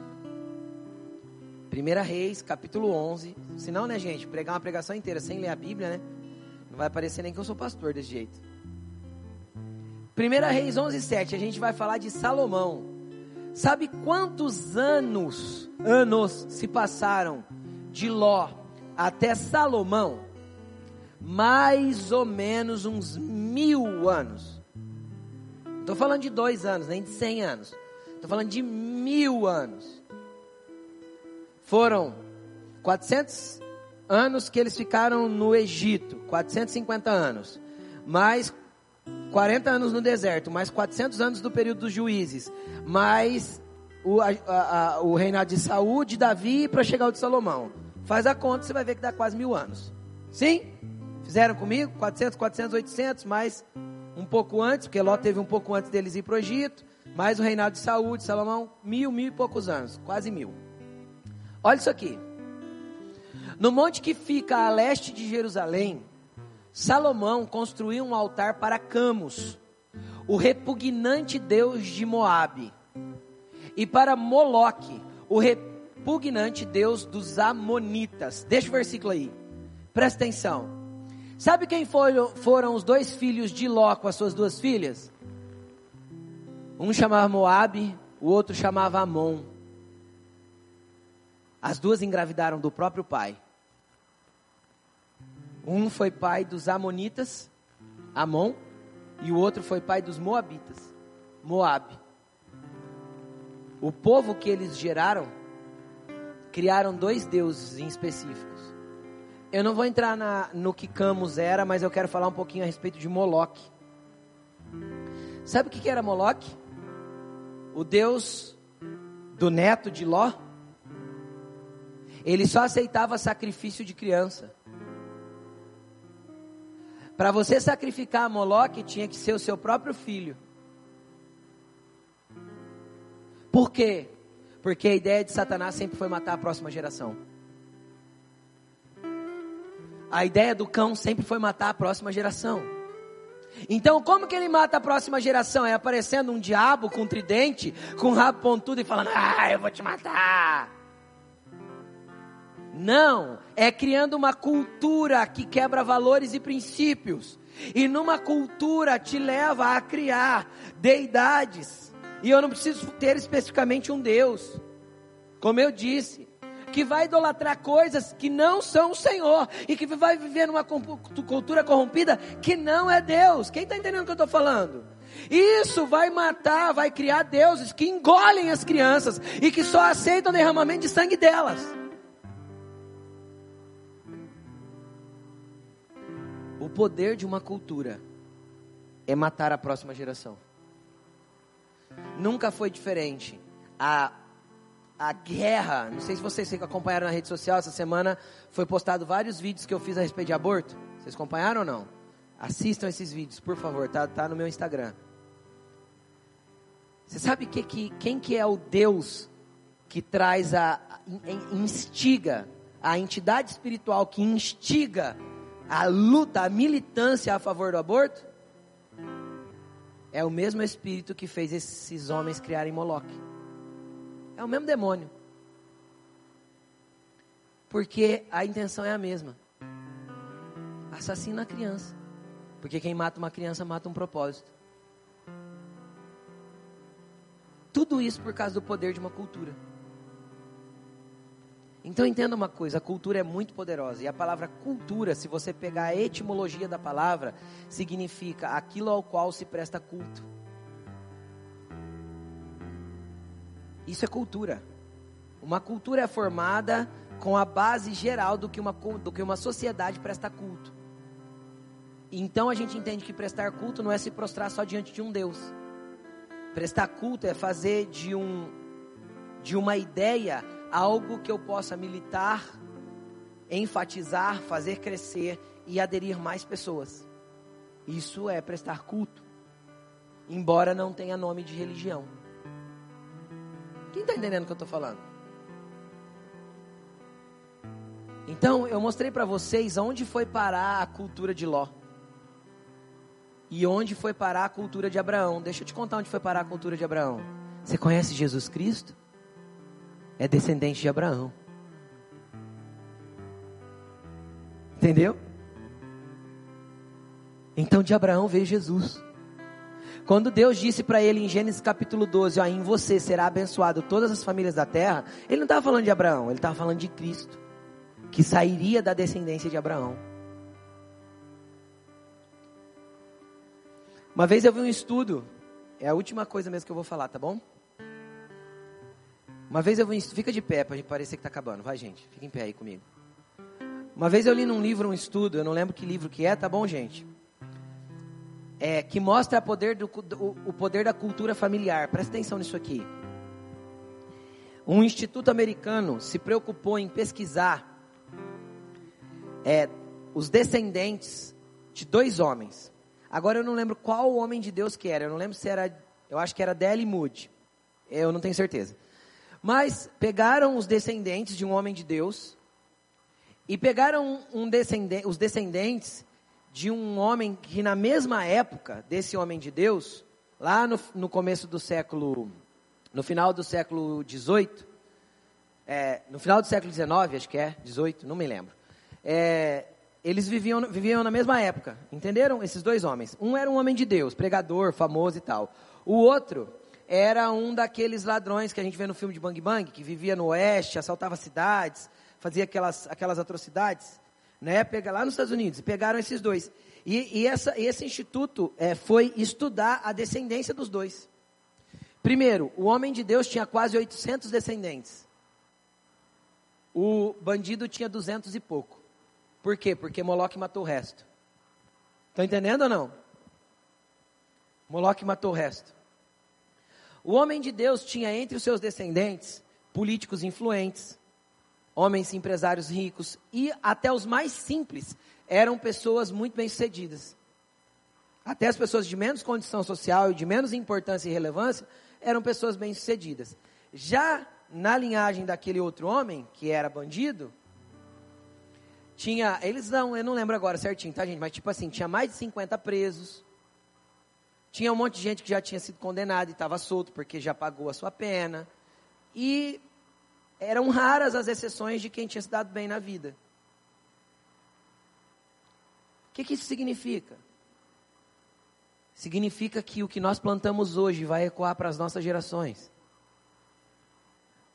1 1.73 2.03
Reis, 2.03 2.43
capítulo 2.43 2.93
11. 2.93 3.35
Se 3.57 3.71
não, 3.71 3.87
né, 3.87 3.99
gente, 3.99 4.27
pregar 4.27 4.55
uma 4.55 4.61
pregação 4.61 4.95
inteira 4.95 5.21
sem 5.21 5.39
ler 5.39 5.49
a 5.49 5.57
Bíblia, 5.57 5.91
né? 5.91 6.01
Não 6.71 6.77
vai 6.77 6.91
parecer 6.91 7.23
nem 7.23 7.33
que 7.33 7.41
eu 7.41 7.45
sou 7.45 7.57
pastor 7.57 7.95
desse 7.95 8.11
jeito. 8.11 8.41
1 10.19 10.53
Reis 10.53 10.77
11, 10.77 11.01
7. 11.01 11.35
A 11.35 11.39
gente 11.39 11.59
vai 11.59 11.73
falar 11.73 11.97
de 11.97 12.11
Salomão. 12.11 12.85
Sabe 13.55 13.89
quantos 13.89 14.77
anos, 14.77 15.71
anos 15.83 16.47
se 16.51 16.69
passaram 16.69 17.43
de 17.91 18.11
Ló 18.11 18.51
até 18.97 19.35
Salomão? 19.35 20.21
Mais 21.19 22.13
ou 22.13 22.27
menos 22.27 22.85
uns 22.85 23.17
mil 23.17 24.09
anos. 24.11 24.60
Estou 25.81 25.97
falando 25.97 26.23
de 26.23 26.31
dois 26.31 26.65
anos, 26.65 26.87
nem 26.87 27.03
de 27.03 27.11
cem 27.11 27.43
anos. 27.43 27.75
Estou 28.15 28.29
falando 28.29 28.49
de 28.49 28.63
mil 28.63 29.47
anos. 29.47 30.03
Foram 31.63 32.15
400 32.83 33.61
anos 34.09 34.49
que 34.49 34.59
eles 34.59 34.77
ficaram 34.77 35.29
no 35.29 35.55
Egito, 35.55 36.17
450 36.29 37.11
anos. 37.11 37.61
Mais 38.07 38.53
40 39.31 39.71
anos 39.71 39.93
no 39.93 40.01
deserto, 40.01 40.51
mais 40.51 40.69
400 40.69 41.21
anos 41.21 41.41
do 41.41 41.51
período 41.51 41.81
dos 41.81 41.93
juízes, 41.93 42.53
mais 42.85 43.63
o, 44.05 44.21
a, 44.21 44.31
a, 44.47 45.01
o 45.01 45.15
reinado 45.15 45.51
de 45.51 45.61
Saúl, 45.61 46.05
de 46.05 46.17
Davi 46.17 46.67
para 46.67 46.83
chegar 46.83 47.07
ao 47.07 47.13
de 47.13 47.19
Salomão. 47.19 47.71
Faz 48.05 48.27
a 48.27 48.35
conta, 48.35 48.65
você 48.65 48.73
vai 48.73 48.85
ver 48.85 48.97
que 48.97 49.03
dá 49.03 49.13
quase 49.13 49.37
mil 49.37 49.55
anos. 49.55 49.93
Sim? 50.33 50.63
Fizeram 51.23 51.55
comigo? 51.55 51.93
400, 51.99 52.37
400, 52.37 52.75
800, 52.75 53.25
mais 53.25 53.65
um 54.17 54.25
pouco 54.25 54.61
antes, 54.63 54.87
porque 54.87 55.01
Ló 55.01 55.17
teve 55.17 55.39
um 55.39 55.45
pouco 55.45 55.75
antes 55.75 55.91
deles 55.91 56.15
ir 56.15 56.23
para 56.23 56.35
o 56.35 56.39
Egito, 56.39 56.85
mais 57.15 57.39
o 57.39 57.43
reinado 57.43 57.73
de 57.73 57.79
Saúl, 57.79 58.17
de 58.17 58.25
Salomão, 58.25 58.71
mil, 58.83 59.11
mil 59.11 59.29
e 59.29 59.31
poucos 59.31 59.69
anos, 59.69 60.01
quase 60.05 60.31
mil. 60.31 60.53
Olha 61.63 61.79
isso 61.79 61.91
aqui. 61.91 62.19
No 63.59 63.71
monte 63.71 64.01
que 64.01 64.15
fica 64.15 64.57
a 64.57 64.71
leste 64.71 65.13
de 65.13 65.29
Jerusalém, 65.29 66.03
Salomão 66.73 67.45
construiu 67.45 68.05
um 68.05 68.15
altar 68.15 68.55
para 68.55 68.79
Camus, 68.79 69.59
o 70.27 70.37
repugnante 70.37 71.39
deus 71.39 71.85
de 71.85 72.07
Moabe, 72.07 72.73
e 73.77 73.87
para 73.87 74.17
Moloque, 74.17 75.03
o 75.29 75.39
repugnante 75.39 76.65
deus 76.65 77.05
dos 77.05 77.39
Amonitas. 77.39 78.47
Deixa 78.49 78.69
o 78.69 78.73
versículo 78.73 79.13
aí. 79.13 79.33
Presta 79.93 80.25
atenção. 80.25 80.80
Sabe 81.41 81.67
quem 81.67 81.87
foram, 81.87 82.29
foram 82.37 82.75
os 82.75 82.85
dois 82.85 83.15
filhos 83.15 83.51
de 83.51 83.67
Ló 83.67 83.97
com 83.97 84.07
as 84.07 84.15
suas 84.15 84.35
duas 84.35 84.61
filhas? 84.61 85.11
Um 86.79 86.93
chamava 86.93 87.27
Moabe, 87.31 87.99
o 88.21 88.29
outro 88.29 88.55
chamava 88.55 89.01
Amon. 89.01 89.41
As 91.63 91.79
duas 91.79 92.03
engravidaram 92.03 92.61
do 92.61 92.71
próprio 92.71 93.03
pai. 93.03 93.41
Um 95.67 95.89
foi 95.89 96.11
pai 96.11 96.45
dos 96.45 96.69
Amonitas 96.69 97.51
Amon, 98.15 98.53
e 99.23 99.33
o 99.33 99.39
outro 99.39 99.63
foi 99.63 99.81
pai 99.81 100.03
dos 100.03 100.19
Moabitas, 100.19 100.95
Moabe. 101.43 101.99
O 103.81 103.91
povo 103.91 104.35
que 104.35 104.51
eles 104.51 104.77
geraram 104.77 105.27
criaram 106.53 106.95
dois 106.95 107.25
deuses 107.25 107.79
em 107.79 107.87
específicos. 107.87 108.50
Eu 109.53 109.65
não 109.65 109.75
vou 109.75 109.85
entrar 109.85 110.17
na, 110.17 110.49
no 110.55 110.73
que 110.73 110.87
Camus 110.87 111.37
era, 111.37 111.65
mas 111.65 111.83
eu 111.83 111.91
quero 111.91 112.07
falar 112.07 112.29
um 112.29 112.33
pouquinho 112.33 112.63
a 112.63 112.67
respeito 112.67 112.99
de 112.99 113.09
Moloque. 113.09 113.61
Sabe 115.45 115.69
o 115.69 115.73
que, 115.73 115.89
era 115.89 116.03
Moloque? 116.03 116.57
O 117.75 117.83
deus 117.83 118.57
do 119.37 119.51
neto 119.51 119.91
de 119.91 120.05
Ló. 120.05 120.33
Ele 122.25 122.47
só 122.47 122.65
aceitava 122.65 123.19
sacrifício 123.19 123.85
de 123.85 123.93
criança. 123.93 124.55
Para 127.17 127.33
você 127.33 127.61
sacrificar 127.61 128.27
a 128.27 128.29
Moloque, 128.29 128.85
tinha 128.85 129.09
que 129.09 129.17
ser 129.17 129.33
o 129.33 129.39
seu 129.39 129.59
próprio 129.59 129.93
filho. 129.93 130.37
Por 133.51 133.73
quê? 133.73 134.09
Porque 134.63 134.87
a 134.87 134.95
ideia 134.95 135.25
de 135.25 135.33
Satanás 135.33 135.75
sempre 135.75 135.97
foi 135.97 136.07
matar 136.07 136.35
a 136.35 136.39
próxima 136.39 136.71
geração. 136.71 137.30
A 140.11 140.25
ideia 140.25 140.55
do 140.55 140.67
cão 140.67 140.95
sempre 140.95 141.25
foi 141.25 141.39
matar 141.39 141.71
a 141.71 141.75
próxima 141.75 142.11
geração. 142.11 142.63
Então, 143.69 144.03
como 144.03 144.27
que 144.27 144.35
ele 144.35 144.49
mata 144.49 144.77
a 144.77 144.81
próxima 144.81 145.21
geração? 145.21 145.67
É 145.67 145.73
aparecendo 145.73 146.33
um 146.33 146.39
diabo 146.39 146.89
com 146.89 147.03
um 147.03 147.07
tridente, 147.07 147.75
com 147.99 148.09
um 148.09 148.15
rabo 148.15 148.41
pontudo 148.41 148.81
e 148.81 148.85
falando: 148.85 149.11
Ah, 149.15 149.51
eu 149.51 149.59
vou 149.59 149.71
te 149.71 149.83
matar. 149.83 150.71
Não, 152.73 153.39
é 153.57 153.71
criando 153.71 154.15
uma 154.15 154.33
cultura 154.33 155.27
que 155.27 155.45
quebra 155.45 155.85
valores 155.85 156.33
e 156.35 156.41
princípios. 156.41 157.39
E 157.75 157.87
numa 157.89 158.19
cultura 158.19 158.99
te 158.99 159.19
leva 159.19 159.77
a 159.77 159.81
criar 159.81 160.51
deidades. 160.77 161.93
E 162.23 162.31
eu 162.31 162.41
não 162.41 162.49
preciso 162.49 162.87
ter 162.93 163.17
especificamente 163.17 163.91
um 163.91 164.01
Deus. 164.01 164.61
Como 165.41 165.59
eu 165.59 165.71
disse, 165.71 166.29
que 166.73 166.85
vai 166.85 167.05
idolatrar 167.05 167.59
coisas 167.59 168.15
que 168.19 168.31
não 168.31 168.63
são 168.63 168.93
o 168.93 168.95
Senhor 168.95 169.49
e 169.69 169.77
que 169.77 169.87
vai 169.87 170.17
viver 170.17 170.47
numa 170.47 170.65
cultura 170.65 171.65
corrompida 171.65 172.17
que 172.41 172.57
não 172.57 172.91
é 172.91 173.01
Deus. 173.01 173.51
Quem 173.51 173.65
está 173.65 173.77
entendendo 173.77 174.03
o 174.03 174.05
que 174.05 174.11
eu 174.11 174.15
estou 174.15 174.29
falando? 174.29 174.85
Isso 175.31 175.87
vai 175.87 176.09
matar, 176.09 176.73
vai 176.73 176.91
criar 176.91 177.25
deuses 177.25 177.73
que 177.73 177.89
engolem 177.89 178.51
as 178.51 178.65
crianças 178.65 179.21
e 179.43 179.51
que 179.51 179.65
só 179.65 179.81
aceitam 179.81 180.33
derramamento 180.33 180.81
de 180.81 180.89
sangue 180.89 181.17
delas. 181.17 181.61
O 186.61 186.69
poder 186.69 187.17
de 187.17 187.27
uma 187.27 187.41
cultura 187.41 188.01
é 189.07 189.15
matar 189.15 189.51
a 189.51 189.59
próxima 189.59 189.95
geração. 189.95 190.39
Nunca 192.19 192.51
foi 192.51 192.71
diferente. 192.71 193.41
A 193.79 194.13
a 195.01 195.15
guerra. 195.15 195.89
Não 195.91 196.01
sei 196.01 196.15
se 196.15 196.21
vocês 196.21 196.53
acompanharam 196.53 197.07
na 197.07 197.13
rede 197.13 197.27
social 197.27 197.57
essa 197.57 197.71
semana, 197.71 198.19
foi 198.51 198.67
postado 198.67 199.07
vários 199.07 199.41
vídeos 199.41 199.65
que 199.65 199.73
eu 199.73 199.81
fiz 199.81 199.97
a 199.97 200.03
respeito 200.03 200.27
de 200.27 200.35
aborto. 200.35 200.77
Vocês 200.99 201.15
acompanharam 201.15 201.63
ou 201.63 201.67
não? 201.67 201.89
Assistam 202.39 202.87
esses 202.87 203.11
vídeos, 203.11 203.41
por 203.41 203.57
favor, 203.57 203.89
tá, 203.89 204.07
tá 204.07 204.29
no 204.29 204.37
meu 204.37 204.47
Instagram. 204.47 204.93
Você 207.07 207.19
sabe 207.19 207.47
que, 207.47 207.63
que, 207.63 207.89
quem 207.99 208.21
que 208.21 208.37
é 208.37 208.45
o 208.45 208.59
Deus 208.59 209.31
que 209.89 210.03
traz 210.03 210.53
a, 210.53 210.79
instiga, 211.51 212.47
a 212.83 212.99
entidade 212.99 213.51
espiritual 213.51 214.07
que 214.07 214.23
instiga 214.23 215.17
a 215.69 215.87
luta, 215.87 216.43
a 216.43 216.49
militância 216.51 217.35
a 217.35 217.39
favor 217.39 217.73
do 217.73 217.79
aborto? 217.79 218.25
É 220.13 220.23
o 220.25 220.31
mesmo 220.31 220.63
espírito 220.63 221.15
que 221.15 221.27
fez 221.27 221.53
esses 221.55 222.11
homens 222.11 222.39
criarem 222.39 222.73
Moloque. 222.73 223.30
É 224.41 224.43
o 224.43 224.49
mesmo 224.49 224.65
demônio. 224.65 225.11
Porque 227.69 228.25
a 228.31 228.43
intenção 228.43 228.83
é 228.83 228.91
a 228.91 228.97
mesma. 228.97 229.37
Assassina 230.91 231.43
a 231.43 231.45
criança. 231.45 231.95
Porque 232.59 232.81
quem 232.81 232.95
mata 232.95 233.19
uma 233.19 233.31
criança 233.31 233.67
mata 233.67 233.87
um 233.87 233.93
propósito. 233.93 234.51
Tudo 237.71 238.01
isso 238.01 238.23
por 238.23 238.33
causa 238.33 238.55
do 238.55 238.63
poder 238.63 238.95
de 238.95 238.99
uma 238.99 239.11
cultura. 239.11 239.55
Então 241.85 242.07
entenda 242.07 242.35
uma 242.35 242.49
coisa, 242.49 242.79
a 242.79 242.81
cultura 242.81 243.19
é 243.19 243.23
muito 243.23 243.53
poderosa. 243.53 244.03
E 244.03 244.09
a 244.09 244.13
palavra 244.13 244.49
cultura, 244.49 245.15
se 245.15 245.29
você 245.29 245.53
pegar 245.53 245.85
a 245.85 245.95
etimologia 245.95 246.67
da 246.67 246.79
palavra, 246.79 247.35
significa 247.69 248.49
aquilo 248.49 248.89
ao 248.89 249.03
qual 249.03 249.33
se 249.33 249.45
presta 249.45 249.79
culto. 249.79 250.40
Isso 253.87 254.05
é 254.05 254.09
cultura. 254.09 254.63
Uma 255.43 255.61
cultura 255.61 256.03
é 256.03 256.07
formada 256.07 256.89
com 257.19 257.37
a 257.37 257.45
base 257.45 257.93
geral 257.93 258.37
do 258.37 258.49
que 258.49 258.61
uma, 258.61 258.73
do 258.73 259.13
que 259.13 259.23
uma 259.23 259.37
sociedade 259.37 260.01
presta 260.01 260.29
culto. 260.29 260.73
Então 262.13 262.49
a 262.49 262.55
gente 262.55 262.77
entende 262.77 263.05
que 263.05 263.13
prestar 263.13 263.53
culto 263.53 263.83
não 263.83 263.93
é 263.93 263.99
se 263.99 264.11
prostrar 264.11 264.51
só 264.51 264.65
diante 264.65 264.93
de 264.93 265.01
um 265.01 265.13
Deus. 265.13 265.39
Prestar 266.55 266.89
culto 266.89 267.27
é 267.27 267.35
fazer 267.35 267.87
de, 267.87 268.15
um, 268.15 268.51
de 269.43 269.57
uma 269.57 269.77
ideia 269.77 270.43
algo 270.73 271.21
que 271.21 271.31
eu 271.31 271.39
possa 271.39 271.77
militar, 271.77 272.45
enfatizar, 273.49 274.41
fazer 274.43 274.81
crescer 274.81 275.39
e 275.67 275.79
aderir 275.79 276.19
mais 276.19 276.45
pessoas. 276.45 277.09
Isso 277.87 278.29
é 278.29 278.41
prestar 278.41 278.83
culto, 278.83 279.23
embora 280.29 280.75
não 280.75 280.93
tenha 280.93 281.17
nome 281.17 281.45
de 281.45 281.55
religião. 281.55 282.20
Quem 283.93 284.03
está 284.03 284.15
entendendo 284.15 284.43
o 284.43 284.47
que 284.47 284.53
eu 284.53 284.55
estou 284.55 284.69
falando? 284.69 284.99
Então, 288.29 288.67
eu 288.67 288.81
mostrei 288.81 289.11
para 289.11 289.25
vocês 289.25 289.77
onde 289.77 290.05
foi 290.05 290.25
parar 290.25 290.83
a 290.83 290.87
cultura 290.87 291.35
de 291.35 291.45
Ló. 291.45 291.67
E 293.51 293.67
onde 293.67 293.97
foi 293.97 294.15
parar 294.15 294.45
a 294.45 294.49
cultura 294.49 294.89
de 294.89 294.99
Abraão. 294.99 295.43
Deixa 295.43 295.63
eu 295.63 295.67
te 295.67 295.75
contar 295.75 295.97
onde 295.97 296.09
foi 296.09 296.21
parar 296.21 296.43
a 296.43 296.45
cultura 296.45 296.77
de 296.77 296.85
Abraão. 296.85 297.21
Você 297.65 297.77
conhece 297.77 298.15
Jesus 298.15 298.49
Cristo? 298.49 298.97
É 300.19 300.29
descendente 300.29 300.81
de 300.81 300.89
Abraão. 300.89 301.33
Entendeu? 304.77 305.17
Então 307.57 307.83
de 307.83 307.93
Abraão 307.93 308.29
veio 308.29 308.47
Jesus. 308.47 309.03
Quando 310.07 310.31
Deus 310.31 310.59
disse 310.59 310.83
para 310.83 311.03
ele 311.03 311.21
em 311.21 311.29
Gênesis 311.29 311.61
capítulo 311.61 312.07
12, 312.07 312.41
ó, 312.41 312.47
em 312.47 312.63
você 312.63 312.99
será 312.99 313.27
abençoado 313.27 313.83
todas 313.83 314.11
as 314.11 314.25
famílias 314.25 314.55
da 314.55 314.67
terra, 314.67 315.05
ele 315.29 315.39
não 315.39 315.45
estava 315.45 315.63
falando 315.63 315.85
de 315.85 315.91
Abraão, 315.91 316.27
ele 316.27 316.39
estava 316.39 316.55
falando 316.55 316.79
de 316.79 316.89
Cristo, 316.89 317.39
que 318.11 318.23
sairia 318.23 318.83
da 318.83 318.93
descendência 318.93 319.49
de 319.49 319.57
Abraão. 319.57 319.97
Uma 324.15 324.27
vez 324.27 324.45
eu 324.45 324.53
vi 324.53 324.61
um 324.61 324.67
estudo, 324.67 325.25
é 325.79 325.89
a 325.89 325.95
última 325.95 326.27
coisa 326.27 326.51
mesmo 326.51 326.67
que 326.67 326.73
eu 326.73 326.77
vou 326.77 326.85
falar, 326.85 327.09
tá 327.09 327.19
bom? 327.19 327.41
Uma 329.49 329.63
vez 329.63 329.79
eu 329.79 329.87
vi 329.87 329.95
um 329.95 329.99
estudo, 329.99 330.17
fica 330.17 330.33
de 330.33 330.43
pé 330.43 330.65
para 330.65 330.81
parecer 330.83 331.17
que 331.17 331.21
está 331.21 331.29
acabando, 331.29 331.63
vai 331.63 331.77
gente, 331.77 332.07
fica 332.11 332.27
em 332.27 332.31
pé 332.31 332.43
aí 332.43 332.53
comigo. 332.53 332.83
Uma 333.95 334.09
vez 334.09 334.27
eu 334.27 334.35
li 334.35 334.47
num 334.47 334.61
livro 334.61 334.89
um 334.89 334.95
estudo, 334.95 335.39
eu 335.39 335.45
não 335.45 335.53
lembro 335.53 335.75
que 335.75 335.85
livro 335.85 336.09
que 336.09 336.25
é, 336.25 336.35
tá 336.35 336.49
bom 336.49 336.67
gente? 336.67 337.07
É, 338.61 338.83
que 338.83 339.01
mostra 339.01 339.41
poder 339.41 339.75
do, 339.75 339.87
do, 339.87 340.37
o 340.47 340.53
poder 340.53 340.85
da 340.85 340.93
cultura 340.93 341.35
familiar. 341.35 341.89
Presta 341.89 342.13
atenção 342.13 342.37
nisso 342.37 342.55
aqui. 342.55 342.87
Um 344.67 344.85
instituto 344.85 345.31
americano 345.31 345.99
se 345.99 346.19
preocupou 346.19 346.79
em 346.79 346.87
pesquisar 346.87 347.67
é, 349.45 349.69
os 350.15 350.29
descendentes 350.29 351.35
de 351.73 351.87
dois 351.87 352.21
homens. 352.21 352.71
Agora 353.11 353.39
eu 353.39 353.45
não 353.45 353.55
lembro 353.55 353.75
qual 353.75 354.15
homem 354.15 354.41
de 354.41 354.53
Deus 354.53 354.77
que 354.77 354.89
era. 354.89 355.05
Eu 355.05 355.11
não 355.11 355.17
lembro 355.17 355.35
se 355.35 355.49
era. 355.49 355.75
Eu 356.11 356.19
acho 356.19 356.35
que 356.37 356.43
era 356.43 356.55
Deli 356.55 356.85
Moody. 356.85 357.31
Eu 357.91 358.13
não 358.13 358.21
tenho 358.21 358.35
certeza. 358.35 358.77
Mas 359.43 359.91
pegaram 359.99 360.57
os 360.57 360.67
descendentes 360.67 361.35
de 361.37 361.45
um 361.47 361.53
homem 361.53 361.73
de 361.73 361.83
Deus 361.83 362.37
e 363.49 363.57
pegaram 363.57 364.21
um 364.33 364.49
descendente, 364.49 365.09
os 365.09 365.17
descendentes 365.17 366.05
de 366.53 366.71
um 366.71 366.99
homem 366.99 367.39
que 367.41 367.63
na 367.63 367.77
mesma 367.77 368.25
época 368.25 368.85
desse 368.89 369.17
homem 369.17 369.39
de 369.39 369.51
Deus, 369.51 370.05
lá 370.39 370.67
no, 370.67 370.79
no 370.95 371.09
começo 371.09 371.47
do 371.47 371.59
século, 371.59 372.31
no 372.93 373.03
final 373.03 373.33
do 373.33 373.45
século 373.45 374.05
XVIII, 374.09 374.49
é, 375.67 376.03
no 376.11 376.19
final 376.19 376.43
do 376.43 376.49
século 376.49 376.73
XIX, 376.73 376.91
acho 377.15 377.29
que 377.29 377.39
é, 377.39 377.57
18, 377.63 378.07
não 378.07 378.17
me 378.17 378.27
lembro. 378.27 378.53
É, 379.05 379.67
eles 380.03 380.27
viviam, 380.27 380.63
viviam 380.63 381.05
na 381.05 381.11
mesma 381.11 381.41
época, 381.41 381.79
entenderam? 381.93 382.43
Esses 382.43 382.63
dois 382.63 382.83
homens. 382.83 383.17
Um 383.21 383.37
era 383.37 383.49
um 383.49 383.57
homem 383.57 383.75
de 383.75 383.85
Deus, 383.85 384.15
pregador, 384.15 384.73
famoso 384.73 385.19
e 385.19 385.21
tal. 385.21 385.53
O 385.85 385.95
outro 385.95 386.53
era 386.89 387.31
um 387.31 387.55
daqueles 387.55 388.03
ladrões 388.03 388.53
que 388.53 388.61
a 388.61 388.65
gente 388.65 388.77
vê 388.77 388.87
no 388.87 388.95
filme 388.95 389.15
de 389.15 389.21
Bang 389.21 389.41
Bang, 389.41 389.71
que 389.71 389.85
vivia 389.85 390.17
no 390.17 390.27
oeste, 390.27 390.79
assaltava 390.79 391.15
cidades, 391.15 391.89
fazia 392.19 392.43
aquelas, 392.43 392.89
aquelas 392.89 393.19
atrocidades 393.19 394.01
né? 394.41 394.65
Pega 394.65 394.91
lá 394.91 395.05
nos 395.05 395.15
Estados 395.15 395.33
Unidos, 395.33 395.61
pegaram 395.61 395.99
esses 395.99 396.21
dois. 396.21 396.51
E, 396.85 397.21
e 397.21 397.27
essa, 397.27 397.59
esse 397.61 397.85
instituto 397.85 398.53
é, 398.57 398.75
foi 398.75 399.13
estudar 399.17 399.83
a 399.85 399.93
descendência 399.93 400.55
dos 400.55 400.69
dois. 400.69 401.09
Primeiro, 402.03 402.51
o 402.57 402.65
homem 402.65 402.93
de 402.93 403.05
Deus 403.05 403.27
tinha 403.27 403.45
quase 403.45 403.77
800 403.77 404.31
descendentes. 404.31 405.07
O 406.73 407.15
bandido 407.21 407.69
tinha 407.69 407.89
200 407.89 408.35
e 408.35 408.41
pouco. 408.41 408.81
Por 409.43 409.57
quê? 409.57 409.75
Porque 409.75 410.03
Moloque 410.03 410.39
matou 410.39 410.63
o 410.63 410.67
resto. 410.67 411.05
Estão 412.09 412.25
entendendo 412.25 412.63
ou 412.63 412.69
não? 412.69 412.93
Moloque 414.69 415.05
matou 415.05 415.33
o 415.33 415.35
resto. 415.35 415.75
O 417.03 417.15
homem 417.15 417.41
de 417.41 417.51
Deus 417.51 417.85
tinha 417.85 418.13
entre 418.15 418.37
os 418.37 418.43
seus 418.43 418.61
descendentes 418.61 419.43
políticos 419.73 420.23
influentes, 420.23 420.99
homens 421.81 422.13
empresários 422.13 422.69
ricos 422.69 423.19
e 423.33 423.51
até 423.63 423.91
os 423.91 424.05
mais 424.05 424.33
simples 424.33 424.95
eram 425.27 425.57
pessoas 425.59 426.11
muito 426.11 426.37
bem-sucedidas. 426.37 427.17
Até 428.23 428.49
as 428.49 428.57
pessoas 428.57 428.87
de 428.87 428.95
menos 428.97 429.23
condição 429.23 429.63
social 429.63 430.11
e 430.11 430.15
de 430.15 430.27
menos 430.27 430.53
importância 430.53 431.09
e 431.09 431.13
relevância 431.13 431.67
eram 432.01 432.21
pessoas 432.21 432.55
bem-sucedidas. 432.55 433.37
Já 433.73 434.27
na 434.51 434.77
linhagem 434.77 435.25
daquele 435.25 435.59
outro 435.59 435.87
homem, 435.87 436.29
que 436.35 436.51
era 436.51 436.69
bandido, 436.69 437.33
tinha, 438.95 439.39
eles 439.43 439.71
não, 439.71 439.97
eu 439.97 440.05
não 440.05 440.13
lembro 440.13 440.37
agora 440.37 440.59
certinho, 440.59 440.93
tá 440.93 441.07
gente? 441.07 441.19
Mas 441.19 441.33
tipo 441.33 441.49
assim, 441.49 441.71
tinha 441.71 441.89
mais 441.89 442.11
de 442.11 442.17
50 442.17 442.59
presos. 442.59 443.25
Tinha 444.53 444.71
um 444.71 444.77
monte 444.77 444.97
de 444.97 445.03
gente 445.03 445.23
que 445.23 445.31
já 445.31 445.41
tinha 445.41 445.59
sido 445.59 445.79
condenado 445.79 446.29
e 446.29 446.33
estava 446.33 446.59
solto 446.59 446.93
porque 446.93 447.19
já 447.21 447.33
pagou 447.33 447.71
a 447.71 447.73
sua 447.73 447.91
pena. 447.91 448.47
E 449.15 449.61
eram 450.41 450.71
raras 450.71 451.15
as 451.15 451.29
exceções 451.29 451.83
de 451.83 451.91
quem 451.91 452.07
tinha 452.07 452.23
se 452.23 452.31
dado 452.31 452.51
bem 452.51 452.67
na 452.67 452.79
vida. 452.79 453.15
O 456.11 456.13
que, 456.15 456.25
que 456.25 456.35
isso 456.35 456.45
significa? 456.45 457.17
Significa 458.95 459.63
que 459.63 459.83
o 459.83 459.89
que 459.89 460.01
nós 460.01 460.19
plantamos 460.19 460.77
hoje 460.77 461.05
vai 461.05 461.27
ecoar 461.27 461.55
para 461.55 461.69
as 461.69 461.79
nossas 461.79 462.03
gerações. 462.03 462.73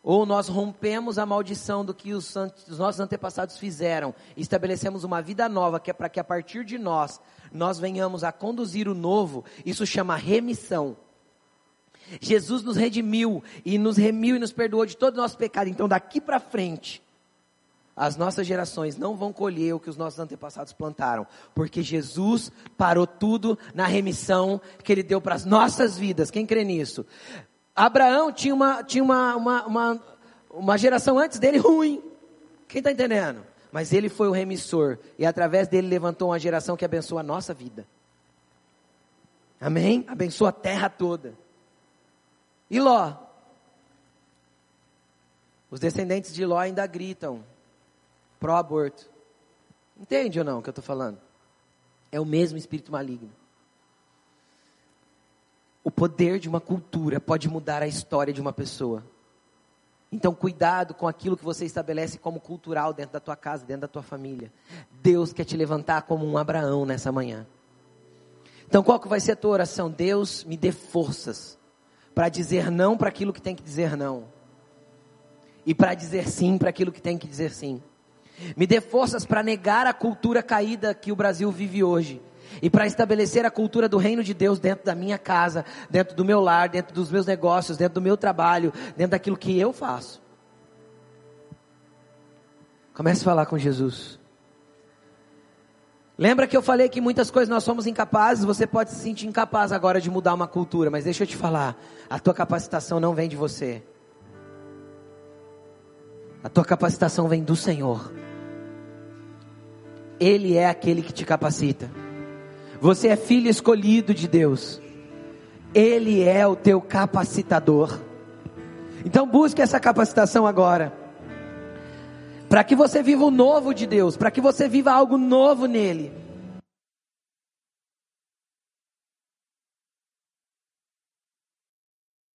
Ou 0.03 0.25
nós 0.25 0.47
rompemos 0.47 1.17
a 1.17 1.25
maldição 1.25 1.83
do 1.83 1.93
que 1.93 2.13
os, 2.13 2.35
os 2.35 2.77
nossos 2.77 2.99
antepassados 2.99 3.57
fizeram, 3.57 4.13
e 4.35 4.41
estabelecemos 4.41 5.03
uma 5.03 5.21
vida 5.21 5.49
nova, 5.49 5.79
que 5.79 5.89
é 5.89 5.93
para 5.93 6.09
que 6.09 6.19
a 6.19 6.23
partir 6.23 6.63
de 6.63 6.77
nós, 6.77 7.19
nós 7.51 7.79
venhamos 7.79 8.23
a 8.23 8.31
conduzir 8.31 8.87
o 8.87 8.93
novo, 8.93 9.43
isso 9.65 9.85
chama 9.85 10.15
remissão. 10.15 10.95
Jesus 12.21 12.63
nos 12.63 12.75
redimiu, 12.75 13.43
e 13.63 13.77
nos 13.77 13.97
remiu 13.97 14.35
e 14.35 14.39
nos 14.39 14.51
perdoou 14.51 14.85
de 14.85 14.95
todo 14.95 15.15
o 15.15 15.17
nosso 15.17 15.37
pecado, 15.37 15.69
então 15.69 15.87
daqui 15.87 16.21
para 16.21 16.39
frente, 16.39 17.01
as 17.95 18.17
nossas 18.17 18.45
gerações 18.45 18.97
não 18.97 19.15
vão 19.15 19.31
colher 19.31 19.73
o 19.73 19.79
que 19.79 19.89
os 19.89 19.95
nossos 19.95 20.19
antepassados 20.19 20.73
plantaram, 20.73 21.25
porque 21.53 21.81
Jesus 21.81 22.51
parou 22.77 23.07
tudo 23.07 23.57
na 23.73 23.85
remissão 23.85 24.59
que 24.83 24.91
Ele 24.91 25.03
deu 25.03 25.21
para 25.21 25.35
as 25.35 25.45
nossas 25.45 25.97
vidas. 25.97 26.29
Quem 26.29 26.45
crê 26.45 26.63
nisso? 26.63 27.05
Abraão 27.75 28.31
tinha 28.31 28.53
uma, 28.53 28.83
tinha 28.83 29.03
uma, 29.03 29.35
uma, 29.35 29.65
uma, 29.65 30.03
uma 30.49 30.77
geração 30.77 31.19
antes 31.19 31.39
dele 31.39 31.57
ruim. 31.57 32.01
Quem 32.67 32.79
está 32.79 32.91
entendendo? 32.91 33.43
Mas 33.71 33.91
ele 33.91 34.07
foi 34.07 34.29
o 34.29 34.31
remissor. 34.31 34.97
E 35.19 35.25
através 35.25 35.67
dele 35.67 35.87
levantou 35.87 36.29
uma 36.29 36.39
geração 36.39 36.77
que 36.77 36.85
abençoa 36.85 37.19
a 37.19 37.23
nossa 37.23 37.53
vida. 37.53 37.85
Amém? 39.59 40.05
Abençoa 40.07 40.49
a 40.49 40.53
terra 40.53 40.89
toda. 40.89 41.33
E 42.69 42.79
Ló? 42.79 43.13
Os 45.69 45.79
descendentes 45.79 46.33
de 46.33 46.45
Ló 46.45 46.57
ainda 46.57 46.85
gritam 46.87 47.43
pró-aborto. 48.39 49.09
Entende 49.99 50.39
ou 50.39 50.45
não 50.45 50.59
o 50.59 50.61
que 50.61 50.69
eu 50.69 50.71
estou 50.71 50.83
falando? 50.83 51.19
É 52.11 52.19
o 52.19 52.25
mesmo 52.25 52.57
espírito 52.57 52.91
maligno. 52.91 53.31
O 55.83 55.91
poder 55.91 56.39
de 56.39 56.49
uma 56.49 56.59
cultura 56.59 57.19
pode 57.19 57.47
mudar 57.47 57.81
a 57.81 57.87
história 57.87 58.33
de 58.33 58.41
uma 58.41 58.51
pessoa. 58.51 59.03
Então, 60.11 60.33
cuidado 60.33 60.93
com 60.93 61.07
aquilo 61.07 61.35
que 61.35 61.43
você 61.43 61.65
estabelece 61.65 62.17
como 62.17 62.39
cultural 62.39 62.93
dentro 62.93 63.13
da 63.13 63.19
tua 63.19 63.35
casa, 63.35 63.65
dentro 63.65 63.81
da 63.81 63.87
tua 63.87 64.01
família. 64.01 64.51
Deus 65.01 65.33
quer 65.33 65.43
te 65.43 65.57
levantar 65.57 66.03
como 66.03 66.25
um 66.25 66.37
Abraão 66.37 66.85
nessa 66.85 67.11
manhã. 67.11 67.45
Então, 68.67 68.81
qual 68.81 68.99
que 68.99 69.07
vai 69.07 69.19
ser 69.19 69.33
a 69.33 69.35
tua 69.35 69.51
oração? 69.51 69.91
Deus, 69.91 70.43
me 70.43 70.57
dê 70.57 70.71
forças 70.71 71.57
para 72.15 72.29
dizer 72.29 72.71
não 72.71 72.97
para 72.97 73.09
aquilo 73.09 73.33
que 73.33 73.41
tem 73.41 73.53
que 73.53 73.61
dizer 73.61 73.97
não. 73.97 74.23
E 75.65 75.75
para 75.75 75.93
dizer 75.93 76.29
sim 76.29 76.57
para 76.57 76.69
aquilo 76.69 76.91
que 76.91 77.01
tem 77.01 77.17
que 77.17 77.27
dizer 77.27 77.51
sim. 77.51 77.83
Me 78.55 78.65
dê 78.65 78.79
forças 78.79 79.25
para 79.25 79.43
negar 79.43 79.85
a 79.85 79.93
cultura 79.93 80.41
caída 80.41 80.93
que 80.93 81.11
o 81.11 81.15
Brasil 81.15 81.51
vive 81.51 81.83
hoje 81.83 82.21
e 82.61 82.69
para 82.69 82.85
estabelecer 82.85 83.45
a 83.45 83.51
cultura 83.51 83.89
do 83.89 83.97
reino 83.97 84.23
de 84.23 84.33
Deus 84.33 84.59
dentro 84.59 84.85
da 84.85 84.95
minha 84.95 85.17
casa, 85.17 85.65
dentro 85.89 86.15
do 86.15 86.23
meu 86.23 86.39
lar, 86.39 86.69
dentro 86.69 86.93
dos 86.93 87.11
meus 87.11 87.25
negócios, 87.25 87.77
dentro 87.77 87.95
do 87.95 88.01
meu 88.01 88.15
trabalho, 88.15 88.71
dentro 88.95 89.11
daquilo 89.11 89.37
que 89.37 89.59
eu 89.59 89.73
faço. 89.73 90.21
Comece 92.93 93.21
a 93.21 93.25
falar 93.25 93.45
com 93.45 93.57
Jesus. 93.57 94.19
Lembra 96.17 96.47
que 96.47 96.55
eu 96.55 96.61
falei 96.61 96.87
que 96.87 97.01
muitas 97.01 97.29
coisas 97.29 97.49
nós 97.49 97.63
somos 97.63 97.85
incapazes, 97.85 98.45
você 98.45 98.65
pode 98.65 98.91
se 98.91 98.97
sentir 98.97 99.27
incapaz 99.27 99.71
agora 99.73 99.99
de 99.99 100.09
mudar 100.09 100.33
uma 100.33 100.47
cultura, 100.47 100.89
mas 100.89 101.03
deixa 101.03 101.23
eu 101.23 101.27
te 101.27 101.35
falar, 101.35 101.75
a 102.09 102.17
tua 102.17 102.33
capacitação 102.33 102.99
não 102.99 103.13
vem 103.13 103.27
de 103.27 103.35
você. 103.35 103.83
A 106.41 106.47
tua 106.47 106.63
capacitação 106.63 107.27
vem 107.27 107.43
do 107.43 107.55
Senhor. 107.55 108.13
Ele 110.17 110.55
é 110.55 110.69
aquele 110.69 111.01
que 111.01 111.11
te 111.11 111.25
capacita. 111.25 111.91
Você 112.79 113.09
é 113.09 113.15
filho 113.17 113.49
escolhido 113.49 114.13
de 114.13 114.27
Deus. 114.27 114.81
Ele 115.73 116.23
é 116.23 116.47
o 116.47 116.55
teu 116.55 116.79
capacitador. 116.79 117.99
Então 119.03 119.27
busque 119.27 119.61
essa 119.61 119.79
capacitação 119.79 120.47
agora. 120.47 121.04
Para 122.55 122.63
que 122.63 122.73
você 122.73 123.03
viva 123.03 123.25
o 123.25 123.29
novo 123.29 123.73
de 123.73 123.85
Deus, 123.85 124.15
para 124.15 124.31
que 124.31 124.39
você 124.39 124.69
viva 124.69 124.89
algo 124.89 125.17
novo 125.17 125.65
nele. 125.65 126.09